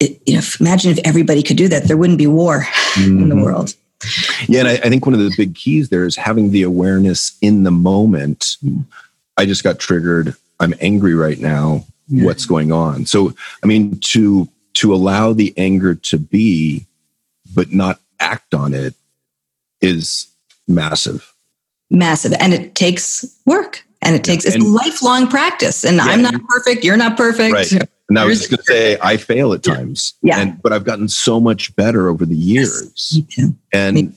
it, 0.00 0.20
you 0.26 0.34
know, 0.34 0.42
imagine 0.60 0.92
if 0.92 0.98
everybody 1.04 1.42
could 1.42 1.56
do 1.56 1.68
that, 1.68 1.84
there 1.84 1.96
wouldn't 1.96 2.18
be 2.18 2.26
war 2.26 2.60
mm-hmm. 2.62 3.18
in 3.22 3.28
the 3.28 3.34
mm-hmm. 3.34 3.44
world. 3.44 3.74
Yeah, 4.48 4.60
and 4.60 4.68
I, 4.68 4.72
I, 4.72 4.88
think 4.90 5.06
one 5.06 5.14
of 5.14 5.20
the 5.20 5.32
big 5.36 5.54
keys 5.54 5.88
there 5.88 6.04
is 6.04 6.16
having 6.16 6.50
the 6.50 6.62
awareness 6.62 7.38
in 7.40 7.62
the 7.62 7.70
moment. 7.70 8.56
I 9.38 9.46
just 9.46 9.64
got 9.64 9.78
triggered. 9.78 10.36
I'm 10.60 10.74
angry 10.80 11.14
right 11.14 11.38
now. 11.38 11.84
Yeah. 12.08 12.26
What's 12.26 12.46
going 12.46 12.70
on? 12.70 13.06
So, 13.06 13.32
I 13.62 13.66
mean, 13.66 13.98
to 14.00 14.48
to 14.74 14.94
allow 14.94 15.32
the 15.32 15.54
anger 15.56 15.94
to 15.94 16.18
be, 16.18 16.86
but 17.54 17.72
not 17.72 18.00
act 18.20 18.54
on 18.54 18.74
it, 18.74 18.94
is 19.80 20.26
massive. 20.68 21.32
Massive, 21.90 22.34
and 22.40 22.52
it 22.52 22.74
takes 22.74 23.24
work, 23.46 23.84
and 24.02 24.14
it 24.14 24.24
takes 24.24 24.44
it's 24.44 24.56
and, 24.56 24.72
lifelong 24.74 25.28
practice. 25.28 25.84
And 25.84 25.96
yeah, 25.96 26.04
I'm 26.04 26.22
not 26.22 26.34
perfect. 26.48 26.84
You're 26.84 26.96
not 26.96 27.16
perfect. 27.16 27.52
Right. 27.52 27.72
And 28.10 28.18
I 28.18 28.26
was 28.26 28.40
just 28.40 28.50
going 28.50 28.58
to 28.58 28.64
say, 28.64 28.98
I 29.00 29.16
fail 29.16 29.54
at 29.54 29.62
times. 29.62 30.12
Yeah. 30.20 30.38
And, 30.38 30.60
but 30.60 30.74
I've 30.74 30.84
gotten 30.84 31.08
so 31.08 31.40
much 31.40 31.74
better 31.74 32.10
over 32.10 32.26
the 32.26 32.36
years. 32.36 32.82
Yes, 32.82 33.14
me 33.14 33.22
too. 33.30 33.56
And 33.72 33.94
me 33.94 34.12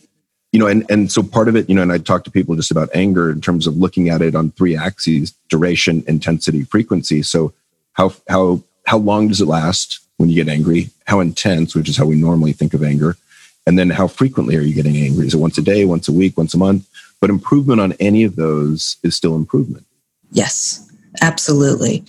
you 0.51 0.59
know, 0.59 0.67
and, 0.67 0.89
and 0.89 1.11
so 1.11 1.21
part 1.21 1.47
of 1.47 1.55
it, 1.55 1.69
you 1.69 1.75
know, 1.75 1.81
and 1.81 1.91
I 1.91 1.97
talk 1.97 2.23
to 2.23 2.31
people 2.31 2.55
just 2.55 2.71
about 2.71 2.89
anger 2.93 3.29
in 3.29 3.41
terms 3.41 3.67
of 3.67 3.77
looking 3.77 4.09
at 4.09 4.21
it 4.21 4.35
on 4.35 4.51
three 4.51 4.75
axes, 4.75 5.31
duration, 5.49 6.03
intensity, 6.07 6.63
frequency. 6.63 7.21
So 7.21 7.53
how, 7.93 8.13
how, 8.29 8.63
how 8.85 8.97
long 8.97 9.27
does 9.27 9.41
it 9.41 9.47
last 9.47 9.99
when 10.17 10.29
you 10.29 10.35
get 10.35 10.51
angry? 10.51 10.89
How 11.05 11.19
intense, 11.19 11.75
which 11.75 11.89
is 11.89 11.97
how 11.97 12.05
we 12.05 12.15
normally 12.15 12.53
think 12.53 12.73
of 12.73 12.83
anger. 12.83 13.17
And 13.65 13.77
then 13.77 13.89
how 13.89 14.07
frequently 14.07 14.55
are 14.55 14.61
you 14.61 14.73
getting 14.73 14.95
angry? 14.95 15.27
Is 15.27 15.33
it 15.33 15.39
once 15.39 15.57
a 15.57 15.61
day, 15.61 15.83
once 15.83 16.07
a 16.07 16.13
week, 16.13 16.37
once 16.37 16.53
a 16.53 16.57
month? 16.57 16.87
But 17.19 17.29
improvement 17.29 17.81
on 17.81 17.93
any 17.93 18.23
of 18.23 18.37
those 18.37 18.97
is 19.03 19.15
still 19.15 19.35
improvement. 19.35 19.85
Yes 20.31 20.86
absolutely. 21.21 22.03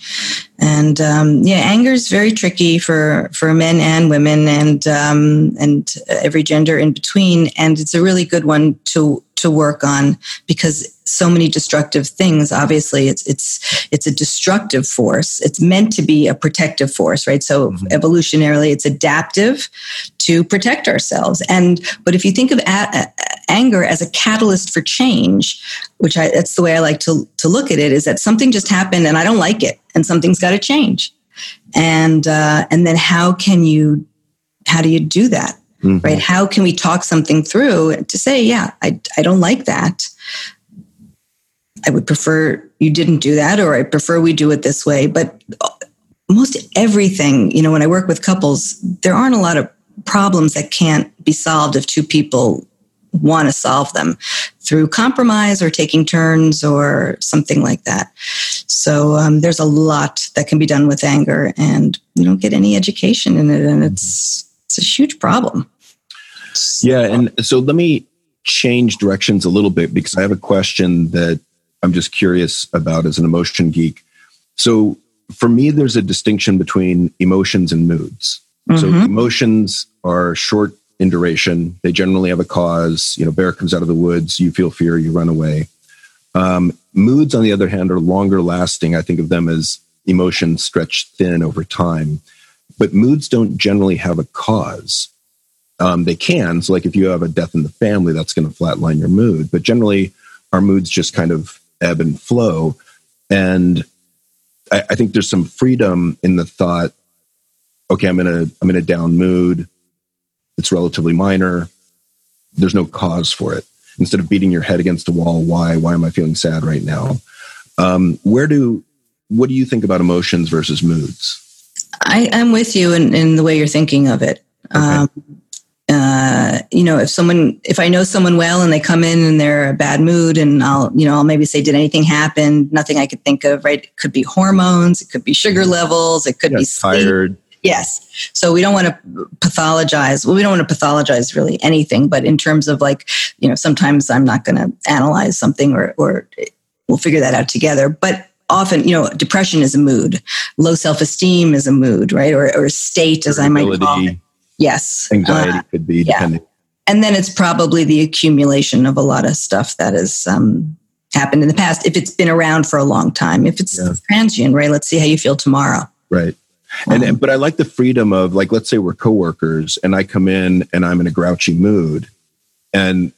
And 0.59 0.99
um, 0.99 1.41
yeah 1.43 1.57
anger 1.57 1.91
is 1.91 2.09
very 2.09 2.31
tricky 2.31 2.79
for 2.79 3.29
for 3.33 3.53
men 3.53 3.79
and 3.79 4.09
women 4.09 4.47
and 4.47 4.87
um, 4.87 5.55
and 5.59 5.93
every 6.07 6.43
gender 6.43 6.77
in 6.77 6.91
between. 6.91 7.49
And 7.57 7.79
it's 7.79 7.93
a 7.93 8.01
really 8.01 8.25
good 8.25 8.45
one 8.45 8.79
to 8.85 9.23
to 9.35 9.49
work 9.49 9.83
on 9.83 10.17
because 10.47 10.98
so 11.09 11.29
many 11.29 11.47
destructive 11.47 12.07
things 12.07 12.51
obviously 12.51 13.07
it's 13.07 13.25
it's 13.27 13.87
it's 13.91 14.07
a 14.07 14.13
destructive 14.13 14.87
force. 14.87 15.39
It's 15.41 15.59
meant 15.59 15.91
to 15.93 16.01
be 16.01 16.27
a 16.27 16.35
protective 16.35 16.93
force 16.93 17.27
right? 17.27 17.43
So 17.43 17.71
mm-hmm. 17.71 17.87
evolutionarily 17.87 18.71
it's 18.71 18.85
adaptive 18.85 19.69
to 20.19 20.43
protect 20.43 20.87
ourselves. 20.87 21.41
And 21.49 21.81
but 22.03 22.15
if 22.15 22.23
you 22.23 22.31
think 22.31 22.51
of 22.51 22.59
a- 22.59 23.13
anger 23.49 23.83
as 23.83 24.01
a 24.01 24.09
catalyst 24.11 24.71
for 24.71 24.81
change 24.81 25.59
which 25.97 26.15
I, 26.15 26.29
that's 26.29 26.55
the 26.55 26.61
way 26.61 26.75
i 26.75 26.79
like 26.79 26.99
to 26.99 27.27
to 27.37 27.47
look 27.47 27.71
at 27.71 27.79
it 27.79 27.91
is 27.91 28.05
that 28.05 28.19
something 28.19 28.51
just 28.51 28.67
happened 28.67 29.07
and 29.07 29.17
i 29.17 29.23
don't 29.23 29.39
like 29.39 29.63
it 29.63 29.79
and 29.95 30.05
something's 30.05 30.39
got 30.39 30.51
to 30.51 30.59
change. 30.59 31.13
And 31.75 32.27
uh, 32.27 32.65
and 32.71 32.85
then 32.85 32.95
how 32.95 33.33
can 33.33 33.63
you 33.63 34.05
how 34.67 34.81
do 34.81 34.89
you 34.89 34.99
do 34.99 35.27
that? 35.29 35.55
Mm-hmm. 35.83 35.99
right? 35.99 36.19
How 36.19 36.45
can 36.45 36.63
we 36.63 36.73
talk 36.73 37.03
something 37.03 37.41
through 37.41 38.03
to 38.03 38.17
say 38.17 38.43
yeah 38.43 38.71
I, 38.81 38.99
I 39.15 39.21
don't 39.21 39.39
like 39.39 39.63
that 39.65 40.09
I 41.85 41.89
would 41.91 42.07
prefer 42.07 42.63
you 42.79 42.91
didn't 42.91 43.19
do 43.19 43.35
that, 43.35 43.59
or 43.59 43.75
I 43.75 43.83
prefer 43.83 44.19
we 44.19 44.33
do 44.33 44.51
it 44.51 44.63
this 44.63 44.85
way. 44.85 45.07
But 45.07 45.43
most 46.29 46.57
everything, 46.75 47.51
you 47.51 47.61
know, 47.61 47.71
when 47.71 47.81
I 47.81 47.87
work 47.87 48.07
with 48.07 48.21
couples, 48.21 48.79
there 49.01 49.13
aren't 49.13 49.35
a 49.35 49.39
lot 49.39 49.57
of 49.57 49.69
problems 50.05 50.53
that 50.53 50.71
can't 50.71 51.11
be 51.23 51.31
solved 51.31 51.75
if 51.75 51.85
two 51.85 52.03
people 52.03 52.65
want 53.11 53.47
to 53.47 53.51
solve 53.51 53.91
them 53.93 54.17
through 54.59 54.87
compromise 54.87 55.61
or 55.61 55.69
taking 55.69 56.05
turns 56.05 56.63
or 56.63 57.17
something 57.19 57.63
like 57.63 57.83
that. 57.83 58.11
So 58.67 59.15
um, 59.15 59.41
there's 59.41 59.59
a 59.59 59.65
lot 59.65 60.29
that 60.35 60.47
can 60.47 60.59
be 60.59 60.67
done 60.67 60.87
with 60.87 61.03
anger, 61.03 61.51
and 61.57 61.99
you 62.15 62.23
don't 62.23 62.41
get 62.41 62.53
any 62.53 62.75
education 62.75 63.37
in 63.37 63.49
it, 63.49 63.61
and 63.61 63.83
it's 63.83 64.45
it's 64.65 64.77
a 64.77 64.81
huge 64.81 65.19
problem. 65.19 65.69
Yeah. 66.81 67.01
And 67.01 67.45
so 67.45 67.59
let 67.59 67.75
me 67.75 68.05
change 68.43 68.97
directions 68.97 69.45
a 69.45 69.49
little 69.49 69.69
bit 69.69 69.93
because 69.93 70.15
I 70.15 70.21
have 70.21 70.31
a 70.31 70.37
question 70.37 71.11
that 71.11 71.39
I'm 71.81 71.93
just 71.93 72.11
curious 72.11 72.67
about 72.73 73.05
as 73.05 73.17
an 73.17 73.25
emotion 73.25 73.71
geek. 73.71 74.03
So 74.55 74.97
for 75.33 75.47
me, 75.47 75.69
there's 75.69 75.95
a 75.95 76.01
distinction 76.01 76.57
between 76.57 77.13
emotions 77.19 77.71
and 77.71 77.87
moods. 77.87 78.41
Mm-hmm. 78.69 78.79
So 78.79 78.87
emotions 78.87 79.85
are 80.03 80.35
short 80.35 80.73
in 80.99 81.09
duration. 81.09 81.79
They 81.81 81.91
generally 81.91 82.29
have 82.29 82.39
a 82.39 82.45
cause. 82.45 83.15
You 83.17 83.25
know, 83.25 83.31
bear 83.31 83.53
comes 83.53 83.73
out 83.73 83.81
of 83.81 83.87
the 83.87 83.95
woods, 83.95 84.39
you 84.39 84.51
feel 84.51 84.69
fear, 84.69 84.97
you 84.97 85.11
run 85.11 85.29
away. 85.29 85.67
Um, 86.35 86.77
moods, 86.93 87.33
on 87.33 87.43
the 87.43 87.53
other 87.53 87.69
hand, 87.69 87.91
are 87.91 87.99
longer 87.99 88.41
lasting. 88.41 88.95
I 88.95 89.01
think 89.01 89.19
of 89.19 89.29
them 89.29 89.47
as 89.47 89.79
emotions 90.05 90.63
stretched 90.63 91.15
thin 91.15 91.41
over 91.41 91.63
time. 91.63 92.21
But 92.77 92.93
moods 92.93 93.27
don't 93.27 93.57
generally 93.57 93.97
have 93.97 94.19
a 94.19 94.23
cause. 94.25 95.09
Um, 95.79 96.03
they 96.03 96.15
can. 96.15 96.61
So, 96.61 96.73
like 96.73 96.85
if 96.85 96.95
you 96.95 97.07
have 97.07 97.23
a 97.23 97.27
death 97.27 97.55
in 97.55 97.63
the 97.63 97.69
family, 97.69 98.13
that's 98.13 98.33
going 98.33 98.49
to 98.49 98.55
flatline 98.55 98.99
your 98.99 99.07
mood. 99.07 99.49
But 99.51 99.63
generally, 99.63 100.13
our 100.51 100.61
moods 100.61 100.89
just 100.89 101.13
kind 101.13 101.31
of 101.31 101.58
ebb 101.81 102.01
and 102.01 102.19
flow. 102.19 102.75
And 103.29 103.83
I, 104.71 104.83
I 104.89 104.95
think 104.95 105.13
there's 105.13 105.29
some 105.29 105.45
freedom 105.45 106.17
in 106.23 106.35
the 106.35 106.45
thought. 106.45 106.91
Okay, 107.91 108.07
I'm 108.07 108.19
in 108.19 108.27
a 108.27 108.45
I'm 108.61 108.69
in 108.69 108.75
a 108.75 108.81
down 108.81 109.17
mood. 109.17 109.67
It's 110.57 110.71
relatively 110.71 111.13
minor. 111.13 111.69
There's 112.53 112.75
no 112.75 112.85
cause 112.85 113.31
for 113.31 113.53
it. 113.53 113.65
Instead 113.97 114.19
of 114.19 114.29
beating 114.29 114.51
your 114.51 114.61
head 114.61 114.79
against 114.79 115.05
the 115.05 115.11
wall, 115.11 115.43
why 115.43 115.77
why 115.77 115.93
am 115.93 116.03
I 116.03 116.09
feeling 116.09 116.35
sad 116.35 116.63
right 116.63 116.83
now? 116.83 117.17
Um, 117.77 118.19
where 118.23 118.47
do 118.47 118.83
what 119.29 119.49
do 119.49 119.55
you 119.55 119.65
think 119.65 119.83
about 119.83 120.01
emotions 120.01 120.49
versus 120.49 120.83
moods? 120.83 121.45
I, 122.05 122.29
am 122.31 122.51
with 122.51 122.75
you 122.75 122.93
in, 122.93 123.13
in 123.13 123.35
the 123.35 123.43
way 123.43 123.57
you're 123.57 123.67
thinking 123.67 124.07
of 124.07 124.21
it. 124.21 124.43
Okay. 124.73 124.83
Um, 124.85 125.09
uh, 125.89 126.59
you 126.71 126.83
know, 126.83 126.99
if 126.99 127.09
someone, 127.09 127.59
if 127.63 127.79
I 127.79 127.89
know 127.89 128.03
someone 128.03 128.37
well 128.37 128.61
and 128.61 128.71
they 128.71 128.79
come 128.79 129.03
in 129.03 129.19
and 129.19 129.41
they're 129.41 129.69
a 129.69 129.73
bad 129.73 130.01
mood 130.01 130.37
and 130.37 130.63
I'll, 130.63 130.91
you 130.95 131.05
know, 131.05 131.15
I'll 131.15 131.23
maybe 131.23 131.45
say, 131.45 131.63
did 131.63 131.73
anything 131.73 132.03
happen? 132.03 132.69
Nothing 132.71 132.97
I 132.97 133.07
could 133.07 133.23
think 133.25 133.43
of, 133.43 133.65
right? 133.65 133.83
It 133.83 133.95
could 133.95 134.13
be 134.13 134.21
hormones. 134.21 135.01
It 135.01 135.09
could 135.09 135.23
be 135.23 135.33
sugar 135.33 135.61
mm-hmm. 135.61 135.71
levels. 135.71 136.27
It 136.27 136.39
could 136.39 136.51
yeah, 136.51 136.59
be 136.59 136.65
sleep. 136.65 137.03
tired. 137.03 137.37
Yes. 137.63 138.07
So 138.33 138.53
we 138.53 138.61
don't 138.61 138.73
want 138.73 138.87
to 138.87 138.99
pathologize. 139.39 140.25
Well, 140.25 140.35
we 140.35 140.43
don't 140.43 140.57
want 140.57 140.69
to 140.69 140.75
pathologize 140.75 141.35
really 141.35 141.61
anything, 141.63 142.07
but 142.07 142.23
in 142.23 142.37
terms 142.37 142.67
of 142.67 142.81
like, 142.81 143.09
you 143.39 143.49
know, 143.49 143.55
sometimes 143.55 144.09
I'm 144.09 144.23
not 144.23 144.45
going 144.45 144.55
to 144.55 144.71
analyze 144.89 145.37
something 145.37 145.73
or, 145.73 145.95
or 145.97 146.29
we'll 146.87 146.99
figure 146.99 147.19
that 147.19 147.33
out 147.33 147.49
together. 147.49 147.89
But 147.89 148.29
often, 148.47 148.87
you 148.87 148.91
know, 148.91 149.09
depression 149.09 149.61
is 149.61 149.73
a 149.73 149.79
mood, 149.79 150.21
low 150.57 150.75
self 150.75 151.01
esteem 151.01 151.53
is 151.53 151.65
a 151.67 151.71
mood, 151.71 152.13
right? 152.13 152.33
Or, 152.33 152.55
or 152.55 152.69
state, 152.69 153.25
as 153.25 153.39
I 153.39 153.49
might 153.49 153.79
call 153.79 154.07
it. 154.07 154.17
Yes. 154.59 155.09
Anxiety 155.11 155.57
uh, 155.57 155.61
could 155.63 155.87
be 155.87 156.03
depending. 156.03 156.41
Yeah. 156.41 156.45
And 156.87 157.03
then 157.03 157.15
it's 157.15 157.29
probably 157.29 157.83
the 157.83 158.01
accumulation 158.01 158.85
of 158.85 158.97
a 158.97 159.01
lot 159.01 159.25
of 159.25 159.35
stuff 159.35 159.77
that 159.77 159.93
has 159.93 160.27
um, 160.27 160.77
happened 161.13 161.41
in 161.41 161.47
the 161.47 161.55
past. 161.55 161.85
If 161.85 161.95
it's 161.95 162.11
been 162.11 162.29
around 162.29 162.67
for 162.67 162.77
a 162.77 162.83
long 162.83 163.11
time, 163.11 163.45
if 163.45 163.59
it's 163.59 163.79
yeah. 163.79 163.93
transient, 164.07 164.53
right? 164.53 164.69
Let's 164.69 164.87
see 164.87 164.99
how 164.99 165.05
you 165.05 165.17
feel 165.17 165.35
tomorrow. 165.35 165.83
Right. 166.09 166.35
And, 166.89 167.03
um, 167.03 167.15
but 167.15 167.29
I 167.29 167.35
like 167.35 167.57
the 167.57 167.65
freedom 167.65 168.13
of 168.13 168.35
like, 168.35 168.51
let's 168.51 168.69
say 168.69 168.77
we're 168.77 168.93
coworkers 168.93 169.77
and 169.77 169.95
I 169.95 170.03
come 170.03 170.27
in 170.27 170.67
and 170.73 170.85
I'm 170.85 170.99
in 170.99 171.07
a 171.07 171.11
grouchy 171.11 171.53
mood. 171.53 172.07
And 172.73 173.11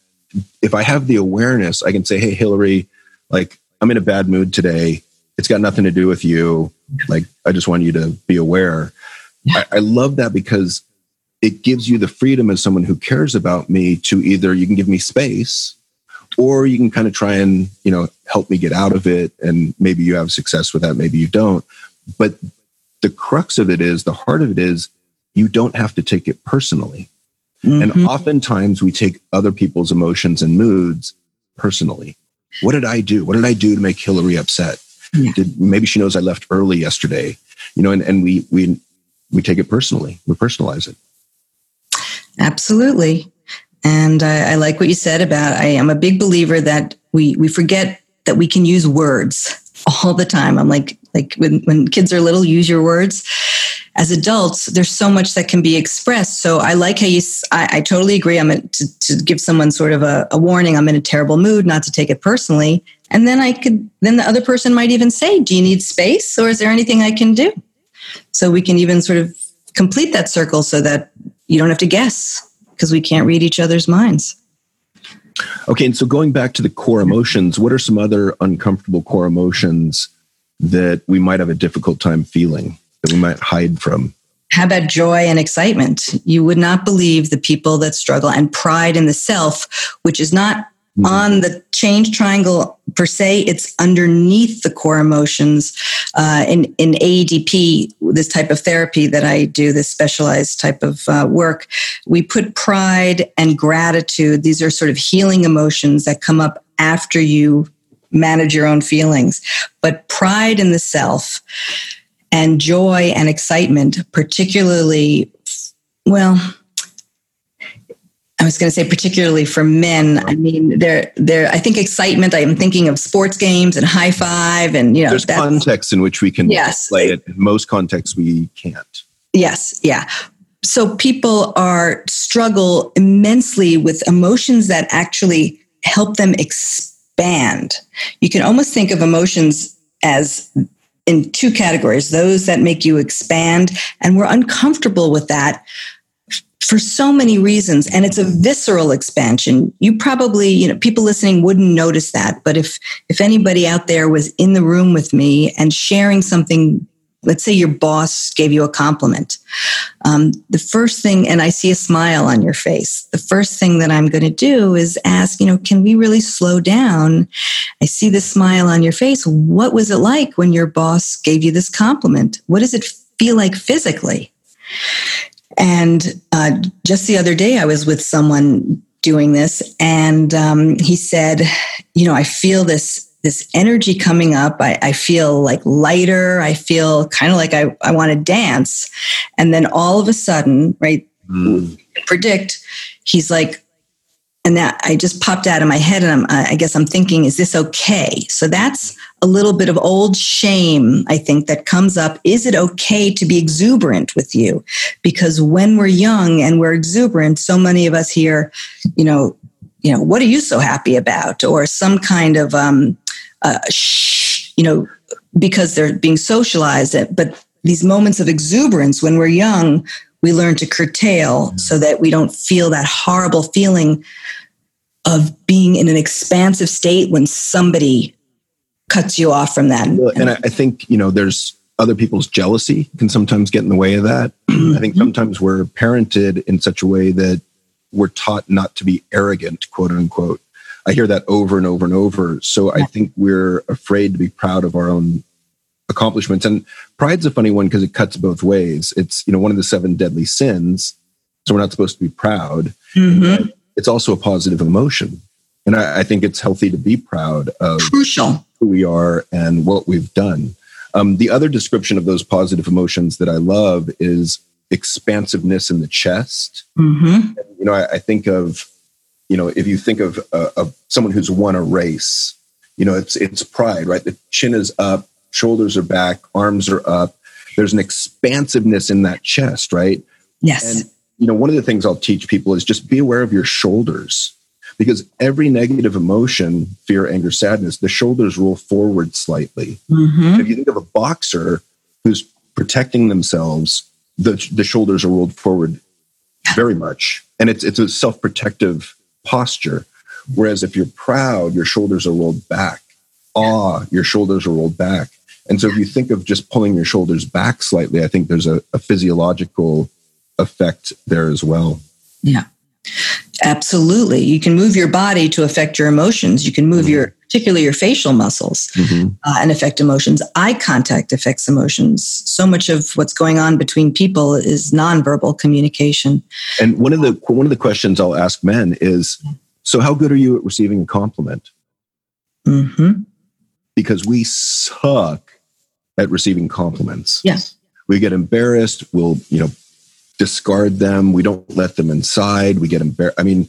if 0.61 0.73
I 0.73 0.83
have 0.83 1.07
the 1.07 1.17
awareness, 1.17 1.83
I 1.83 1.91
can 1.91 2.05
say, 2.05 2.19
Hey, 2.19 2.33
Hilary, 2.33 2.87
like 3.29 3.59
I'm 3.81 3.91
in 3.91 3.97
a 3.97 4.01
bad 4.01 4.29
mood 4.29 4.53
today. 4.53 5.01
It's 5.37 5.47
got 5.47 5.61
nothing 5.61 5.85
to 5.85 5.91
do 5.91 6.07
with 6.07 6.23
you. 6.23 6.71
Like, 7.07 7.23
I 7.45 7.51
just 7.51 7.67
want 7.67 7.83
you 7.83 7.91
to 7.93 8.09
be 8.27 8.35
aware. 8.35 8.91
Yeah. 9.43 9.63
I, 9.71 9.77
I 9.77 9.79
love 9.79 10.17
that 10.17 10.33
because 10.33 10.81
it 11.41 11.63
gives 11.63 11.89
you 11.89 11.97
the 11.97 12.07
freedom 12.07 12.49
as 12.49 12.61
someone 12.61 12.83
who 12.83 12.95
cares 12.95 13.33
about 13.35 13.69
me 13.69 13.95
to 13.97 14.21
either 14.21 14.53
you 14.53 14.67
can 14.67 14.75
give 14.75 14.87
me 14.87 14.99
space 14.99 15.75
or 16.37 16.65
you 16.65 16.77
can 16.77 16.91
kind 16.91 17.07
of 17.07 17.13
try 17.13 17.35
and, 17.35 17.69
you 17.83 17.91
know, 17.91 18.07
help 18.27 18.49
me 18.49 18.57
get 18.57 18.71
out 18.71 18.95
of 18.95 19.07
it. 19.07 19.33
And 19.39 19.73
maybe 19.79 20.03
you 20.03 20.15
have 20.15 20.31
success 20.31 20.73
with 20.73 20.81
that. 20.83 20.95
Maybe 20.95 21.17
you 21.17 21.27
don't. 21.27 21.65
But 22.17 22.35
the 23.01 23.09
crux 23.09 23.57
of 23.57 23.69
it 23.69 23.81
is 23.81 24.03
the 24.03 24.13
heart 24.13 24.41
of 24.41 24.51
it 24.51 24.59
is 24.59 24.89
you 25.33 25.47
don't 25.47 25.75
have 25.75 25.95
to 25.95 26.03
take 26.03 26.27
it 26.27 26.43
personally. 26.43 27.09
Mm-hmm. 27.63 27.81
And 27.81 28.07
oftentimes 28.07 28.81
we 28.81 28.91
take 28.91 29.19
other 29.33 29.51
people's 29.51 29.91
emotions 29.91 30.41
and 30.41 30.57
moods 30.57 31.13
personally. 31.57 32.15
What 32.61 32.73
did 32.73 32.85
I 32.85 33.01
do? 33.01 33.25
What 33.25 33.35
did 33.35 33.45
I 33.45 33.53
do 33.53 33.75
to 33.75 33.81
make 33.81 33.99
Hilary 33.99 34.35
upset? 34.35 34.81
Yeah. 35.13 35.31
Did, 35.35 35.59
maybe 35.59 35.85
she 35.85 35.99
knows 35.99 36.15
I 36.15 36.21
left 36.21 36.47
early 36.49 36.77
yesterday, 36.77 37.37
you 37.75 37.83
know, 37.83 37.91
and, 37.91 38.01
and 38.01 38.23
we, 38.23 38.45
we, 38.51 38.79
we 39.31 39.41
take 39.41 39.57
it 39.57 39.69
personally. 39.69 40.19
We 40.27 40.35
personalize 40.35 40.87
it. 40.87 40.95
Absolutely. 42.41 43.31
And 43.83 44.23
I, 44.23 44.53
I 44.53 44.55
like 44.55 44.79
what 44.79 44.89
you 44.89 44.95
said 44.95 45.21
about, 45.21 45.53
I 45.53 45.65
am 45.65 45.89
a 45.89 45.95
big 45.95 46.19
believer 46.19 46.59
that 46.59 46.95
we, 47.11 47.35
we 47.35 47.47
forget 47.47 48.01
that 48.25 48.35
we 48.35 48.47
can 48.47 48.65
use 48.65 48.87
words 48.87 49.83
all 50.03 50.13
the 50.13 50.25
time. 50.25 50.57
I'm 50.57 50.69
like, 50.69 50.97
like 51.13 51.35
when, 51.37 51.61
when 51.63 51.87
kids 51.87 52.11
are 52.11 52.19
little, 52.19 52.43
use 52.43 52.67
your 52.67 52.81
words. 52.83 53.27
As 53.95 54.09
adults, 54.09 54.67
there's 54.67 54.89
so 54.89 55.09
much 55.09 55.33
that 55.33 55.49
can 55.49 55.61
be 55.61 55.75
expressed. 55.75 56.41
So 56.41 56.59
I 56.59 56.73
like 56.73 56.99
how 56.99 57.07
you, 57.07 57.21
I, 57.51 57.67
I 57.73 57.81
totally 57.81 58.15
agree. 58.15 58.39
I'm 58.39 58.49
a, 58.49 58.61
to, 58.61 58.99
to 58.99 59.15
give 59.17 59.41
someone 59.41 59.69
sort 59.69 59.91
of 59.91 60.01
a, 60.01 60.27
a 60.31 60.37
warning. 60.37 60.77
I'm 60.77 60.87
in 60.87 60.95
a 60.95 61.01
terrible 61.01 61.37
mood, 61.37 61.65
not 61.65 61.83
to 61.83 61.91
take 61.91 62.09
it 62.09 62.21
personally. 62.21 62.83
And 63.09 63.27
then 63.27 63.39
I 63.39 63.51
could, 63.51 63.87
then 63.99 64.15
the 64.15 64.23
other 64.23 64.41
person 64.41 64.73
might 64.73 64.91
even 64.91 65.11
say, 65.11 65.41
Do 65.41 65.55
you 65.55 65.61
need 65.61 65.83
space 65.83 66.39
or 66.39 66.47
is 66.47 66.59
there 66.59 66.71
anything 66.71 67.01
I 67.01 67.11
can 67.11 67.35
do? 67.35 67.51
So 68.31 68.49
we 68.49 68.61
can 68.61 68.77
even 68.77 69.01
sort 69.01 69.19
of 69.19 69.35
complete 69.75 70.13
that 70.13 70.29
circle 70.29 70.63
so 70.63 70.79
that 70.81 71.11
you 71.51 71.59
don't 71.59 71.67
have 71.67 71.77
to 71.79 71.85
guess 71.85 72.49
because 72.69 72.93
we 72.93 73.01
can't 73.01 73.27
read 73.27 73.43
each 73.43 73.59
other's 73.59 73.85
minds. 73.85 74.37
Okay, 75.67 75.85
and 75.85 75.97
so 75.97 76.05
going 76.05 76.31
back 76.31 76.53
to 76.53 76.61
the 76.61 76.69
core 76.69 77.01
emotions, 77.01 77.59
what 77.59 77.73
are 77.73 77.79
some 77.79 77.97
other 77.97 78.33
uncomfortable 78.39 79.01
core 79.01 79.25
emotions 79.25 80.07
that 80.61 81.01
we 81.07 81.19
might 81.19 81.41
have 81.41 81.49
a 81.49 81.53
difficult 81.53 81.99
time 81.99 82.23
feeling 82.23 82.77
that 83.03 83.11
we 83.11 83.19
might 83.19 83.37
hide 83.39 83.81
from? 83.81 84.13
How 84.53 84.63
about 84.63 84.87
joy 84.87 85.17
and 85.17 85.39
excitement? 85.39 86.13
You 86.23 86.45
would 86.45 86.57
not 86.57 86.85
believe 86.85 87.29
the 87.29 87.37
people 87.37 87.77
that 87.79 87.95
struggle 87.95 88.29
and 88.29 88.49
pride 88.49 88.95
in 88.95 89.05
the 89.05 89.13
self, 89.13 89.97
which 90.03 90.21
is 90.21 90.31
not 90.31 90.67
mm-hmm. 90.97 91.05
on 91.05 91.41
the 91.41 91.63
change 91.71 92.15
triangle 92.15 92.79
per 92.95 93.05
se, 93.05 93.41
it's 93.41 93.73
underneath 93.79 94.61
the 94.61 94.71
core 94.71 94.99
emotions. 94.99 95.77
Uh, 96.15 96.45
in, 96.47 96.65
in 96.77 96.91
AEDP, 96.93 97.91
this 98.01 98.27
type 98.27 98.49
of 98.49 98.59
therapy 98.59 99.07
that 99.07 99.23
I 99.23 99.45
do, 99.45 99.71
this 99.71 99.89
specialized 99.89 100.59
type 100.59 100.83
of 100.83 101.07
uh, 101.07 101.27
work, 101.29 101.67
we 102.05 102.21
put 102.21 102.55
pride 102.55 103.31
and 103.37 103.57
gratitude. 103.57 104.43
These 104.43 104.61
are 104.61 104.69
sort 104.69 104.91
of 104.91 104.97
healing 104.97 105.43
emotions 105.43 106.05
that 106.05 106.21
come 106.21 106.41
up 106.41 106.63
after 106.79 107.19
you 107.19 107.67
manage 108.11 108.53
your 108.53 108.67
own 108.67 108.81
feelings. 108.81 109.41
But 109.81 110.07
pride 110.09 110.59
in 110.59 110.71
the 110.71 110.79
self 110.79 111.41
and 112.31 112.61
joy 112.61 113.13
and 113.15 113.29
excitement, 113.29 113.99
particularly, 114.11 115.31
well, 116.05 116.37
I 118.41 118.43
was 118.43 118.57
going 118.57 118.67
to 118.67 118.73
say, 118.73 118.89
particularly 118.89 119.45
for 119.45 119.63
men. 119.63 120.17
I 120.27 120.33
mean, 120.33 120.79
there, 120.79 121.13
there. 121.15 121.47
I 121.49 121.59
think 121.59 121.77
excitement. 121.77 122.33
I'm 122.33 122.55
thinking 122.55 122.87
of 122.89 122.97
sports 122.97 123.37
games 123.37 123.77
and 123.77 123.85
high 123.85 124.09
five, 124.09 124.73
and 124.73 124.97
you 124.97 125.03
know, 125.03 125.11
there's 125.11 125.25
contexts 125.25 125.93
in 125.93 126.01
which 126.01 126.23
we 126.23 126.31
can 126.31 126.49
yes. 126.49 126.89
play 126.89 127.09
it. 127.09 127.23
In 127.27 127.35
most 127.37 127.67
contexts, 127.67 128.17
we 128.17 128.47
can't. 128.55 129.03
Yes, 129.33 129.79
yeah. 129.83 130.09
So 130.63 130.95
people 130.95 131.53
are 131.55 132.03
struggle 132.09 132.91
immensely 132.95 133.77
with 133.77 134.01
emotions 134.07 134.67
that 134.69 134.87
actually 134.89 135.59
help 135.83 136.17
them 136.17 136.33
expand. 136.39 137.75
You 138.21 138.29
can 138.29 138.41
almost 138.41 138.73
think 138.73 138.89
of 138.89 139.03
emotions 139.03 139.77
as 140.03 140.49
in 141.05 141.31
two 141.31 141.51
categories: 141.51 142.09
those 142.09 142.47
that 142.47 142.59
make 142.59 142.85
you 142.85 142.97
expand, 142.97 143.69
and 144.01 144.17
we're 144.17 144.25
uncomfortable 144.25 145.11
with 145.11 145.27
that 145.27 145.63
for 146.61 146.79
so 146.79 147.11
many 147.11 147.37
reasons 147.37 147.87
and 147.93 148.05
it's 148.05 148.17
a 148.17 148.23
visceral 148.23 148.91
expansion. 148.91 149.73
You 149.79 149.97
probably 149.97 150.49
you 150.49 150.67
know 150.67 150.77
people 150.77 151.03
listening 151.03 151.43
wouldn't 151.43 151.67
notice 151.67 152.11
that 152.11 152.41
but 152.43 152.57
if 152.57 152.79
if 153.09 153.21
anybody 153.21 153.67
out 153.67 153.87
there 153.87 154.09
was 154.09 154.33
in 154.35 154.53
the 154.53 154.63
room 154.63 154.93
with 154.93 155.13
me 155.13 155.53
and 155.57 155.73
sharing 155.73 156.21
something 156.21 156.85
let's 157.23 157.43
say 157.43 157.51
your 157.51 157.67
boss 157.67 158.31
gave 158.33 158.51
you 158.51 158.63
a 158.63 158.69
compliment 158.69 159.37
um, 160.05 160.31
the 160.49 160.57
first 160.57 161.03
thing 161.03 161.27
and 161.27 161.41
i 161.41 161.49
see 161.49 161.69
a 161.69 161.75
smile 161.75 162.25
on 162.25 162.41
your 162.41 162.53
face 162.53 163.07
the 163.11 163.17
first 163.17 163.59
thing 163.59 163.77
that 163.77 163.91
i'm 163.91 164.07
going 164.07 164.23
to 164.23 164.29
do 164.29 164.73
is 164.75 164.97
ask 165.05 165.39
you 165.39 165.45
know 165.45 165.57
can 165.59 165.83
we 165.83 165.95
really 165.95 166.19
slow 166.19 166.59
down? 166.59 167.27
I 167.81 167.85
see 167.85 168.09
the 168.09 168.21
smile 168.21 168.67
on 168.67 168.83
your 168.83 168.91
face. 168.91 169.25
What 169.25 169.73
was 169.73 169.91
it 169.91 169.97
like 169.97 170.37
when 170.37 170.53
your 170.53 170.67
boss 170.67 171.15
gave 171.15 171.43
you 171.43 171.51
this 171.51 171.69
compliment? 171.69 172.41
What 172.47 172.59
does 172.59 172.73
it 172.73 172.85
feel 173.19 173.35
like 173.35 173.55
physically 173.55 174.31
and 175.57 176.21
uh, 176.31 176.51
just 176.85 177.07
the 177.07 177.17
other 177.17 177.35
day, 177.35 177.57
I 177.57 177.65
was 177.65 177.85
with 177.85 178.01
someone 178.01 178.81
doing 179.01 179.33
this, 179.33 179.75
and 179.79 180.33
um, 180.33 180.77
he 180.79 180.95
said, 180.95 181.41
"You 181.93 182.05
know, 182.05 182.13
I 182.13 182.23
feel 182.23 182.63
this." 182.63 183.07
This 183.23 183.47
energy 183.53 183.93
coming 183.93 184.33
up. 184.33 184.57
I, 184.59 184.79
I 184.81 184.93
feel 184.93 185.43
like 185.43 185.61
lighter. 185.63 186.41
I 186.41 186.55
feel 186.55 187.07
kind 187.09 187.31
of 187.31 187.37
like 187.37 187.53
I, 187.53 187.77
I 187.83 187.91
want 187.91 188.11
to 188.11 188.15
dance. 188.15 188.89
And 189.37 189.53
then 189.53 189.67
all 189.67 189.99
of 189.99 190.07
a 190.07 190.13
sudden, 190.13 190.75
right, 190.79 191.07
mm. 191.29 191.79
predict, 192.07 192.65
he's 193.03 193.29
like, 193.29 193.63
and 194.43 194.57
that 194.57 194.79
I 194.83 194.95
just 194.95 195.21
popped 195.21 195.45
out 195.45 195.61
of 195.61 195.67
my 195.67 195.77
head, 195.77 196.03
and 196.03 196.11
I'm, 196.11 196.25
I 196.29 196.55
guess 196.55 196.75
I'm 196.75 196.85
thinking, 196.85 197.25
is 197.25 197.37
this 197.37 197.55
okay? 197.55 198.21
So 198.27 198.47
that's 198.47 198.97
a 199.21 199.27
little 199.27 199.53
bit 199.53 199.69
of 199.69 199.77
old 199.77 200.17
shame, 200.17 201.03
I 201.07 201.19
think, 201.19 201.45
that 201.45 201.67
comes 201.67 201.95
up. 201.95 202.17
Is 202.23 202.47
it 202.47 202.55
okay 202.55 203.13
to 203.13 203.25
be 203.25 203.37
exuberant 203.37 204.15
with 204.15 204.33
you? 204.33 204.63
Because 205.03 205.39
when 205.39 205.77
we're 205.77 205.85
young 205.85 206.41
and 206.41 206.59
we're 206.59 206.73
exuberant, 206.73 207.37
so 207.37 207.57
many 207.57 207.85
of 207.85 207.93
us 207.93 208.09
hear, 208.09 208.51
you 208.95 209.05
know, 209.05 209.37
you 209.81 209.91
know, 209.91 210.01
what 210.01 210.21
are 210.21 210.25
you 210.25 210.41
so 210.41 210.57
happy 210.57 210.95
about? 210.95 211.43
Or 211.43 211.65
some 211.67 211.99
kind 211.99 212.35
of, 212.35 212.55
um, 212.55 212.97
uh, 213.43 213.59
shh, 213.69 214.51
you 214.57 214.63
know, 214.63 214.87
because 215.37 215.75
they're 215.75 215.93
being 215.93 216.17
socialized. 216.17 216.95
But 217.15 217.45
these 217.63 217.83
moments 217.83 218.19
of 218.19 218.27
exuberance 218.27 219.03
when 219.03 219.17
we're 219.17 219.27
young, 219.27 219.87
we 220.21 220.33
learn 220.33 220.55
to 220.55 220.65
curtail 220.65 221.57
so 221.57 221.79
that 221.79 221.99
we 221.99 222.09
don't 222.09 222.33
feel 222.33 222.69
that 222.69 222.85
horrible 222.85 223.43
feeling 223.43 224.03
of 225.05 225.45
being 225.47 225.75
in 225.75 225.87
an 225.87 225.97
expansive 225.97 226.69
state 226.69 227.09
when 227.09 227.25
somebody 227.25 228.15
cuts 228.89 229.17
you 229.17 229.31
off 229.31 229.55
from 229.55 229.69
that. 229.69 229.87
Well, 229.87 230.11
and 230.15 230.29
I 230.29 230.49
think, 230.49 230.89
you 230.89 230.97
know, 230.97 231.09
there's 231.09 231.55
other 231.79 231.95
people's 231.95 232.27
jealousy 232.27 232.89
can 232.97 233.09
sometimes 233.09 233.49
get 233.49 233.63
in 233.63 233.69
the 233.69 233.75
way 233.75 233.95
of 233.95 234.03
that. 234.03 234.31
I 234.49 234.77
think 234.79 234.93
mm-hmm. 234.93 234.97
sometimes 234.97 235.41
we're 235.41 235.63
parented 235.63 236.43
in 236.43 236.59
such 236.59 236.81
a 236.81 236.87
way 236.87 237.11
that 237.11 237.41
we're 237.91 238.09
taught 238.09 238.49
not 238.49 238.75
to 238.75 238.85
be 238.85 239.03
arrogant, 239.11 239.69
quote 239.71 239.91
unquote. 239.91 240.41
I 240.85 240.93
hear 240.93 241.07
that 241.07 241.23
over 241.27 241.57
and 241.57 241.67
over 241.67 241.85
and 241.85 241.93
over. 241.93 242.39
So 242.41 242.73
I 242.73 242.83
think 242.83 243.11
we're 243.15 243.63
afraid 243.67 244.13
to 244.13 244.19
be 244.19 244.29
proud 244.29 244.63
of 244.63 244.75
our 244.75 244.89
own 244.89 245.23
accomplishments. 245.91 246.45
And 246.45 246.65
pride's 246.97 247.25
a 247.25 247.31
funny 247.31 247.51
one 247.51 247.67
because 247.67 247.83
it 247.83 247.93
cuts 247.93 248.17
both 248.17 248.41
ways. 248.41 248.93
It's, 248.97 249.25
you 249.27 249.33
know, 249.33 249.39
one 249.39 249.51
of 249.51 249.57
the 249.57 249.63
seven 249.63 249.95
deadly 249.95 250.25
sins. 250.25 250.95
So 251.45 251.53
we're 251.53 251.61
not 251.61 251.71
supposed 251.71 251.97
to 251.99 252.03
be 252.03 252.09
proud. 252.09 252.73
Mm-hmm. 252.95 253.49
It's 253.75 253.87
also 253.87 254.13
a 254.13 254.17
positive 254.17 254.61
emotion. 254.61 255.21
And 255.65 255.75
I, 255.75 255.99
I, 255.99 256.03
think 256.03 256.23
it's 256.23 256.41
healthy 256.41 256.71
to 256.71 256.77
be 256.77 256.97
proud 256.97 257.49
of 257.59 257.79
crucial 257.81 258.45
who 258.59 258.67
we 258.67 258.83
are 258.83 259.25
and 259.31 259.65
what 259.65 259.87
we've 259.87 260.11
done. 260.15 260.55
Um, 260.95 261.17
the 261.17 261.29
other 261.29 261.47
description 261.47 261.97
of 261.99 262.05
those 262.05 262.23
positive 262.23 262.67
emotions 262.67 263.17
that 263.17 263.29
I 263.29 263.37
love 263.37 263.89
is 263.99 264.39
expansiveness 264.71 265.69
in 265.69 265.79
the 265.79 265.87
chest. 265.87 266.63
Mm-hmm. 266.77 267.37
And, 267.37 267.59
you 267.59 267.65
know, 267.65 267.73
I, 267.73 267.85
I, 267.93 267.99
think 267.99 268.25
of, 268.25 268.67
you 269.29 269.37
know, 269.37 269.49
if 269.49 269.67
you 269.67 269.77
think 269.77 269.99
of, 269.99 270.19
uh, 270.33 270.49
of 270.57 270.75
someone 270.87 271.13
who's 271.13 271.29
won 271.29 271.55
a 271.55 271.61
race, 271.61 272.35
you 272.77 272.85
know, 272.85 272.95
it's 272.95 273.15
it's 273.15 273.43
pride, 273.43 273.85
right? 273.85 274.03
The 274.03 274.17
chin 274.31 274.55
is 274.55 274.73
up, 274.79 275.07
shoulders 275.31 275.77
are 275.77 275.83
back, 275.83 276.19
arms 276.35 276.69
are 276.69 276.87
up. 276.87 277.15
There's 277.55 277.73
an 277.73 277.79
expansiveness 277.79 278.89
in 278.89 279.01
that 279.01 279.23
chest, 279.23 279.73
right? 279.73 280.01
Yes. 280.41 280.81
And 280.81 280.91
you 281.17 281.27
know, 281.27 281.33
one 281.33 281.49
of 281.49 281.55
the 281.55 281.61
things 281.61 281.85
I'll 281.85 281.95
teach 281.95 282.27
people 282.27 282.53
is 282.53 282.63
just 282.63 282.89
be 282.89 282.97
aware 282.97 283.21
of 283.21 283.33
your 283.33 283.43
shoulders 283.43 284.33
because 284.77 285.07
every 285.19 285.49
negative 285.49 285.95
emotion, 285.95 286.65
fear, 286.85 287.07
anger, 287.07 287.29
sadness, 287.29 287.77
the 287.77 287.89
shoulders 287.89 288.37
roll 288.37 288.55
forward 288.55 289.15
slightly. 289.15 289.77
Mm-hmm. 289.89 290.39
If 290.39 290.47
you 290.47 290.55
think 290.55 290.67
of 290.67 290.77
a 290.77 290.81
boxer 290.81 291.61
who's 292.03 292.23
protecting 292.55 293.09
themselves 293.09 293.91
the, 294.21 294.49
the 294.51 294.63
shoulders 294.63 295.03
are 295.03 295.09
rolled 295.09 295.33
forward 295.33 295.79
very 296.55 296.75
much. 296.75 297.25
And 297.39 297.49
it's, 297.49 297.63
it's 297.63 297.79
a 297.79 297.89
self 297.89 298.21
protective 298.21 298.95
posture. 299.25 299.85
Whereas 300.35 300.63
if 300.63 300.75
you're 300.75 300.85
proud, 300.85 301.53
your 301.53 301.65
shoulders 301.65 302.05
are 302.05 302.11
rolled 302.11 302.47
back. 302.47 302.81
Awe, 303.33 303.85
your 303.89 304.03
shoulders 304.03 304.45
are 304.45 304.51
rolled 304.51 304.77
back. 304.77 305.09
And 305.51 305.59
so 305.59 305.67
if 305.67 305.75
you 305.75 305.83
think 305.83 306.11
of 306.11 306.23
just 306.23 306.49
pulling 306.49 306.75
your 306.75 306.85
shoulders 306.85 307.25
back 307.25 307.61
slightly, 307.61 308.01
I 308.01 308.07
think 308.07 308.29
there's 308.29 308.47
a, 308.47 308.63
a 308.71 308.79
physiological 308.79 309.89
effect 310.37 310.93
there 311.05 311.29
as 311.29 311.43
well. 311.43 311.81
Yeah. 312.23 312.45
Absolutely. 313.43 314.23
You 314.23 314.39
can 314.39 314.55
move 314.55 314.77
your 314.77 314.87
body 314.87 315.27
to 315.27 315.43
affect 315.43 315.77
your 315.77 315.89
emotions. 315.89 316.45
You 316.45 316.53
can 316.53 316.67
move 316.67 316.85
mm-hmm. 316.85 316.93
your, 316.93 317.15
particularly 317.23 317.63
your 317.63 317.73
facial 317.73 318.13
muscles, 318.13 318.69
mm-hmm. 318.75 319.09
uh, 319.25 319.39
and 319.39 319.51
affect 319.51 319.81
emotions. 319.81 320.21
Eye 320.37 320.53
contact 320.53 321.11
affects 321.11 321.49
emotions. 321.49 322.23
So 322.25 322.47
much 322.47 322.69
of 322.69 322.91
what's 322.95 323.11
going 323.11 323.37
on 323.37 323.57
between 323.57 323.93
people 323.93 324.35
is 324.35 324.71
nonverbal 324.71 325.37
communication. 325.37 326.23
And 326.61 326.79
one 326.79 326.93
of 326.93 327.01
the 327.01 327.11
one 327.27 327.45
of 327.45 327.49
the 327.49 327.57
questions 327.57 327.99
I'll 327.99 328.15
ask 328.15 328.41
men 328.41 328.77
is, 328.79 329.21
so 329.63 329.81
how 329.81 329.93
good 329.95 330.13
are 330.13 330.15
you 330.15 330.37
at 330.37 330.45
receiving 330.45 330.83
a 330.83 330.85
compliment? 330.85 331.51
Mm-hmm. 332.47 333.01
Because 333.75 334.05
we 334.05 334.23
suck 334.23 335.40
at 336.01 336.09
receiving 336.09 336.47
compliments. 336.47 337.21
Yes. 337.23 337.55
We 337.87 337.99
get 337.99 338.13
embarrassed. 338.13 338.83
We'll, 338.93 339.17
you 339.29 339.39
know, 339.39 339.49
discard 340.17 340.79
them. 340.79 341.13
We 341.13 341.23
don't 341.23 341.49
let 341.55 341.75
them 341.75 341.89
inside. 341.89 342.59
We 342.59 342.67
get 342.67 342.81
embarrassed. 342.81 343.19
I 343.19 343.23
mean, 343.23 343.47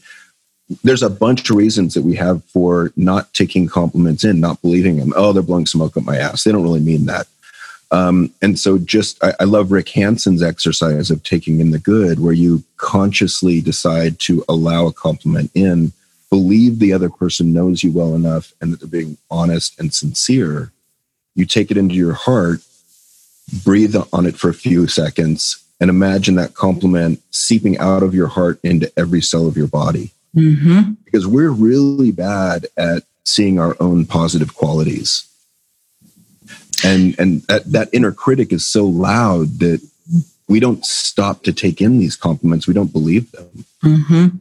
there's 0.83 1.03
a 1.03 1.11
bunch 1.11 1.51
of 1.51 1.57
reasons 1.57 1.95
that 1.95 2.03
we 2.03 2.15
have 2.17 2.43
for 2.45 2.93
not 2.97 3.33
taking 3.35 3.67
compliments 3.67 4.25
in, 4.25 4.41
not 4.41 4.63
believing 4.63 4.97
them. 4.97 5.13
Oh, 5.17 5.33
they're 5.33 5.43
blowing 5.43 5.67
smoke 5.67 5.97
up 5.97 6.05
my 6.05 6.17
ass. 6.17 6.45
They 6.45 6.53
don't 6.53 6.63
really 6.63 6.81
mean 6.81 7.07
that. 7.07 7.27
Um, 7.91 8.33
and 8.41 8.59
so, 8.59 8.79
just 8.79 9.23
I, 9.23 9.35
I 9.41 9.45
love 9.45 9.71
Rick 9.71 9.91
Hanson's 9.91 10.43
exercise 10.43 11.11
of 11.11 11.23
taking 11.23 11.61
in 11.61 11.73
the 11.73 11.79
good, 11.79 12.21
where 12.21 12.33
you 12.33 12.65
consciously 12.79 13.61
decide 13.61 14.19
to 14.21 14.43
allow 14.49 14.87
a 14.87 14.93
compliment 14.93 15.51
in, 15.55 15.93
believe 16.31 16.79
the 16.79 16.95
other 16.95 17.11
person 17.11 17.53
knows 17.53 17.85
you 17.85 17.93
well 17.93 18.15
enough 18.15 18.55
and 18.63 18.73
that 18.73 18.81
they're 18.81 18.89
being 18.89 19.19
honest 19.31 19.79
and 19.79 19.93
sincere. 19.93 20.73
You 21.35 21.47
take 21.47 21.71
it 21.71 21.77
into 21.77 21.95
your 21.95 22.13
heart, 22.13 22.61
breathe 23.65 23.97
on 24.13 24.27
it 24.27 24.37
for 24.37 24.49
a 24.49 24.55
few 24.55 24.87
seconds, 24.87 25.63
and 25.81 25.91
imagine 25.91 26.37
that 26.37 26.55
compliment 26.55 27.23
seeping 27.31 27.79
out 27.79 28.03
of 28.03 28.15
your 28.15 28.29
heart 28.29 28.61
into 28.63 28.93
every 28.97 29.21
cell 29.21 29.47
of 29.47 29.57
your 29.57 29.67
body. 29.67 30.13
Mm-hmm. 30.37 30.93
Because 31.05 31.27
we're 31.27 31.51
really 31.51 32.13
bad 32.13 32.67
at 32.77 33.03
seeing 33.25 33.59
our 33.59 33.77
own 33.81 34.07
positive 34.07 34.55
qualities. 34.55 35.29
And, 36.85 37.19
and 37.19 37.43
that, 37.43 37.71
that 37.73 37.89
inner 37.93 38.13
critic 38.13 38.53
is 38.53 38.67
so 38.67 38.85
loud 38.85 39.59
that 39.61 39.81
we 40.49 40.61
don't 40.61 40.85
stop 40.85 41.43
to 41.45 41.53
take 41.53 41.81
in 41.81 41.99
these 41.99 42.17
compliments. 42.17 42.67
We 42.67 42.75
don't 42.75 42.93
believe 42.93 43.31
them. 43.33 43.65
Mm-hmm. 43.83 44.37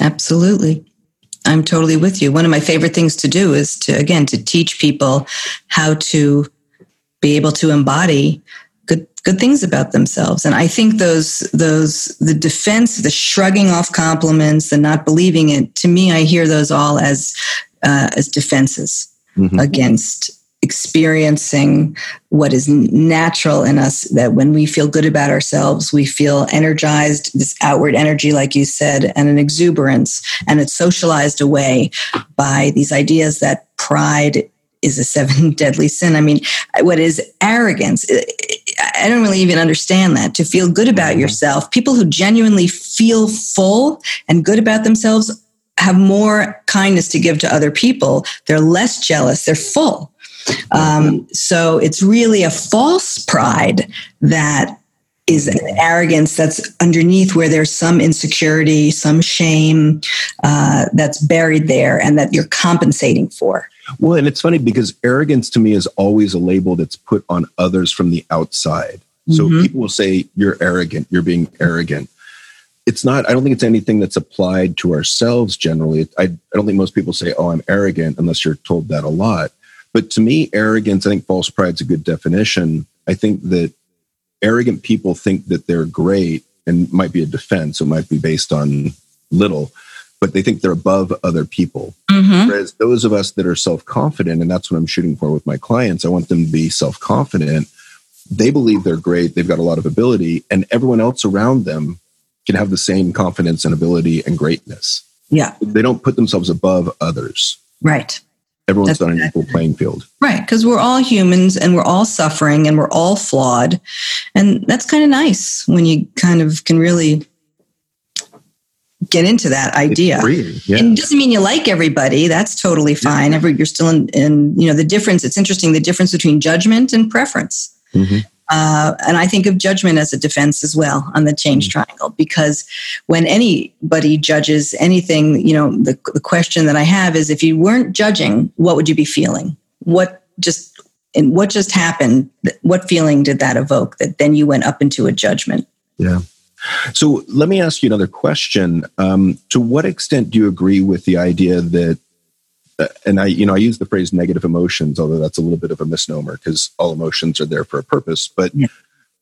Absolutely. 0.00 0.84
I'm 1.46 1.64
totally 1.64 1.96
with 1.96 2.20
you. 2.20 2.32
One 2.32 2.44
of 2.44 2.50
my 2.50 2.60
favorite 2.60 2.94
things 2.94 3.16
to 3.16 3.28
do 3.28 3.54
is 3.54 3.78
to, 3.80 3.92
again, 3.92 4.26
to 4.26 4.42
teach 4.42 4.78
people 4.78 5.26
how 5.68 5.94
to 5.94 6.46
be 7.20 7.36
able 7.36 7.52
to 7.52 7.70
embody 7.70 8.42
good 8.86 9.06
good 9.24 9.40
things 9.40 9.64
about 9.64 9.90
themselves 9.90 10.44
and 10.44 10.54
i 10.54 10.68
think 10.68 10.98
those 10.98 11.40
those 11.52 12.16
the 12.18 12.34
defense 12.34 12.98
the 12.98 13.10
shrugging 13.10 13.68
off 13.68 13.90
compliments 13.90 14.70
the 14.70 14.76
not 14.76 15.04
believing 15.04 15.48
it 15.48 15.74
to 15.74 15.88
me 15.88 16.12
i 16.12 16.20
hear 16.20 16.46
those 16.46 16.70
all 16.70 16.98
as 16.98 17.34
uh, 17.82 18.08
as 18.16 18.28
defenses 18.28 19.12
mm-hmm. 19.36 19.58
against 19.58 20.30
experiencing 20.62 21.96
what 22.30 22.52
is 22.52 22.66
natural 22.68 23.62
in 23.62 23.78
us 23.78 24.02
that 24.10 24.32
when 24.32 24.52
we 24.52 24.66
feel 24.66 24.88
good 24.88 25.04
about 25.04 25.30
ourselves 25.30 25.92
we 25.92 26.04
feel 26.04 26.46
energized 26.50 27.30
this 27.38 27.54
outward 27.62 27.94
energy 27.94 28.32
like 28.32 28.54
you 28.54 28.64
said 28.64 29.12
and 29.14 29.28
an 29.28 29.38
exuberance 29.38 30.22
and 30.48 30.58
it's 30.58 30.72
socialized 30.72 31.40
away 31.40 31.90
by 32.36 32.72
these 32.74 32.90
ideas 32.90 33.38
that 33.38 33.68
pride 33.76 34.48
is 34.82 34.98
a 34.98 35.04
seven 35.04 35.50
deadly 35.62 35.88
sin 35.88 36.16
i 36.16 36.20
mean 36.20 36.40
what 36.80 36.98
is 36.98 37.22
arrogance 37.42 38.04
I 38.96 39.08
don't 39.08 39.22
really 39.22 39.40
even 39.40 39.58
understand 39.58 40.16
that. 40.16 40.34
To 40.34 40.44
feel 40.44 40.70
good 40.70 40.88
about 40.88 41.12
mm-hmm. 41.12 41.20
yourself, 41.20 41.70
people 41.70 41.94
who 41.94 42.04
genuinely 42.04 42.66
feel 42.66 43.28
full 43.28 44.02
and 44.28 44.44
good 44.44 44.58
about 44.58 44.84
themselves 44.84 45.42
have 45.78 45.96
more 45.96 46.60
kindness 46.66 47.08
to 47.08 47.20
give 47.20 47.38
to 47.38 47.54
other 47.54 47.70
people. 47.70 48.24
They're 48.46 48.60
less 48.60 49.06
jealous. 49.06 49.44
They're 49.44 49.54
full. 49.54 50.12
Um, 50.70 51.26
so 51.32 51.78
it's 51.78 52.02
really 52.02 52.42
a 52.42 52.50
false 52.50 53.18
pride 53.18 53.90
that 54.20 54.78
is 55.26 55.48
an 55.48 55.58
arrogance 55.78 56.36
that's 56.36 56.72
underneath 56.80 57.34
where 57.34 57.48
there's 57.48 57.72
some 57.72 58.00
insecurity, 58.00 58.92
some 58.92 59.20
shame 59.20 60.00
uh, 60.44 60.86
that's 60.92 61.20
buried 61.20 61.66
there 61.66 62.00
and 62.00 62.16
that 62.16 62.32
you're 62.32 62.46
compensating 62.46 63.28
for. 63.28 63.68
Well, 63.98 64.16
and 64.16 64.26
it's 64.26 64.40
funny 64.40 64.58
because 64.58 64.94
arrogance 65.02 65.50
to 65.50 65.58
me 65.58 65.72
is 65.72 65.86
always 65.96 66.32
a 66.34 66.38
label 66.38 66.76
that's 66.76 66.96
put 66.96 67.24
on 67.28 67.46
others 67.58 67.90
from 67.90 68.10
the 68.10 68.24
outside. 68.30 69.00
So 69.30 69.44
mm-hmm. 69.44 69.62
people 69.62 69.80
will 69.80 69.88
say, 69.88 70.26
you're 70.36 70.56
arrogant, 70.60 71.08
you're 71.10 71.22
being 71.22 71.48
arrogant. 71.58 72.08
It's 72.86 73.04
not, 73.04 73.28
I 73.28 73.32
don't 73.32 73.42
think 73.42 73.54
it's 73.54 73.64
anything 73.64 73.98
that's 73.98 74.16
applied 74.16 74.76
to 74.78 74.94
ourselves 74.94 75.56
generally. 75.56 76.08
I, 76.16 76.22
I 76.22 76.36
don't 76.54 76.66
think 76.66 76.78
most 76.78 76.94
people 76.94 77.12
say, 77.12 77.34
oh, 77.36 77.50
I'm 77.50 77.62
arrogant 77.66 78.18
unless 78.18 78.44
you're 78.44 78.54
told 78.54 78.86
that 78.88 79.02
a 79.02 79.08
lot. 79.08 79.50
But 79.96 80.10
to 80.10 80.20
me, 80.20 80.50
arrogance, 80.52 81.06
I 81.06 81.08
think 81.08 81.24
false 81.24 81.48
pride 81.48 81.72
is 81.76 81.80
a 81.80 81.84
good 81.84 82.04
definition. 82.04 82.84
I 83.08 83.14
think 83.14 83.40
that 83.44 83.72
arrogant 84.42 84.82
people 84.82 85.14
think 85.14 85.46
that 85.46 85.66
they're 85.66 85.86
great 85.86 86.44
and 86.66 86.92
might 86.92 87.12
be 87.12 87.22
a 87.22 87.26
defense. 87.26 87.78
So 87.78 87.86
it 87.86 87.88
might 87.88 88.06
be 88.06 88.18
based 88.18 88.52
on 88.52 88.92
little 89.30 89.72
but 90.20 90.32
they 90.32 90.42
think 90.42 90.60
they're 90.60 90.72
above 90.72 91.12
other 91.22 91.44
people. 91.44 91.94
Mm-hmm. 92.10 92.48
Whereas 92.48 92.74
those 92.74 93.04
of 93.04 93.12
us 93.12 93.30
that 93.32 93.46
are 93.46 93.56
self 93.56 93.84
confident, 93.86 94.42
and 94.42 94.50
that's 94.50 94.70
what 94.70 94.76
I'm 94.76 94.86
shooting 94.86 95.16
for 95.16 95.30
with 95.30 95.46
my 95.46 95.56
clients, 95.56 96.04
I 96.04 96.08
want 96.08 96.28
them 96.28 96.44
to 96.44 96.52
be 96.52 96.68
self 96.68 96.98
confident. 97.00 97.68
they 98.30 98.50
believe 98.50 98.82
they're 98.82 98.96
great, 98.96 99.34
they've 99.34 99.48
got 99.48 99.58
a 99.58 99.62
lot 99.70 99.78
of 99.78 99.86
ability, 99.86 100.44
and 100.50 100.66
everyone 100.70 101.00
else 101.00 101.24
around 101.24 101.64
them 101.64 102.00
can 102.44 102.56
have 102.56 102.70
the 102.70 102.76
same 102.76 103.12
confidence 103.12 103.64
and 103.64 103.72
ability 103.72 104.24
and 104.26 104.36
greatness. 104.36 105.02
Yeah. 105.30 105.54
They 105.60 105.82
don't 105.82 106.02
put 106.02 106.16
themselves 106.16 106.50
above 106.50 106.94
others. 107.00 107.58
Right. 107.82 108.20
Everyone's 108.68 108.98
That's 108.98 109.02
on 109.02 109.12
an 109.12 109.26
equal 109.26 109.44
playing 109.44 109.76
field. 109.76 110.08
Right. 110.20 110.40
Because 110.40 110.66
we're 110.66 110.80
all 110.80 110.98
humans 110.98 111.56
and 111.56 111.76
we're 111.76 111.84
all 111.84 112.04
suffering 112.04 112.66
and 112.66 112.76
we're 112.76 112.90
all 112.90 113.14
flawed. 113.14 113.80
And 114.34 114.66
that's 114.66 114.84
kind 114.84 115.04
of 115.04 115.10
nice 115.10 115.66
when 115.68 115.86
you 115.86 116.06
kind 116.16 116.42
of 116.42 116.64
can 116.64 116.78
really 116.78 117.24
get 119.08 119.24
into 119.24 119.48
that 119.50 119.74
idea. 119.74 120.20
Yeah. 120.66 120.78
And 120.78 120.98
it 120.98 121.00
doesn't 121.00 121.16
mean 121.16 121.30
you 121.30 121.38
like 121.38 121.68
everybody. 121.68 122.26
That's 122.26 122.60
totally 122.60 122.96
fine. 122.96 123.34
Every 123.34 123.52
you're 123.52 123.66
still 123.66 123.88
in, 123.88 124.08
in, 124.08 124.58
you 124.58 124.66
know, 124.66 124.74
the 124.74 124.84
difference. 124.84 125.22
It's 125.22 125.36
interesting 125.36 125.72
the 125.72 125.80
difference 125.80 126.10
between 126.10 126.40
judgment 126.40 126.92
and 126.92 127.08
preference. 127.08 127.72
Mm-hmm. 127.94 128.26
Uh, 128.48 128.94
and 129.06 129.16
I 129.16 129.26
think 129.26 129.46
of 129.46 129.58
judgment 129.58 129.98
as 129.98 130.12
a 130.12 130.18
defense 130.18 130.62
as 130.62 130.76
well 130.76 131.10
on 131.14 131.24
the 131.24 131.34
change 131.34 131.68
mm-hmm. 131.68 131.82
triangle 131.82 132.10
because 132.10 132.68
when 133.06 133.26
anybody 133.26 134.16
judges 134.16 134.74
anything, 134.78 135.46
you 135.46 135.52
know, 135.52 135.70
the, 135.76 135.98
the 136.14 136.20
question 136.20 136.66
that 136.66 136.76
I 136.76 136.82
have 136.82 137.16
is 137.16 137.30
if 137.30 137.42
you 137.42 137.58
weren't 137.58 137.94
judging, 137.94 138.52
what 138.56 138.76
would 138.76 138.88
you 138.88 138.94
be 138.94 139.04
feeling? 139.04 139.56
What 139.80 140.22
just 140.38 140.80
and 141.14 141.32
what 141.32 141.50
just 141.50 141.72
happened? 141.72 142.30
What 142.62 142.88
feeling 142.88 143.22
did 143.22 143.38
that 143.40 143.56
evoke 143.56 143.96
that 143.98 144.18
then 144.18 144.34
you 144.34 144.46
went 144.46 144.64
up 144.64 144.82
into 144.82 145.06
a 145.06 145.12
judgment? 145.12 145.66
Yeah. 145.96 146.20
So 146.92 147.24
let 147.28 147.48
me 147.48 147.60
ask 147.60 147.82
you 147.82 147.88
another 147.88 148.06
question. 148.06 148.84
Um, 148.98 149.38
to 149.50 149.60
what 149.60 149.84
extent 149.84 150.30
do 150.30 150.38
you 150.38 150.48
agree 150.48 150.80
with 150.80 151.04
the 151.04 151.16
idea 151.16 151.60
that, 151.60 151.98
and 153.04 153.20
I, 153.20 153.26
you 153.26 153.46
know, 153.46 153.54
I 153.54 153.58
use 153.58 153.78
the 153.78 153.86
phrase 153.86 154.12
negative 154.12 154.44
emotions, 154.44 155.00
although 155.00 155.18
that's 155.18 155.38
a 155.38 155.42
little 155.42 155.58
bit 155.58 155.70
of 155.70 155.80
a 155.80 155.86
misnomer 155.86 156.36
because 156.36 156.70
all 156.78 156.92
emotions 156.92 157.40
are 157.40 157.46
there 157.46 157.64
for 157.64 157.78
a 157.78 157.84
purpose, 157.84 158.28
but, 158.28 158.54
yeah. 158.54 158.66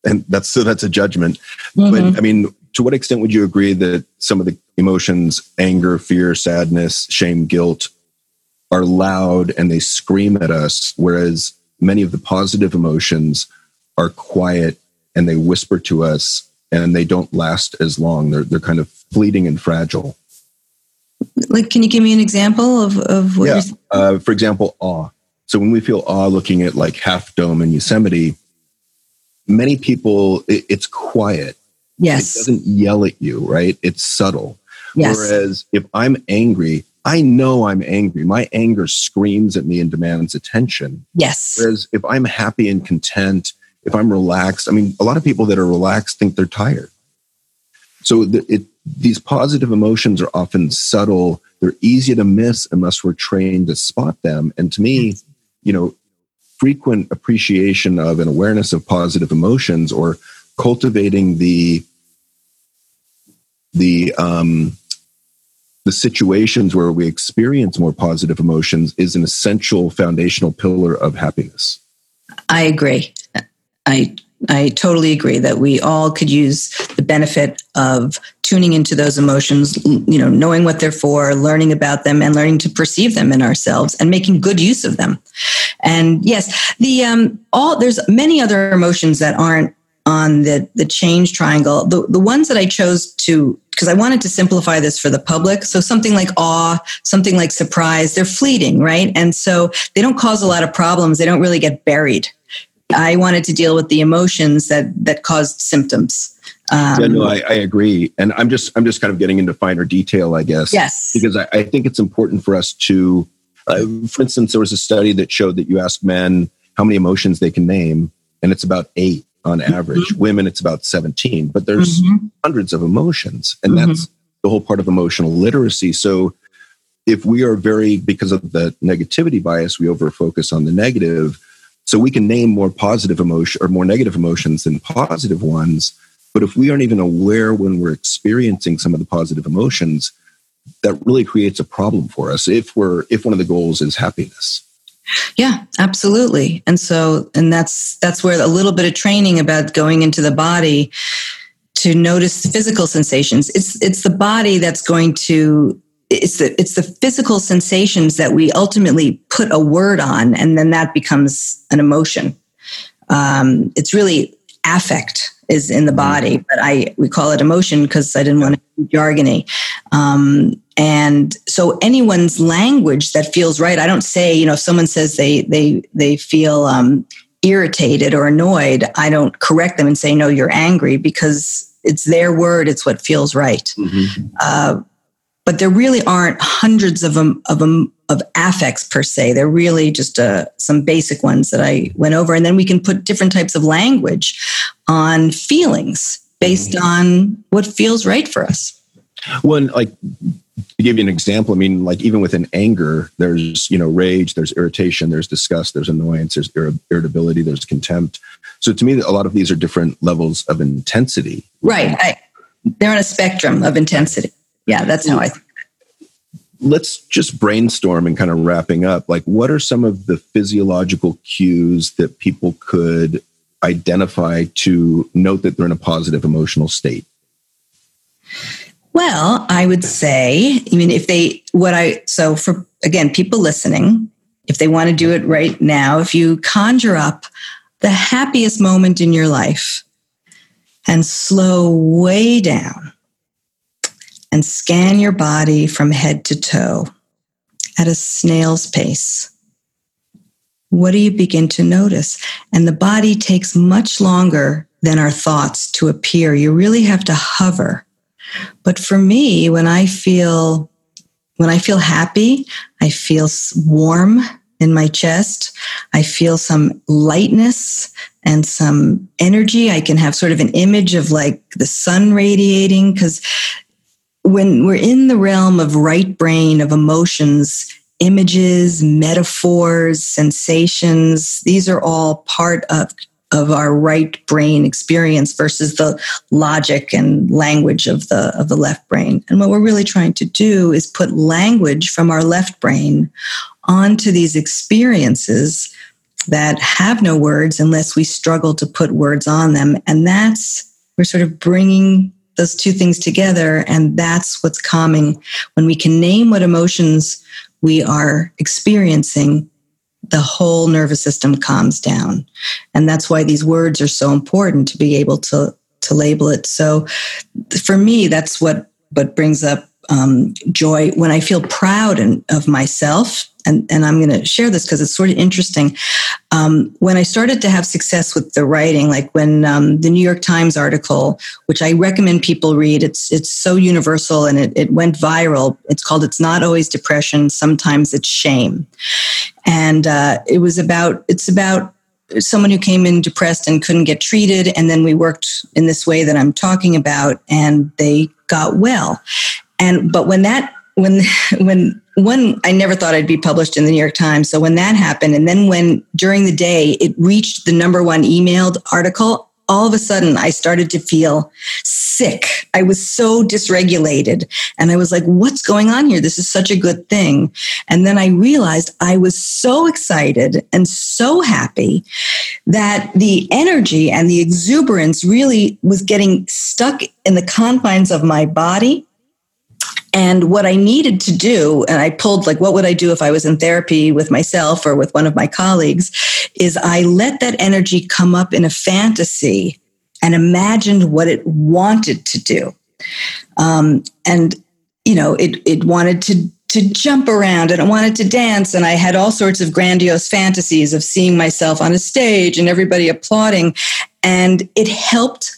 and 0.05 0.25
that's, 0.29 0.49
so 0.49 0.63
that's 0.63 0.83
a 0.83 0.89
judgment. 0.89 1.39
Mm-hmm. 1.77 1.91
But 1.91 2.19
I 2.19 2.21
mean, 2.21 2.55
to 2.75 2.83
what 2.83 2.95
extent 2.95 3.21
would 3.21 3.33
you 3.33 3.45
agree 3.45 3.73
that 3.75 4.05
some 4.19 4.41
of 4.41 4.47
the 4.47 4.59
emotions, 4.77 5.49
anger, 5.59 5.99
fear, 5.99 6.35
sadness, 6.35 7.07
shame, 7.11 7.47
guilt, 7.47 7.89
are 8.71 8.85
loud 8.85 9.53
and 9.57 9.71
they 9.71 9.79
scream 9.79 10.37
at 10.37 10.51
us, 10.51 10.93
whereas 10.97 11.53
many 11.81 12.03
of 12.03 12.11
the 12.11 12.19
positive 12.19 12.75
emotions 12.75 13.47
are 13.97 14.09
quiet 14.09 14.79
and 15.15 15.29
they 15.29 15.37
whisper 15.37 15.79
to 15.79 16.03
us 16.03 16.51
and 16.73 16.95
they 16.95 17.05
don't 17.05 17.33
last 17.33 17.77
as 17.79 18.01
long. 18.01 18.31
They're 18.31 18.43
they're 18.43 18.59
kind 18.59 18.81
of 18.81 18.89
fleeting 18.89 19.47
and 19.47 19.61
fragile. 19.61 20.17
Like, 21.49 21.71
can 21.71 21.83
you 21.83 21.89
give 21.89 22.03
me 22.03 22.13
an 22.13 22.21
example 22.21 22.83
of 22.83 22.99
of 22.99 23.39
what? 23.39 23.47
Yeah. 23.47 23.63
Uh, 23.91 24.19
for 24.19 24.33
example, 24.33 24.77
awe. 24.81 25.09
So 25.47 25.59
when 25.59 25.71
we 25.71 25.81
feel 25.81 26.03
awe 26.07 26.27
looking 26.27 26.63
at 26.63 26.75
like 26.75 26.97
Half 26.97 27.35
Dome 27.35 27.63
in 27.63 27.73
Yosemite, 27.73 28.37
many 29.47 29.77
people 29.77 30.45
it, 30.49 30.65
it's 30.69 30.87
quiet. 30.87 31.57
Yes, 31.99 32.35
it 32.35 32.39
doesn't 32.41 32.67
yell 32.67 33.05
at 33.05 33.21
you, 33.21 33.41
right? 33.41 33.77
It's 33.83 34.05
subtle. 34.05 34.59
Yes. 34.95 35.17
Whereas 35.17 35.65
if 35.73 35.85
I'm 35.93 36.17
angry, 36.29 36.85
I 37.05 37.21
know 37.21 37.67
I'm 37.67 37.83
angry. 37.83 38.25
My 38.25 38.49
anger 38.53 38.87
screams 38.87 39.57
at 39.57 39.65
me 39.65 39.81
and 39.81 39.91
demands 39.91 40.35
attention. 40.35 41.05
Yes. 41.15 41.57
Whereas 41.59 41.89
if 41.93 42.05
I'm 42.05 42.25
happy 42.25 42.69
and 42.69 42.87
content 42.87 43.53
if 43.85 43.95
I'm 43.95 44.11
relaxed, 44.11 44.69
I 44.69 44.73
mean, 44.73 44.95
a 44.99 45.05
lot 45.05 45.17
of 45.17 45.25
people 45.25 45.47
that 45.47 45.59
are 45.59 45.67
relaxed 45.67 46.19
think 46.19 46.37
they're 46.37 46.47
tired. 46.47 46.91
So 48.03 48.25
the, 48.25 48.45
it, 48.49 48.63
these 48.87 49.19
positive 49.19 49.73
emotions 49.73 50.21
are 50.21 50.31
often 50.35 50.71
subtle. 50.71 51.43
They're 51.61 51.75
easy 51.81 52.15
to 52.15 52.25
miss 52.25 52.69
unless 52.71 53.03
we're 53.03 53.15
trained 53.15 53.69
to 53.69 53.77
spot 53.77 54.21
them. 54.23 54.53
And 54.59 54.73
to 54.73 54.83
me, 54.83 55.17
you 55.63 55.73
know, 55.73 55.95
frequent 56.59 57.09
appreciation 57.11 57.99
of 57.99 58.21
and 58.21 58.29
awareness 58.29 58.73
of 58.73 58.87
positive 58.87 59.33
emotions 59.33 59.93
or 59.93 60.19
cultivating 60.59 61.39
the 61.39 61.85
the 63.73 64.15
um, 64.15 64.77
the 65.85 65.93
situations 65.93 66.75
where 66.75 66.93
we 66.93 67.07
experience 67.07 67.79
more 67.79 67.93
positive 67.93 68.39
emotions 68.39 68.95
is 68.97 69.17
an 69.17 69.23
essential 69.23 69.91
foundational 69.91 70.53
pillar 70.53 70.95
of 70.95 71.15
happiness. 71.15 71.81
I 72.49 72.63
agree. 72.63 73.13
I 73.87 74.17
I 74.49 74.71
totally 74.71 75.13
agree 75.13 75.39
that 75.39 75.59
we 75.59 75.81
all 75.81 76.11
could 76.11 76.31
use 76.31 76.71
the 76.97 77.03
benefit 77.03 77.63
of 77.75 78.19
tuning 78.43 78.73
into 78.73 78.95
those 78.95 79.19
emotions, 79.19 79.83
you 79.85 80.19
know, 80.19 80.29
knowing 80.29 80.65
what 80.65 80.81
they're 80.81 80.93
for, 80.93 81.35
learning 81.35 81.73
about 81.73 82.05
them, 82.05 82.23
and 82.23 82.35
learning 82.35 82.59
to 82.59 82.69
perceive 82.69 83.15
them 83.15 83.33
in 83.33 83.43
ourselves, 83.43 83.95
and 83.97 84.11
making 84.11 84.41
good 84.41 84.61
use 84.61 84.85
of 84.85 84.97
them. 84.97 85.19
And 85.83 86.25
yes, 86.25 86.75
the 86.77 87.05
um, 87.05 87.39
all 87.53 87.79
there's 87.79 87.99
many 88.09 88.41
other 88.41 88.71
emotions 88.71 89.19
that 89.19 89.39
aren't 89.39 89.75
on 90.07 90.43
the 90.43 90.69
the 90.75 90.85
change 90.85 91.33
triangle. 91.33 91.87
The 91.87 92.07
the 92.09 92.21
ones 92.21 92.49
that 92.49 92.57
I 92.57 92.67
chose 92.67 93.13
to 93.15 93.59
because 93.71 93.89
I 93.89 93.95
wanted 93.95 94.21
to 94.21 94.29
simplify 94.29 94.79
this 94.79 94.99
for 94.99 95.11
the 95.11 95.19
public. 95.19 95.65
So 95.65 95.81
something 95.81 96.15
like 96.15 96.29
awe, 96.37 96.79
something 97.03 97.37
like 97.37 97.51
surprise, 97.51 98.15
they're 98.15 98.25
fleeting, 98.25 98.79
right? 98.79 99.11
And 99.17 99.35
so 99.35 99.73
they 99.95 100.03
don't 100.03 100.19
cause 100.19 100.43
a 100.43 100.47
lot 100.47 100.63
of 100.63 100.73
problems. 100.73 101.19
They 101.19 101.25
don't 101.25 101.41
really 101.41 101.59
get 101.59 101.85
buried. 101.85 102.29
I 102.93 103.17
wanted 103.17 103.45
to 103.45 103.53
deal 103.53 103.75
with 103.75 103.89
the 103.89 104.01
emotions 104.01 104.69
that 104.69 104.93
that 105.05 105.23
caused 105.23 105.61
symptoms. 105.61 106.31
Um, 106.71 107.01
yeah, 107.01 107.07
no, 107.09 107.25
I, 107.25 107.43
I, 107.49 107.55
agree, 107.55 108.13
and 108.17 108.33
I'm 108.35 108.49
just 108.49 108.73
I'm 108.77 108.85
just 108.85 109.01
kind 109.01 109.13
of 109.13 109.19
getting 109.19 109.39
into 109.39 109.53
finer 109.53 109.85
detail, 109.85 110.35
I 110.35 110.43
guess. 110.43 110.73
Yes, 110.73 111.13
because 111.13 111.37
I, 111.37 111.47
I 111.53 111.63
think 111.63 111.87
it's 111.87 111.99
important 111.99 112.43
for 112.43 112.55
us 112.55 112.73
to, 112.73 113.29
uh, 113.67 113.85
for 114.09 114.23
instance, 114.23 114.53
there 114.53 114.61
was 114.61 114.73
a 114.73 114.77
study 114.77 115.13
that 115.13 115.31
showed 115.31 115.57
that 115.57 115.69
you 115.69 115.79
ask 115.79 116.03
men 116.03 116.51
how 116.75 116.85
many 116.85 116.97
emotions 116.97 117.39
they 117.39 117.51
can 117.51 117.67
name, 117.67 118.13
and 118.43 118.51
it's 118.51 118.65
about 118.65 118.91
eight 118.97 119.27
on 119.45 119.61
mm-hmm. 119.61 119.75
average. 119.75 120.09
Mm-hmm. 120.09 120.21
Women, 120.21 120.47
it's 120.47 120.61
about 120.61 120.85
seventeen, 120.85 121.49
but 121.49 121.67
there's 121.67 122.01
mm-hmm. 122.01 122.29
hundreds 122.43 122.73
of 122.73 122.83
emotions, 122.83 123.57
and 123.63 123.75
mm-hmm. 123.75 123.89
that's 123.89 124.09
the 124.43 124.49
whole 124.49 124.61
part 124.61 124.81
of 124.81 124.89
emotional 124.89 125.33
literacy. 125.33 125.93
So, 125.93 126.35
if 127.07 127.27
we 127.27 127.43
are 127.43 127.57
very 127.57 127.99
because 127.99 128.33
of 128.33 128.53
the 128.53 128.75
negativity 128.83 129.43
bias, 129.43 129.79
we 129.79 129.89
over 129.89 130.11
focus 130.11 130.51
on 130.51 130.65
the 130.65 130.73
negative 130.73 131.39
so 131.85 131.99
we 131.99 132.11
can 132.11 132.27
name 132.27 132.51
more 132.51 132.71
positive 132.71 133.21
emotion 133.21 133.61
or 133.63 133.69
more 133.69 133.85
negative 133.85 134.17
emotions 134.17 134.65
than 134.65 134.81
positive 134.81 135.43
ones. 135.43 135.99
But 136.33 136.43
if 136.43 136.57
we 136.57 136.71
aren't 136.71 136.83
even 136.83 136.99
aware 136.99 137.55
when 137.55 137.79
we're 137.79 137.93
experiencing 137.93 138.79
some 138.79 138.95
of 138.95 139.01
the 139.01 139.07
positive 139.07 139.47
emotions, 139.47 140.13
that 140.83 140.99
really 141.05 141.25
creates 141.25 141.61
a 141.61 141.65
problem 141.65 142.09
for 142.09 142.31
us 142.31 142.49
if 142.49 142.75
we're 142.75 143.05
if 143.11 143.25
one 143.25 143.33
of 143.33 143.39
the 143.39 143.45
goals 143.45 143.81
is 143.81 143.97
happiness. 143.97 144.63
Yeah, 145.37 145.65
absolutely. 145.79 146.63
And 146.67 146.81
so 146.81 147.31
and 147.35 147.53
that's 147.53 147.99
that's 147.99 148.25
where 148.25 148.41
a 148.41 148.47
little 148.47 148.73
bit 148.73 148.87
of 148.87 148.95
training 148.95 149.39
about 149.39 149.75
going 149.75 150.03
into 150.03 150.23
the 150.23 150.31
body 150.31 150.91
to 151.77 151.95
notice 151.95 152.47
physical 152.47 152.87
sensations. 152.87 153.51
It's 153.51 153.81
it's 153.83 154.03
the 154.03 154.11
body 154.11 154.59
that's 154.59 154.83
going 154.83 155.15
to 155.15 155.81
it's 156.11 156.39
the 156.39 156.59
it's 156.61 156.75
the 156.75 156.83
physical 156.83 157.41
sensations 157.41 158.17
that 158.17 158.33
we 158.33 158.53
ultimately 158.53 159.21
put 159.31 159.53
a 159.53 159.59
word 159.59 160.01
on, 160.01 160.35
and 160.35 160.59
then 160.59 160.71
that 160.71 160.95
becomes 160.95 161.65
an 161.71 161.81
emotion. 161.81 162.37
Um, 163.09 163.73
it's 163.77 163.95
really 163.95 164.35
affect 164.65 165.31
is 165.49 165.71
in 165.71 165.85
the 165.85 165.91
mm-hmm. 165.91 165.97
body, 165.97 166.37
but 166.39 166.59
I 166.61 166.95
we 166.97 167.09
call 167.09 167.31
it 167.33 167.41
emotion 167.41 167.83
because 167.83 168.15
I 168.17 168.23
didn't 168.23 168.41
want 168.41 168.55
to 168.55 168.61
be 168.77 168.97
jargony. 168.97 169.49
Um, 169.93 170.61
and 170.77 171.37
so 171.47 171.79
anyone's 171.83 172.41
language 172.41 173.13
that 173.13 173.33
feels 173.33 173.61
right. 173.61 173.79
I 173.79 173.87
don't 173.87 174.03
say 174.03 174.35
you 174.35 174.47
know 174.47 174.55
if 174.55 174.61
someone 174.61 174.87
says 174.87 175.17
they 175.17 175.43
they 175.43 175.83
they 175.95 176.17
feel 176.17 176.65
um, 176.65 177.07
irritated 177.43 178.15
or 178.15 178.27
annoyed. 178.27 178.85
I 178.97 179.11
don't 179.11 179.39
correct 179.39 179.79
them 179.79 179.87
and 179.87 179.99
say 179.99 180.15
no, 180.15 180.29
you're 180.29 180.53
angry 180.53 180.97
because 180.97 181.71
it's 181.85 182.05
their 182.05 182.35
word. 182.37 182.69
It's 182.69 182.87
what 182.87 183.01
feels 183.01 183.35
right. 183.35 183.73
Mm-hmm. 183.77 184.27
Uh, 184.41 184.81
but 185.45 185.59
there 185.59 185.71
really 185.71 186.03
aren't 186.03 186.41
hundreds 186.41 187.03
of 187.03 187.15
them 187.15 187.43
of 187.49 187.59
them 187.59 187.93
of 188.09 188.23
affects 188.35 188.85
per 188.85 189.03
se. 189.03 189.33
They're 189.33 189.49
really 189.49 189.91
just 189.91 190.19
uh, 190.19 190.47
some 190.59 190.83
basic 190.83 191.23
ones 191.23 191.51
that 191.51 191.61
I 191.61 191.91
went 191.95 192.15
over, 192.15 192.35
and 192.35 192.45
then 192.45 192.57
we 192.57 192.65
can 192.65 192.81
put 192.81 193.05
different 193.05 193.33
types 193.33 193.55
of 193.55 193.65
language 193.65 194.39
on 194.89 195.31
feelings 195.31 196.21
based 196.41 196.73
mm-hmm. 196.73 196.85
on 196.85 197.45
what 197.51 197.67
feels 197.67 198.07
right 198.07 198.29
for 198.29 198.45
us. 198.45 198.81
One 199.43 199.69
like 199.69 199.91
to 200.77 200.83
give 200.83 200.99
you 200.99 201.03
an 201.03 201.09
example, 201.09 201.55
I 201.55 201.59
mean, 201.59 201.85
like 201.85 202.03
even 202.03 202.21
within 202.21 202.49
anger, 202.53 203.11
there's 203.19 203.71
you 203.71 203.79
know 203.79 203.89
rage, 203.89 204.35
there's 204.35 204.53
irritation, 204.53 205.11
there's 205.11 205.29
disgust, 205.29 205.75
there's 205.75 205.89
annoyance, 205.89 206.35
there's 206.35 206.51
irritability, 206.91 207.43
there's 207.43 207.65
contempt. 207.65 208.21
So 208.61 208.73
to 208.73 208.85
me, 208.85 209.01
a 209.01 209.11
lot 209.11 209.27
of 209.27 209.35
these 209.35 209.51
are 209.51 209.57
different 209.57 210.03
levels 210.03 210.45
of 210.47 210.61
intensity. 210.61 211.45
Right. 211.61 211.97
I, 211.99 212.19
they're 212.65 212.91
on 212.91 212.97
a 212.97 213.03
spectrum 213.03 213.63
of 213.63 213.77
intensity 213.77 214.33
yeah, 214.67 214.85
that's 214.85 215.09
how 215.09 215.19
I 215.19 215.29
think. 215.29 215.45
Let's 216.61 216.99
just 216.99 217.39
brainstorm 217.39 218.07
and 218.07 218.17
kind 218.17 218.31
of 218.31 218.41
wrapping 218.41 218.85
up. 218.85 219.09
Like, 219.09 219.25
what 219.25 219.51
are 219.51 219.59
some 219.59 219.85
of 219.85 220.07
the 220.07 220.17
physiological 220.17 221.19
cues 221.25 221.93
that 221.93 222.19
people 222.19 222.57
could 222.61 223.23
identify 223.63 224.45
to 224.55 225.11
note 225.15 225.43
that 225.43 225.57
they're 225.57 225.67
in 225.67 225.73
a 225.73 225.77
positive 225.77 226.25
emotional 226.25 226.69
state? 226.69 227.05
Well, 228.95 229.45
I 229.49 229.67
would 229.67 229.85
say, 229.85 230.61
I 230.73 230.77
mean, 230.77 230.91
if 230.91 231.07
they, 231.07 231.43
what 231.53 231.75
I, 231.75 232.03
so 232.07 232.37
for, 232.37 232.65
again, 232.85 233.11
people 233.11 233.41
listening, 233.41 234.11
if 234.47 234.59
they 234.59 234.69
want 234.69 234.89
to 234.89 234.97
do 234.97 235.11
it 235.13 235.25
right 235.25 235.61
now, 235.61 235.99
if 235.99 236.15
you 236.15 236.37
conjure 236.39 236.97
up 236.97 237.27
the 237.81 237.91
happiest 237.91 238.61
moment 238.61 239.01
in 239.01 239.13
your 239.13 239.29
life 239.29 239.83
and 240.87 241.05
slow 241.05 241.77
way 241.77 242.41
down 242.41 242.94
and 244.35 244.45
scan 244.45 244.99
your 244.99 245.13
body 245.13 245.65
from 245.65 245.93
head 245.93 246.25
to 246.25 246.35
toe 246.35 246.89
at 247.79 247.87
a 247.87 247.95
snail's 247.95 248.69
pace. 248.69 249.31
What 250.71 250.91
do 250.91 250.99
you 250.99 251.13
begin 251.13 251.47
to 251.51 251.63
notice? 251.63 252.21
And 252.53 252.67
the 252.67 252.73
body 252.73 253.15
takes 253.15 253.55
much 253.55 254.01
longer 254.01 254.69
than 254.83 254.99
our 254.99 255.13
thoughts 255.13 255.71
to 255.73 255.87
appear. 255.87 256.35
You 256.35 256.53
really 256.53 256.83
have 256.83 257.05
to 257.05 257.15
hover. 257.15 257.87
But 258.65 258.77
for 258.77 258.99
me, 258.99 259.49
when 259.51 259.69
I 259.69 259.87
feel 259.87 260.69
when 261.37 261.49
I 261.49 261.59
feel 261.59 261.79
happy, 261.79 262.45
I 262.83 262.91
feel 262.91 263.29
warm 263.65 264.21
in 264.59 264.75
my 264.75 264.89
chest. 264.89 265.57
I 265.93 266.03
feel 266.03 266.39
some 266.39 266.83
lightness 266.89 267.93
and 268.25 268.45
some 268.45 269.09
energy. 269.21 269.71
I 269.71 269.81
can 269.81 269.97
have 269.97 270.15
sort 270.15 270.33
of 270.33 270.41
an 270.41 270.49
image 270.51 270.95
of 270.95 271.13
like 271.13 271.41
the 271.51 271.67
sun 271.67 272.15
radiating 272.15 272.95
because 272.95 273.21
when 274.25 274.67
we're 274.67 274.75
in 274.75 275.09
the 275.09 275.17
realm 275.17 275.61
of 275.61 275.77
right 275.77 276.17
brain 276.17 276.61
of 276.61 276.73
emotions, 276.73 277.73
images, 278.01 278.83
metaphors, 278.83 280.03
sensations, 280.03 281.43
these 281.43 281.69
are 281.69 281.81
all 281.81 282.17
part 282.27 282.65
of 282.71 282.91
of 283.33 283.51
our 283.51 283.75
right 283.75 284.25
brain 284.27 284.65
experience 284.65 285.33
versus 285.33 285.75
the 285.75 286.01
logic 286.31 286.95
and 286.95 287.31
language 287.31 287.87
of 287.87 288.09
the 288.09 288.33
of 288.39 288.49
the 288.49 288.57
left 288.57 288.89
brain. 288.89 289.25
And 289.29 289.41
what 289.41 289.51
we're 289.51 289.61
really 289.61 289.85
trying 289.85 290.15
to 290.15 290.25
do 290.25 290.73
is 290.73 290.87
put 290.87 291.13
language 291.13 291.91
from 291.91 292.11
our 292.11 292.23
left 292.23 292.61
brain 292.61 293.11
onto 293.65 294.11
these 294.11 294.37
experiences 294.37 295.75
that 296.29 296.59
have 296.61 297.03
no 297.03 297.19
words 297.19 297.61
unless 297.61 297.95
we 297.95 298.05
struggle 298.05 298.55
to 298.55 298.67
put 298.67 298.93
words 298.93 299.27
on 299.27 299.53
them. 299.53 299.77
And 299.87 300.07
that's 300.07 300.71
we're 300.97 301.05
sort 301.05 301.23
of 301.23 301.39
bringing 301.39 302.14
those 302.37 302.55
two 302.55 302.73
things 302.73 302.99
together 302.99 303.65
and 303.67 303.97
that's 303.97 304.43
what's 304.43 304.61
calming 304.61 305.23
when 305.55 305.67
we 305.67 305.75
can 305.75 306.01
name 306.01 306.31
what 306.31 306.43
emotions 306.43 307.25
we 307.63 307.83
are 307.83 308.33
experiencing 308.39 309.49
the 310.11 310.21
whole 310.21 310.69
nervous 310.69 311.01
system 311.01 311.35
calms 311.37 311.81
down. 311.81 312.27
And 312.75 312.89
that's 312.89 313.09
why 313.09 313.25
these 313.25 313.45
words 313.45 313.81
are 313.81 313.89
so 313.89 314.13
important 314.13 314.69
to 314.69 314.79
be 314.79 314.97
able 314.97 315.19
to, 315.19 315.57
to 315.83 315.95
label 315.95 316.29
it. 316.29 316.47
So 316.47 316.87
for 317.65 317.79
me, 317.79 318.09
that's 318.09 318.41
what, 318.41 318.71
what 318.91 319.17
brings 319.17 319.43
up 319.43 319.69
um, 319.91 320.35
joy 320.53 320.91
when 320.93 321.11
I 321.11 321.21
feel 321.21 321.43
proud 321.43 321.99
in, 321.99 322.25
of 322.31 322.49
myself 322.49 323.29
and, 323.47 323.71
and 323.71 323.85
I'm 323.85 323.99
going 323.99 324.21
to 324.21 324.25
share 324.25 324.51
this 324.51 324.65
because 324.65 324.81
it's 324.81 324.95
sort 324.95 325.11
of 325.11 325.17
interesting. 325.17 325.77
Um, 326.31 326.75
when 326.79 326.97
I 326.97 327.03
started 327.03 327.43
to 327.43 327.51
have 327.51 327.67
success 327.67 328.15
with 328.15 328.33
the 328.33 328.45
writing, 328.45 328.89
like 328.89 329.13
when 329.15 329.45
um, 329.45 329.81
the 329.81 329.91
New 329.91 330.03
York 330.03 330.21
Times 330.21 330.57
article, 330.57 331.21
which 331.47 331.63
I 331.63 331.73
recommend 331.73 332.23
people 332.23 332.57
read, 332.57 332.83
it's 332.83 333.13
it's 333.13 333.31
so 333.31 333.57
universal 333.57 334.27
and 334.27 334.39
it, 334.39 334.53
it 334.57 334.73
went 334.73 334.97
viral. 334.97 335.57
It's 335.69 335.83
called 335.83 336.05
"It's 336.05 336.21
Not 336.21 336.43
Always 336.43 336.69
Depression, 336.69 337.31
Sometimes 337.31 337.93
It's 337.93 338.09
Shame," 338.09 338.67
and 339.47 339.87
uh, 339.87 340.19
it 340.27 340.39
was 340.39 340.59
about 340.59 341.05
it's 341.09 341.29
about 341.29 341.75
someone 342.19 342.51
who 342.51 342.59
came 342.59 342.87
in 342.87 343.01
depressed 343.01 343.49
and 343.49 343.63
couldn't 343.63 343.85
get 343.85 344.01
treated, 344.01 344.53
and 344.57 344.71
then 344.71 344.85
we 344.85 344.95
worked 344.95 345.47
in 345.55 345.67
this 345.67 345.87
way 345.87 346.05
that 346.05 346.17
I'm 346.17 346.33
talking 346.33 346.77
about, 346.77 347.21
and 347.29 347.71
they 347.77 348.09
got 348.27 348.57
well. 348.57 349.01
And 349.59 349.93
but 349.93 350.07
when 350.07 350.23
that 350.23 350.55
when 350.75 351.01
when 351.41 351.81
one 351.97 352.41
i 352.45 352.53
never 352.53 352.75
thought 352.75 352.95
i'd 352.95 353.07
be 353.07 353.17
published 353.17 353.57
in 353.57 353.65
the 353.65 353.71
new 353.71 353.79
york 353.79 353.95
times. 353.95 354.31
So 354.31 354.41
when 354.41 354.55
that 354.57 354.77
happened 354.77 355.15
and 355.15 355.29
then 355.29 355.47
when 355.47 355.85
during 355.95 356.25
the 356.25 356.35
day 356.35 356.73
it 356.81 356.95
reached 356.99 357.47
the 357.47 357.53
number 357.53 357.83
one 357.83 358.03
emailed 358.03 358.57
article 358.73 359.31
all 359.49 359.67
of 359.67 359.75
a 359.75 359.79
sudden 359.79 360.17
i 360.17 360.31
started 360.31 360.71
to 360.71 360.79
feel 360.79 361.31
sick. 361.65 362.27
I 362.55 362.63
was 362.63 362.85
so 362.85 363.23
dysregulated. 363.23 364.25
And 364.59 364.71
i 364.71 364.77
was 364.77 364.91
like 364.91 365.05
what's 365.05 365.43
going 365.43 365.71
on 365.71 365.87
here? 365.87 366.01
This 366.01 366.19
is 366.19 366.29
such 366.29 366.51
a 366.51 366.57
good 366.57 366.89
thing. 366.89 367.33
And 367.69 367.87
then 367.87 367.99
i 367.99 368.09
realized 368.09 368.75
i 368.81 368.97
was 368.97 369.17
so 369.17 369.67
excited 369.67 370.45
and 370.53 370.67
so 370.67 371.21
happy 371.21 371.85
that 372.47 372.91
the 372.95 373.29
energy 373.31 373.91
and 373.91 374.11
the 374.11 374.21
exuberance 374.21 375.05
really 375.05 375.59
was 375.63 375.83
getting 375.83 376.27
stuck 376.27 376.83
in 377.05 377.15
the 377.15 377.27
confines 377.27 377.91
of 377.91 378.03
my 378.03 378.27
body 378.27 378.87
and 379.95 380.25
what 380.25 380.45
I 380.45 380.57
needed 380.57 381.01
to 381.03 381.17
do, 381.17 381.65
and 381.69 381.81
I 381.81 381.89
pulled 381.89 382.27
like, 382.27 382.41
what 382.41 382.53
would 382.53 382.67
I 382.67 382.73
do 382.73 382.91
if 382.91 383.01
I 383.01 383.13
was 383.13 383.25
in 383.25 383.39
therapy 383.39 383.93
with 383.93 384.11
myself 384.11 384.67
or 384.67 384.75
with 384.75 384.93
one 384.93 385.07
of 385.07 385.15
my 385.15 385.29
colleagues, 385.29 385.93
is 386.35 386.57
I 386.57 386.83
let 386.83 387.21
that 387.21 387.41
energy 387.41 387.87
come 387.87 388.15
up 388.15 388.35
in 388.35 388.45
a 388.45 388.51
fantasy 388.51 389.61
and 390.03 390.13
imagined 390.13 390.91
what 390.91 391.07
it 391.07 391.25
wanted 391.25 392.05
to 392.07 392.23
do. 392.23 392.55
Um, 393.37 393.85
and, 394.05 394.35
you 394.85 394.97
know, 394.97 395.15
it, 395.15 395.41
it 395.47 395.65
wanted 395.65 396.03
to 396.03 396.29
to 396.49 396.73
jump 396.73 397.09
around 397.09 397.51
and 397.51 397.61
I 397.61 397.65
wanted 397.65 397.97
to 397.97 398.09
dance. 398.09 398.55
And 398.55 398.65
I 398.65 398.73
had 398.73 398.95
all 398.95 399.11
sorts 399.11 399.41
of 399.41 399.53
grandiose 399.53 400.09
fantasies 400.09 400.73
of 400.73 400.85
seeing 400.85 401.17
myself 401.17 401.61
on 401.61 401.73
a 401.73 401.81
stage 401.81 402.39
and 402.39 402.49
everybody 402.49 402.89
applauding. 402.89 403.57
And 404.05 404.49
it 404.55 404.69
helped 404.69 405.37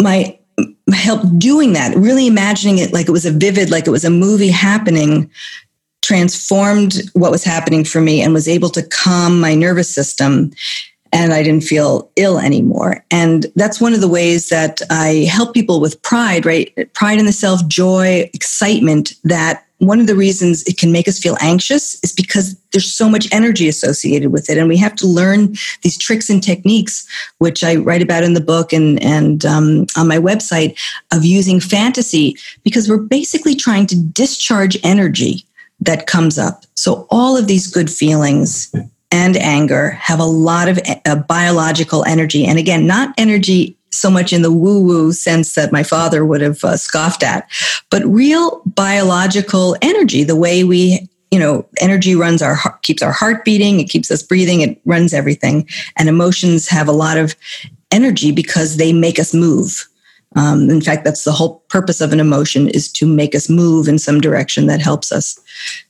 my 0.00 0.37
help 0.94 1.22
doing 1.38 1.72
that, 1.74 1.96
really 1.96 2.26
imagining 2.26 2.78
it 2.78 2.92
like 2.92 3.08
it 3.08 3.12
was 3.12 3.26
a 3.26 3.30
vivid, 3.30 3.70
like 3.70 3.86
it 3.86 3.90
was 3.90 4.04
a 4.04 4.10
movie 4.10 4.48
happening, 4.48 5.30
transformed 6.02 7.02
what 7.12 7.30
was 7.30 7.44
happening 7.44 7.84
for 7.84 8.00
me 8.00 8.22
and 8.22 8.32
was 8.32 8.48
able 8.48 8.70
to 8.70 8.82
calm 8.82 9.40
my 9.40 9.54
nervous 9.54 9.92
system. 9.92 10.50
And 11.12 11.32
I 11.32 11.42
didn't 11.42 11.64
feel 11.64 12.10
ill 12.16 12.38
anymore. 12.38 13.04
And 13.10 13.46
that's 13.56 13.80
one 13.80 13.94
of 13.94 14.00
the 14.00 14.08
ways 14.08 14.50
that 14.50 14.82
I 14.90 15.28
help 15.30 15.54
people 15.54 15.80
with 15.80 16.00
pride, 16.02 16.44
right? 16.44 16.72
Pride 16.92 17.18
in 17.18 17.26
the 17.26 17.32
self, 17.32 17.66
joy, 17.66 18.30
excitement 18.34 19.14
that 19.24 19.64
one 19.78 20.00
of 20.00 20.08
the 20.08 20.16
reasons 20.16 20.62
it 20.64 20.76
can 20.76 20.90
make 20.90 21.06
us 21.06 21.20
feel 21.20 21.36
anxious 21.40 21.94
is 22.02 22.12
because 22.12 22.56
there's 22.72 22.92
so 22.92 23.08
much 23.08 23.28
energy 23.32 23.68
associated 23.68 24.32
with 24.32 24.50
it. 24.50 24.58
And 24.58 24.68
we 24.68 24.76
have 24.76 24.96
to 24.96 25.06
learn 25.06 25.54
these 25.82 25.96
tricks 25.96 26.28
and 26.28 26.42
techniques 26.42 27.06
which 27.38 27.62
i 27.62 27.76
write 27.76 28.02
about 28.02 28.24
in 28.24 28.34
the 28.34 28.40
book 28.40 28.72
and, 28.72 29.02
and 29.02 29.44
um, 29.44 29.86
on 29.96 30.08
my 30.08 30.18
website 30.18 30.78
of 31.12 31.24
using 31.24 31.60
fantasy 31.60 32.36
because 32.64 32.88
we're 32.88 32.98
basically 32.98 33.54
trying 33.54 33.86
to 33.86 33.96
discharge 33.96 34.76
energy 34.82 35.44
that 35.80 36.08
comes 36.08 36.38
up. 36.38 36.64
So 36.74 37.06
all 37.10 37.36
of 37.36 37.46
these 37.46 37.68
good 37.68 37.90
feelings 37.90 38.74
and 39.12 39.36
anger 39.36 39.90
have 39.90 40.18
a 40.18 40.24
lot 40.24 40.68
of 40.68 40.80
uh, 41.06 41.16
biological 41.16 42.04
energy. 42.04 42.44
And 42.44 42.58
again 42.58 42.86
not 42.86 43.14
energy 43.16 43.77
so 43.90 44.10
much 44.10 44.32
in 44.32 44.42
the 44.42 44.52
woo 44.52 44.80
woo 44.82 45.12
sense 45.12 45.54
that 45.54 45.72
my 45.72 45.82
father 45.82 46.24
would 46.24 46.40
have 46.40 46.62
uh, 46.64 46.76
scoffed 46.76 47.22
at, 47.22 47.48
but 47.90 48.04
real 48.04 48.62
biological 48.66 49.76
energy, 49.82 50.24
the 50.24 50.36
way 50.36 50.64
we 50.64 51.08
you 51.30 51.38
know 51.38 51.66
energy 51.80 52.14
runs 52.14 52.40
our 52.40 52.54
heart 52.54 52.82
keeps 52.82 53.02
our 53.02 53.12
heart 53.12 53.44
beating 53.44 53.80
it 53.80 53.90
keeps 53.90 54.10
us 54.10 54.22
breathing 54.22 54.60
it 54.60 54.80
runs 54.84 55.12
everything. 55.12 55.68
And 55.96 56.08
emotions 56.08 56.68
have 56.68 56.88
a 56.88 56.92
lot 56.92 57.16
of 57.16 57.34
energy 57.90 58.32
because 58.32 58.76
they 58.76 58.92
make 58.92 59.18
us 59.18 59.34
move. 59.34 59.86
Um, 60.36 60.68
in 60.68 60.80
fact 60.80 61.04
that's 61.04 61.24
the 61.24 61.32
whole 61.32 61.60
purpose 61.68 62.00
of 62.00 62.12
an 62.12 62.20
emotion 62.20 62.68
is 62.68 62.92
to 62.92 63.06
make 63.06 63.34
us 63.34 63.48
move 63.48 63.88
in 63.88 63.98
some 63.98 64.20
direction 64.20 64.66
that 64.66 64.80
helps 64.80 65.10
us. 65.10 65.38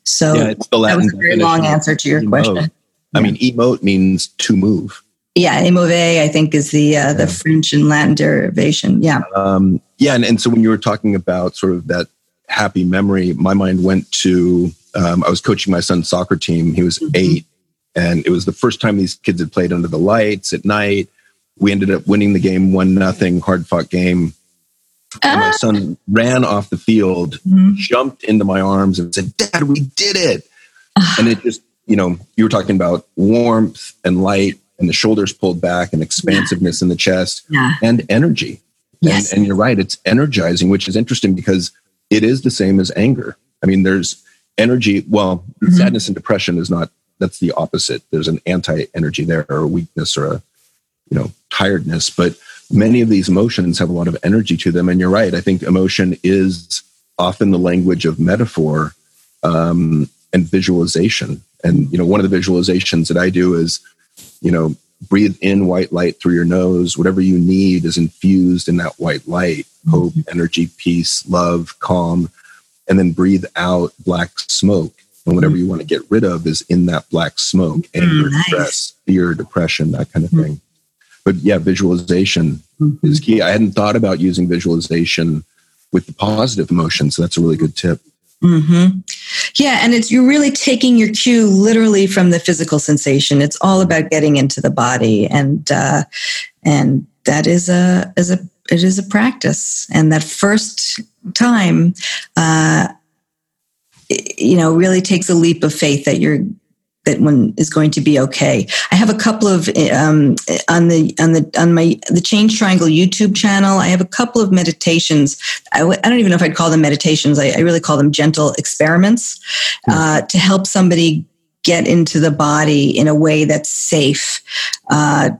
So 0.05 0.35
yeah, 0.35 0.49
it's 0.51 0.67
the 0.69 0.79
Latin 0.79 0.99
that 0.99 1.05
was 1.05 1.15
a 1.15 1.17
very 1.17 1.37
long 1.37 1.67
answer 1.67 1.95
to 1.95 2.09
your 2.09 2.25
question. 2.27 2.71
I 3.15 3.21
mean 3.21 3.37
emote 3.37 3.83
means 3.83 4.29
to 4.29 4.57
move 4.57 5.03
yeah, 5.39 5.63
émouvoir, 5.63 6.21
I 6.21 6.29
think, 6.29 6.55
is 6.55 6.73
the 6.73 6.97
uh, 6.97 7.13
the 7.13 7.27
French 7.27 7.73
and 7.73 7.89
Latin 7.89 8.15
derivation. 8.15 9.03
Yeah. 9.03 9.23
Um, 9.35 9.81
yeah, 9.99 10.15
and, 10.15 10.25
and 10.25 10.41
so 10.41 10.51
when 10.51 10.63
you 10.63 10.69
were 10.69 10.79
talking 10.79 11.15
about 11.15 11.57
sort 11.57 11.73
of 11.73 11.87
that 11.87 12.09
happy 12.49 12.85
memory, 12.85 13.35
my 13.35 13.55
mind 13.55 13.85
went 13.85 14.11
to 14.13 14.73
um, 14.95 15.23
I 15.23 15.31
was 15.31 15.41
coaching 15.41 15.71
my 15.71 15.81
son's 15.81 16.09
soccer 16.09 16.37
team. 16.37 16.75
He 16.75 16.83
was 16.83 16.99
mm-hmm. 16.99 17.15
eight, 17.15 17.45
and 17.95 18.27
it 18.27 18.31
was 18.31 18.47
the 18.47 18.53
first 18.53 18.81
time 18.81 18.97
these 18.97 19.15
kids 19.15 19.41
had 19.41 19.53
played 19.53 19.73
under 19.73 19.89
the 19.89 19.99
lights 19.99 20.53
at 20.53 20.65
night. 20.65 21.09
We 21.59 21.73
ended 21.73 21.91
up 21.91 22.07
winning 22.07 22.33
the 22.33 22.41
game 22.41 22.73
one 22.73 22.95
nothing, 22.95 23.41
hard 23.41 23.67
fought 23.67 23.91
game. 23.91 24.35
And 25.23 25.41
my 25.41 25.49
ah. 25.49 25.53
son 25.53 25.97
ran 26.07 26.45
off 26.45 26.69
the 26.69 26.77
field, 26.77 27.39
mm-hmm. 27.39 27.73
jumped 27.77 28.25
into 28.25 28.45
my 28.45 28.61
arms, 28.61 28.99
and 28.99 29.15
said, 29.15 29.37
"Dad, 29.37 29.63
we 29.65 29.81
did 29.81 30.17
it!" 30.17 30.49
Ah. 30.97 31.17
and 31.19 31.29
it 31.29 31.41
just, 31.43 31.63
you 31.87 31.97
know, 31.97 32.19
you 32.37 32.45
were 32.45 32.51
talking 32.51 32.77
about 32.77 33.07
warmth 33.17 33.93
and 34.05 34.23
light 34.23 34.59
and 34.79 34.89
the 34.89 34.93
shoulders 34.93 35.33
pulled 35.33 35.61
back 35.61 35.93
and 35.93 36.03
expansiveness 36.03 36.81
yeah. 36.81 36.85
in 36.85 36.89
the 36.89 36.97
chest 36.97 37.43
yeah. 37.49 37.75
and 37.83 38.05
energy. 38.09 38.61
Yes. 39.01 39.31
And, 39.31 39.39
and, 39.39 39.47
you're 39.47 39.57
right, 39.57 39.79
it's 39.79 39.99
energizing, 40.05 40.71
which 40.71 40.89
is 40.89 40.97
interesting 40.97 41.35
because 41.35 41.71
it 42.11 42.25
is 42.25 42.43
the 42.43 42.51
same 42.51 42.81
as 42.81 42.91
anger. 42.97 43.37
I 43.63 43.67
mean, 43.67 43.83
there's 43.83 44.25
energy. 44.57 45.05
Well, 45.09 45.45
mm-hmm. 45.61 45.75
sadness 45.75 46.09
and 46.09 46.15
depression 46.15 46.59
is 46.59 46.71
not, 46.71 46.91
that's 47.19 47.39
the 47.39 47.53
opposite. 47.53 48.03
There's 48.11 48.29
an 48.29 48.41
anti 48.47 48.87
energy 48.95 49.25
there 49.25 49.47
or 49.49 49.59
a 49.59 49.67
weakness 49.67 50.17
or 50.17 50.27
a, 50.27 50.43
you 51.11 51.19
know, 51.19 51.33
tiredness. 51.51 52.11
But 52.11 52.37
many 52.71 53.01
of 53.01 53.09
these 53.09 53.29
emotions 53.29 53.79
have 53.79 53.89
a 53.89 53.93
lot 53.93 54.09
of 54.09 54.17
energy 54.23 54.57
to 54.59 54.73
them. 54.73 54.89
And 54.89 55.01
you're 55.01 55.11
right. 55.11 55.35
I 55.35 55.41
think 55.41 55.63
emotion 55.63 56.17
is 56.23 56.83
often 57.19 57.51
the 57.51 57.59
language 57.59 58.05
of 58.05 58.21
metaphor 58.21 58.93
um, 59.43 60.09
and 60.33 60.45
visualization. 60.45 61.43
And, 61.65 61.91
you 61.91 61.99
know, 61.99 62.07
one 62.07 62.21
of 62.21 62.31
the 62.31 62.37
visualizations 62.37 63.09
that 63.09 63.17
I 63.17 63.31
do 63.31 63.55
is 63.55 63.81
you 64.41 64.51
know, 64.51 64.75
breathe 65.09 65.37
in 65.41 65.67
white 65.67 65.93
light 65.93 66.21
through 66.21 66.35
your 66.35 66.45
nose. 66.45 66.99
Whatever 66.99 67.21
you 67.21 67.39
need 67.39 67.85
is 67.85 67.97
infused 67.97 68.69
in 68.69 68.77
that 68.79 68.95
white 68.99 69.27
light 69.29 69.67
hope, 69.89 70.13
mm-hmm. 70.13 70.31
energy, 70.31 70.69
peace, 70.77 71.29
love, 71.29 71.79
calm. 71.81 72.31
And 72.89 72.99
then 72.99 73.13
breathe 73.13 73.45
out 73.55 73.93
black 74.05 74.31
smoke. 74.39 74.95
And 75.27 75.35
whatever 75.35 75.55
mm-hmm. 75.55 75.63
you 75.63 75.69
want 75.69 75.83
to 75.83 75.87
get 75.87 76.11
rid 76.11 76.25
of 76.25 76.47
is 76.47 76.63
in 76.63 76.87
that 76.87 77.09
black 77.11 77.39
smoke 77.39 77.87
anger, 77.95 78.31
nice. 78.31 78.47
stress, 78.47 78.93
fear, 79.05 79.35
depression, 79.35 79.93
that 79.93 80.11
kind 80.13 80.25
of 80.25 80.31
mm-hmm. 80.31 80.43
thing. 80.43 80.61
But 81.25 81.37
yeah, 81.37 81.59
visualization 81.59 82.63
is 83.03 83.21
key. 83.21 83.43
I 83.43 83.51
hadn't 83.51 83.73
thought 83.73 83.97
about 83.97 84.21
using 84.21 84.49
visualization 84.49 85.45
with 85.93 86.07
the 86.07 86.15
positive 86.15 86.71
emotions. 86.71 87.17
So 87.17 87.23
that's 87.23 87.37
a 87.37 87.41
really 87.43 87.57
good 87.59 87.77
tip. 87.77 88.01
Mm-hmm. 88.43 89.01
Yeah, 89.59 89.81
and 89.83 89.95
it's 89.95 90.13
you're 90.13 90.27
really 90.27 90.53
taking 90.53 90.97
your 90.97 91.13
cue 91.13 91.47
literally 91.49 92.07
from 92.07 92.31
the 92.31 92.39
physical 92.39 92.79
sensation. 92.79 93.43
It's 93.43 93.59
all 93.61 93.81
about 93.81 94.11
getting 94.11 94.37
into 94.37 94.61
the 94.61 94.71
body, 94.71 95.27
and 95.27 95.69
uh, 95.73 96.05
and 96.63 97.07
that 97.25 97.47
is 97.49 97.69
a 97.69 98.13
is 98.17 98.31
a 98.31 98.39
it 98.71 98.85
is 98.85 98.99
a 98.99 99.03
practice. 99.03 99.89
And 99.93 100.13
that 100.13 100.23
first 100.23 101.01
time, 101.35 101.95
uh, 102.37 102.89
you 104.09 104.57
know, 104.57 104.73
really 104.73 105.01
takes 105.01 105.29
a 105.29 105.35
leap 105.35 105.65
of 105.65 105.75
faith 105.75 106.05
that 106.05 106.21
you're 106.21 106.41
that 107.09 107.21
one 107.21 107.55
is 107.57 107.71
going 107.71 107.91
to 107.93 108.01
be 108.01 108.21
okay. 108.21 108.67
I 108.93 108.95
have 108.95 109.09
a 109.09 109.17
couple 109.17 109.49
of 109.49 109.69
um, 109.93 110.37
on 110.69 110.89
the 110.89 111.15
on 111.19 111.33
the 111.33 111.51
on 111.59 111.73
my 111.73 111.99
the 112.11 112.21
Change 112.21 112.59
Triangle 112.59 112.87
YouTube 112.87 113.35
channel. 113.35 113.79
I 113.79 113.87
have 113.87 114.03
a 114.03 114.07
couple 114.07 114.43
of 114.43 114.53
meditations. 114.53 115.41
I 115.73 115.81
w- 115.81 115.99
I 116.05 116.09
don't 116.09 116.19
even 116.19 116.31
know 116.31 116.37
if 116.37 116.43
I'd 116.43 116.55
call 116.55 116.71
them 116.71 116.83
meditations. 116.83 117.39
I, 117.39 117.49
I 117.57 117.61
really 117.61 117.81
call 117.81 117.97
them 117.97 118.13
gentle 118.13 118.53
experiments 118.59 119.41
hmm. 119.87 119.93
uh, 119.93 120.21
to 120.23 120.39
help 120.39 120.67
somebody 120.67 121.25
get 121.65 121.89
into 121.89 122.21
the 122.21 122.31
body 122.31 122.97
in 122.97 123.09
a 123.09 123.15
way 123.15 123.45
that's 123.45 123.69
safe. 123.69 124.43
Uh, 124.91 125.31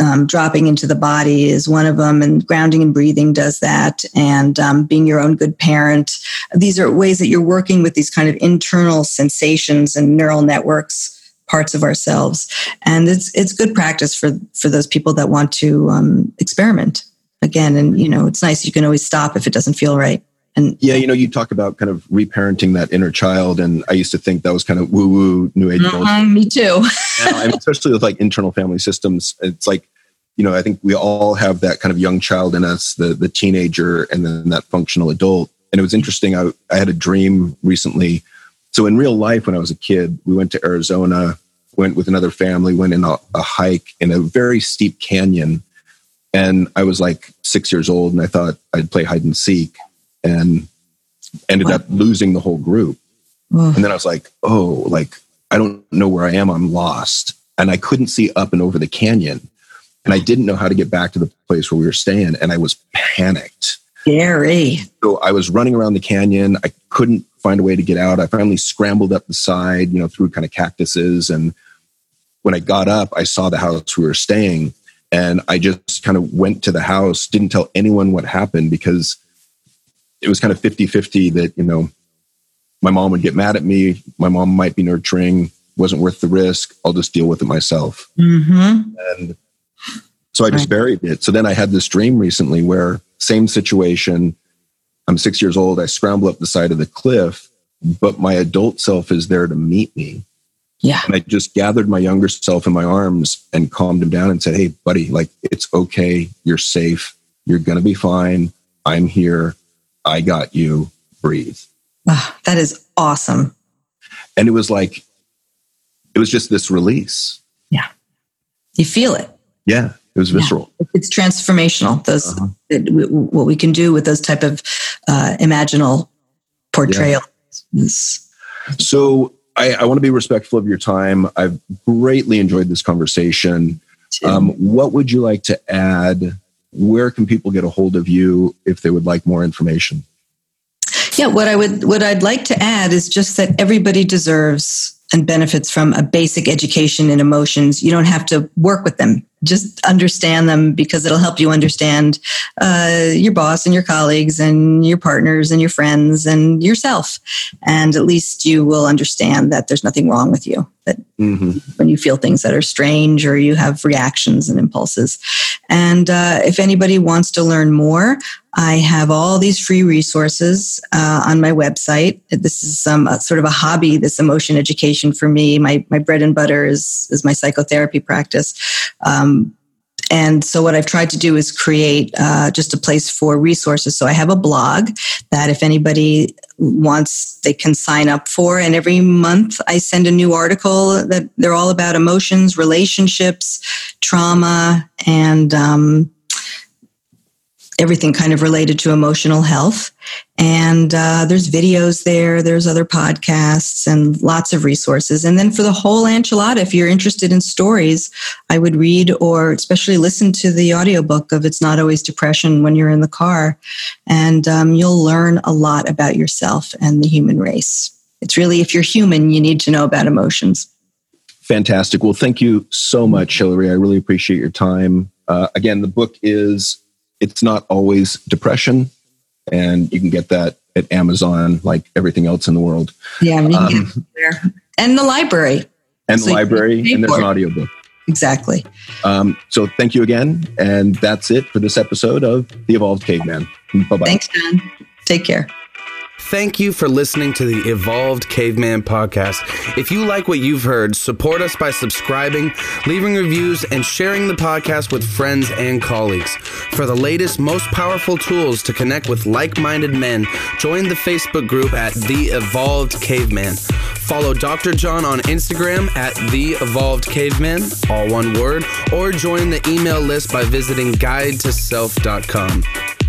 um, 0.00 0.26
dropping 0.26 0.66
into 0.66 0.86
the 0.86 0.94
body 0.94 1.50
is 1.50 1.68
one 1.68 1.86
of 1.86 1.98
them, 1.98 2.22
and 2.22 2.46
grounding 2.46 2.82
and 2.82 2.94
breathing 2.94 3.34
does 3.34 3.60
that, 3.60 4.02
and 4.14 4.58
um, 4.58 4.84
being 4.84 5.06
your 5.06 5.20
own 5.20 5.36
good 5.36 5.56
parent. 5.58 6.12
These 6.54 6.80
are 6.80 6.90
ways 6.90 7.18
that 7.18 7.28
you're 7.28 7.42
working 7.42 7.82
with 7.82 7.94
these 7.94 8.10
kind 8.10 8.28
of 8.30 8.36
internal 8.40 9.04
sensations 9.04 9.94
and 9.94 10.16
neural 10.16 10.42
networks 10.42 11.17
parts 11.48 11.74
of 11.74 11.82
ourselves. 11.82 12.48
And 12.82 13.08
it's 13.08 13.34
it's 13.34 13.52
good 13.52 13.74
practice 13.74 14.14
for 14.14 14.32
for 14.54 14.68
those 14.68 14.86
people 14.86 15.12
that 15.14 15.28
want 15.28 15.52
to 15.52 15.88
um, 15.90 16.32
experiment 16.38 17.04
again. 17.42 17.76
And 17.76 18.00
you 18.00 18.08
know 18.08 18.26
it's 18.26 18.42
nice 18.42 18.64
you 18.64 18.72
can 18.72 18.84
always 18.84 19.04
stop 19.04 19.36
if 19.36 19.46
it 19.46 19.52
doesn't 19.52 19.74
feel 19.74 19.96
right. 19.96 20.22
And 20.56 20.76
yeah 20.80 20.94
you 20.94 21.06
know 21.06 21.12
you 21.12 21.30
talk 21.30 21.52
about 21.52 21.76
kind 21.76 21.90
of 21.90 22.04
reparenting 22.04 22.74
that 22.74 22.92
inner 22.92 23.12
child 23.12 23.60
and 23.60 23.84
i 23.88 23.92
used 23.92 24.10
to 24.10 24.18
think 24.18 24.42
that 24.42 24.52
was 24.52 24.64
kind 24.64 24.80
of 24.80 24.90
woo 24.90 25.06
woo 25.06 25.52
new 25.54 25.70
age 25.70 25.82
mm-hmm, 25.82 26.34
me 26.34 26.48
too. 26.48 26.84
And 27.44 27.54
especially 27.54 27.92
with 27.92 28.02
like 28.02 28.16
internal 28.16 28.50
family 28.50 28.78
systems 28.78 29.36
it's 29.40 29.66
like 29.68 29.88
you 30.36 30.42
know 30.42 30.54
i 30.54 30.62
think 30.62 30.80
we 30.82 30.94
all 30.94 31.34
have 31.34 31.60
that 31.60 31.78
kind 31.78 31.92
of 31.92 31.98
young 31.98 32.18
child 32.18 32.56
in 32.56 32.64
us 32.64 32.94
the 32.94 33.14
the 33.14 33.28
teenager 33.28 34.04
and 34.04 34.26
then 34.26 34.48
that 34.48 34.64
functional 34.64 35.10
adult. 35.10 35.50
And 35.70 35.78
it 35.78 35.82
was 35.82 35.94
interesting 35.94 36.34
i, 36.34 36.50
I 36.72 36.76
had 36.76 36.88
a 36.88 36.94
dream 36.94 37.56
recently 37.62 38.24
so 38.78 38.86
in 38.86 38.96
real 38.96 39.16
life, 39.16 39.48
when 39.48 39.56
I 39.56 39.58
was 39.58 39.72
a 39.72 39.74
kid, 39.74 40.20
we 40.24 40.36
went 40.36 40.52
to 40.52 40.64
Arizona, 40.64 41.36
went 41.74 41.96
with 41.96 42.06
another 42.06 42.30
family, 42.30 42.76
went 42.76 42.92
in 42.92 43.02
a, 43.02 43.16
a 43.34 43.42
hike 43.42 43.88
in 43.98 44.12
a 44.12 44.20
very 44.20 44.60
steep 44.60 45.00
canyon. 45.00 45.64
And 46.32 46.68
I 46.76 46.84
was 46.84 47.00
like 47.00 47.32
six 47.42 47.72
years 47.72 47.90
old 47.90 48.12
and 48.12 48.22
I 48.22 48.28
thought 48.28 48.56
I'd 48.72 48.92
play 48.92 49.02
hide 49.02 49.24
and 49.24 49.36
seek 49.36 49.76
and 50.22 50.68
ended 51.48 51.72
up 51.72 51.86
losing 51.88 52.34
the 52.34 52.40
whole 52.40 52.58
group. 52.58 52.96
And 53.50 53.82
then 53.82 53.90
I 53.90 53.94
was 53.94 54.06
like, 54.06 54.30
oh, 54.44 54.84
like 54.86 55.16
I 55.50 55.58
don't 55.58 55.84
know 55.92 56.06
where 56.06 56.24
I 56.24 56.34
am. 56.34 56.48
I'm 56.48 56.72
lost. 56.72 57.34
And 57.58 57.72
I 57.72 57.78
couldn't 57.78 58.06
see 58.06 58.30
up 58.36 58.52
and 58.52 58.62
over 58.62 58.78
the 58.78 58.86
canyon. 58.86 59.48
And 60.04 60.14
I 60.14 60.20
didn't 60.20 60.46
know 60.46 60.54
how 60.54 60.68
to 60.68 60.74
get 60.76 60.88
back 60.88 61.10
to 61.14 61.18
the 61.18 61.32
place 61.48 61.72
where 61.72 61.80
we 61.80 61.86
were 61.86 61.92
staying. 61.92 62.36
And 62.40 62.52
I 62.52 62.58
was 62.58 62.76
panicked. 62.94 63.78
Scary. 64.02 64.82
So 65.02 65.18
I 65.18 65.32
was 65.32 65.50
running 65.50 65.74
around 65.74 65.94
the 65.94 66.00
canyon. 66.00 66.58
I 66.62 66.70
couldn't 66.90 67.26
find 67.40 67.60
a 67.60 67.62
way 67.62 67.76
to 67.76 67.82
get 67.82 67.96
out. 67.96 68.20
I 68.20 68.26
finally 68.26 68.56
scrambled 68.56 69.12
up 69.12 69.26
the 69.26 69.34
side, 69.34 69.90
you 69.90 69.98
know, 69.98 70.08
through 70.08 70.30
kind 70.30 70.44
of 70.44 70.50
cactuses. 70.50 71.30
And 71.30 71.54
when 72.42 72.54
I 72.54 72.60
got 72.60 72.88
up, 72.88 73.12
I 73.16 73.24
saw 73.24 73.48
the 73.48 73.58
house 73.58 73.96
we 73.96 74.04
were 74.04 74.14
staying. 74.14 74.74
And 75.10 75.40
I 75.48 75.58
just 75.58 76.02
kind 76.02 76.16
of 76.16 76.34
went 76.34 76.62
to 76.64 76.72
the 76.72 76.82
house, 76.82 77.26
didn't 77.26 77.48
tell 77.48 77.70
anyone 77.74 78.12
what 78.12 78.24
happened 78.24 78.70
because 78.70 79.16
it 80.20 80.28
was 80.28 80.40
kind 80.40 80.52
of 80.52 80.60
50 80.60 80.86
50 80.86 81.30
that, 81.30 81.56
you 81.56 81.64
know, 81.64 81.90
my 82.82 82.90
mom 82.90 83.10
would 83.10 83.22
get 83.22 83.34
mad 83.34 83.56
at 83.56 83.64
me. 83.64 84.02
My 84.18 84.28
mom 84.28 84.50
might 84.50 84.76
be 84.76 84.82
nurturing, 84.82 85.50
wasn't 85.76 86.02
worth 86.02 86.20
the 86.20 86.28
risk. 86.28 86.74
I'll 86.84 86.92
just 86.92 87.12
deal 87.12 87.26
with 87.26 87.42
it 87.42 87.46
myself. 87.46 88.08
Mm-hmm. 88.18 88.94
And 89.16 89.36
so 90.32 90.44
I 90.44 90.50
just 90.50 90.68
buried 90.68 91.02
it. 91.02 91.24
So 91.24 91.32
then 91.32 91.46
I 91.46 91.54
had 91.54 91.70
this 91.70 91.88
dream 91.88 92.18
recently 92.18 92.62
where 92.62 93.00
same 93.18 93.48
situation. 93.48 94.36
I'm 95.08 95.18
six 95.18 95.40
years 95.40 95.56
old. 95.56 95.80
I 95.80 95.86
scramble 95.86 96.28
up 96.28 96.38
the 96.38 96.46
side 96.46 96.70
of 96.70 96.78
the 96.78 96.86
cliff, 96.86 97.48
but 98.00 98.20
my 98.20 98.34
adult 98.34 98.78
self 98.78 99.10
is 99.10 99.28
there 99.28 99.46
to 99.46 99.54
meet 99.54 99.96
me. 99.96 100.22
Yeah. 100.80 101.00
And 101.06 101.14
I 101.14 101.20
just 101.20 101.54
gathered 101.54 101.88
my 101.88 101.98
younger 101.98 102.28
self 102.28 102.66
in 102.66 102.72
my 102.72 102.84
arms 102.84 103.44
and 103.52 103.72
calmed 103.72 104.02
him 104.02 104.10
down 104.10 104.30
and 104.30 104.42
said, 104.42 104.54
Hey, 104.54 104.68
buddy, 104.84 105.08
like 105.08 105.30
it's 105.42 105.66
okay. 105.72 106.28
You're 106.44 106.58
safe. 106.58 107.16
You're 107.46 107.58
going 107.58 107.78
to 107.78 107.84
be 107.84 107.94
fine. 107.94 108.52
I'm 108.84 109.06
here. 109.06 109.56
I 110.04 110.20
got 110.20 110.54
you. 110.54 110.90
Breathe. 111.22 111.58
Oh, 112.08 112.36
that 112.44 112.58
is 112.58 112.86
awesome. 112.96 113.56
And 114.36 114.46
it 114.46 114.52
was 114.52 114.70
like, 114.70 114.98
it 116.14 116.18
was 116.18 116.30
just 116.30 116.48
this 116.50 116.70
release. 116.70 117.40
Yeah. 117.70 117.88
You 118.74 118.84
feel 118.84 119.14
it. 119.14 119.28
Yeah. 119.66 119.94
It 120.18 120.22
was 120.22 120.30
visceral. 120.30 120.72
Yeah, 120.80 120.86
it's 120.94 121.08
transformational. 121.08 122.04
Those 122.04 122.36
uh-huh. 122.36 122.48
it, 122.70 122.90
what 122.90 123.46
we 123.46 123.54
can 123.54 123.70
do 123.70 123.92
with 123.92 124.04
those 124.04 124.20
type 124.20 124.42
of 124.42 124.60
uh, 125.06 125.36
imaginal 125.38 126.08
portrayals. 126.72 127.22
Yeah. 127.70 127.86
So 128.80 129.32
I, 129.56 129.74
I, 129.74 129.84
want 129.84 129.98
to 129.98 130.02
be 130.02 130.10
respectful 130.10 130.58
of 130.58 130.66
your 130.66 130.76
time. 130.76 131.28
I've 131.36 131.60
greatly 131.86 132.40
enjoyed 132.40 132.68
this 132.68 132.82
conversation. 132.82 133.80
Um, 134.24 134.48
what 134.54 134.92
would 134.92 135.12
you 135.12 135.20
like 135.20 135.44
to 135.44 135.72
add? 135.72 136.36
Where 136.72 137.12
can 137.12 137.24
people 137.24 137.52
get 137.52 137.62
a 137.62 137.68
hold 137.68 137.94
of 137.94 138.08
you 138.08 138.56
if 138.66 138.80
they 138.80 138.90
would 138.90 139.06
like 139.06 139.24
more 139.24 139.44
information? 139.44 140.02
Yeah, 141.14 141.28
what 141.28 141.46
I 141.46 141.54
would 141.54 141.84
what 141.84 142.02
I'd 142.02 142.24
like 142.24 142.44
to 142.46 142.60
add 142.60 142.92
is 142.92 143.08
just 143.08 143.36
that 143.36 143.60
everybody 143.60 144.02
deserves 144.02 144.97
and 145.12 145.26
benefits 145.26 145.70
from 145.70 145.92
a 145.94 146.02
basic 146.02 146.48
education 146.48 147.10
in 147.10 147.20
emotions. 147.20 147.82
You 147.82 147.90
don't 147.90 148.04
have 148.04 148.26
to 148.26 148.50
work 148.56 148.84
with 148.84 148.98
them 148.98 149.26
just 149.44 149.84
understand 149.86 150.48
them 150.48 150.72
because 150.72 151.04
it'll 151.04 151.18
help 151.18 151.38
you 151.38 151.50
understand 151.50 152.18
uh, 152.60 153.08
your 153.12 153.32
boss 153.32 153.66
and 153.66 153.74
your 153.74 153.82
colleagues 153.82 154.40
and 154.40 154.84
your 154.84 154.98
partners 154.98 155.50
and 155.50 155.60
your 155.60 155.70
friends 155.70 156.26
and 156.26 156.62
yourself. 156.62 157.18
And 157.62 157.94
at 157.94 158.04
least 158.04 158.44
you 158.44 158.64
will 158.64 158.86
understand 158.86 159.52
that 159.52 159.68
there's 159.68 159.84
nothing 159.84 160.08
wrong 160.08 160.30
with 160.30 160.46
you. 160.46 160.68
That 160.86 160.96
mm-hmm. 161.18 161.58
when 161.76 161.88
you 161.88 161.96
feel 161.96 162.16
things 162.16 162.42
that 162.42 162.54
are 162.54 162.62
strange 162.62 163.26
or 163.26 163.36
you 163.36 163.54
have 163.54 163.84
reactions 163.84 164.48
and 164.48 164.58
impulses. 164.58 165.18
And 165.68 166.10
uh, 166.10 166.40
if 166.44 166.58
anybody 166.58 166.98
wants 166.98 167.30
to 167.32 167.42
learn 167.42 167.72
more, 167.72 168.18
I 168.58 168.78
have 168.78 169.08
all 169.08 169.38
these 169.38 169.64
free 169.64 169.84
resources 169.84 170.80
uh, 170.92 171.22
on 171.24 171.40
my 171.40 171.52
website. 171.52 172.20
This 172.30 172.64
is 172.64 172.84
uh, 172.88 173.18
sort 173.20 173.38
of 173.38 173.44
a 173.44 173.50
hobby, 173.50 173.96
this 173.98 174.18
emotion 174.18 174.56
education 174.56 175.12
for 175.12 175.28
me. 175.28 175.60
My 175.60 175.86
my 175.90 176.00
bread 176.00 176.22
and 176.22 176.34
butter 176.34 176.66
is 176.66 177.06
is 177.10 177.24
my 177.24 177.32
psychotherapy 177.32 178.00
practice. 178.00 178.92
Um, 179.06 179.54
and 180.10 180.42
so 180.42 180.60
what 180.62 180.74
I've 180.74 180.86
tried 180.86 181.10
to 181.10 181.18
do 181.18 181.36
is 181.36 181.52
create 181.52 182.12
uh, 182.18 182.50
just 182.50 182.74
a 182.74 182.78
place 182.78 183.08
for 183.08 183.38
resources. 183.38 183.96
So 183.96 184.06
I 184.06 184.12
have 184.12 184.30
a 184.30 184.36
blog 184.36 184.88
that 185.30 185.50
if 185.50 185.62
anybody 185.62 186.34
wants, 186.56 187.38
they 187.40 187.52
can 187.52 187.74
sign 187.74 188.08
up 188.08 188.26
for. 188.26 188.58
And 188.58 188.74
every 188.74 189.00
month 189.00 189.60
I 189.68 189.78
send 189.78 190.06
a 190.06 190.10
new 190.10 190.32
article 190.32 191.06
that 191.06 191.28
they're 191.36 191.52
all 191.52 191.70
about 191.70 191.94
emotions, 191.94 192.56
relationships, 192.56 193.60
trauma, 194.00 194.88
and 195.06 195.52
um, 195.52 196.10
everything 197.78 198.12
kind 198.12 198.32
of 198.32 198.42
related 198.42 198.78
to 198.80 198.90
emotional 198.90 199.42
health. 199.42 199.92
And 200.36 200.92
uh, 200.94 201.26
there's 201.28 201.48
videos 201.48 202.04
there, 202.04 202.42
there's 202.42 202.66
other 202.66 202.84
podcasts 202.84 203.86
and 203.86 204.20
lots 204.20 204.52
of 204.52 204.64
resources. 204.64 205.24
And 205.24 205.38
then 205.38 205.50
for 205.52 205.62
the 205.62 205.72
whole 205.72 206.04
enchilada, 206.04 206.58
if 206.58 206.74
you're 206.74 206.88
interested 206.88 207.32
in 207.32 207.40
stories, 207.40 208.10
I 208.50 208.58
would 208.58 208.74
read 208.74 209.12
or 209.20 209.52
especially 209.52 209.96
listen 209.96 210.32
to 210.32 210.50
the 210.50 210.74
audiobook 210.74 211.30
of 211.30 211.44
It's 211.44 211.62
Not 211.62 211.78
Always 211.78 212.02
Depression 212.02 212.62
when 212.62 212.74
you're 212.74 212.90
in 212.90 213.00
the 213.00 213.08
car. 213.08 213.58
And 214.06 214.48
um, 214.48 214.74
you'll 214.74 215.02
learn 215.02 215.40
a 215.44 215.52
lot 215.52 215.88
about 215.88 216.16
yourself 216.16 216.74
and 216.80 217.02
the 217.02 217.08
human 217.08 217.38
race. 217.38 217.94
It's 218.20 218.36
really, 218.36 218.60
if 218.60 218.74
you're 218.74 218.82
human, 218.82 219.30
you 219.30 219.40
need 219.40 219.60
to 219.60 219.70
know 219.70 219.84
about 219.84 220.06
emotions. 220.06 220.68
Fantastic. 221.40 222.02
Well, 222.02 222.12
thank 222.12 222.40
you 222.40 222.66
so 222.70 223.06
much, 223.06 223.38
Hilary. 223.38 223.70
I 223.70 223.74
really 223.74 223.96
appreciate 223.96 224.38
your 224.38 224.50
time. 224.50 225.10
Uh, 225.28 225.48
again, 225.54 225.80
the 225.80 225.88
book 225.88 226.16
is 226.22 226.78
it's 227.20 227.42
not 227.42 227.66
always 227.68 228.16
depression, 228.24 228.90
and 229.50 229.92
you 229.92 230.00
can 230.00 230.10
get 230.10 230.28
that 230.28 230.58
at 230.76 230.90
Amazon, 230.92 231.60
like 231.62 231.90
everything 231.96 232.26
else 232.26 232.48
in 232.48 232.54
the 232.54 232.60
world. 232.60 232.92
Yeah, 233.20 233.38
um, 233.38 234.06
and 234.78 234.98
the 234.98 235.02
library, 235.02 235.64
and 236.08 236.20
so 236.20 236.26
the 236.26 236.32
library, 236.32 236.92
and 236.92 237.02
there's 237.02 237.16
an 237.16 237.24
audiobook. 237.24 237.68
exactly. 238.08 238.64
Um, 239.04 239.36
so 239.48 239.66
thank 239.76 239.94
you 239.94 240.02
again. 240.02 240.44
And 240.58 240.94
that's 240.96 241.30
it 241.30 241.44
for 241.46 241.58
this 241.58 241.76
episode 241.76 242.24
of 242.24 242.48
The 242.66 242.74
Evolved 242.74 243.04
Caveman. 243.04 243.46
Bye 243.88 243.96
bye. 243.96 244.06
Thanks, 244.06 244.28
John. 244.28 244.62
Take 245.04 245.24
care. 245.24 245.48
Thank 246.30 246.60
you 246.60 246.72
for 246.72 246.90
listening 246.90 247.32
to 247.34 247.46
the 247.46 247.70
Evolved 247.70 248.28
Caveman 248.28 248.82
podcast. 248.82 249.38
If 249.78 249.90
you 249.90 250.04
like 250.04 250.28
what 250.28 250.40
you've 250.40 250.62
heard, 250.62 250.94
support 250.94 251.40
us 251.40 251.56
by 251.56 251.70
subscribing, 251.70 252.52
leaving 252.86 253.14
reviews, 253.14 253.64
and 253.64 253.82
sharing 253.82 254.28
the 254.28 254.34
podcast 254.34 254.92
with 254.92 255.02
friends 255.02 255.50
and 255.52 255.80
colleagues. 255.80 256.36
For 256.72 256.84
the 256.84 256.94
latest, 256.94 257.38
most 257.38 257.64
powerful 257.68 258.18
tools 258.18 258.62
to 258.64 258.74
connect 258.74 259.08
with 259.08 259.24
like 259.24 259.58
minded 259.58 259.94
men, 259.94 260.26
join 260.58 260.86
the 260.86 260.94
Facebook 260.94 261.48
group 261.48 261.72
at 261.72 261.94
The 261.94 262.26
Evolved 262.32 263.00
Caveman. 263.00 263.54
Follow 263.54 264.34
Dr. 264.34 264.72
John 264.72 265.06
on 265.06 265.20
Instagram 265.20 265.88
at 265.96 266.14
The 266.30 266.56
Evolved 266.60 267.06
Caveman, 267.06 267.62
all 267.88 268.06
one 268.10 268.34
word, 268.34 268.66
or 268.92 269.12
join 269.12 269.48
the 269.48 269.66
email 269.66 270.00
list 270.00 270.30
by 270.30 270.44
visiting 270.44 270.92
guidetoself.com. 270.92 273.07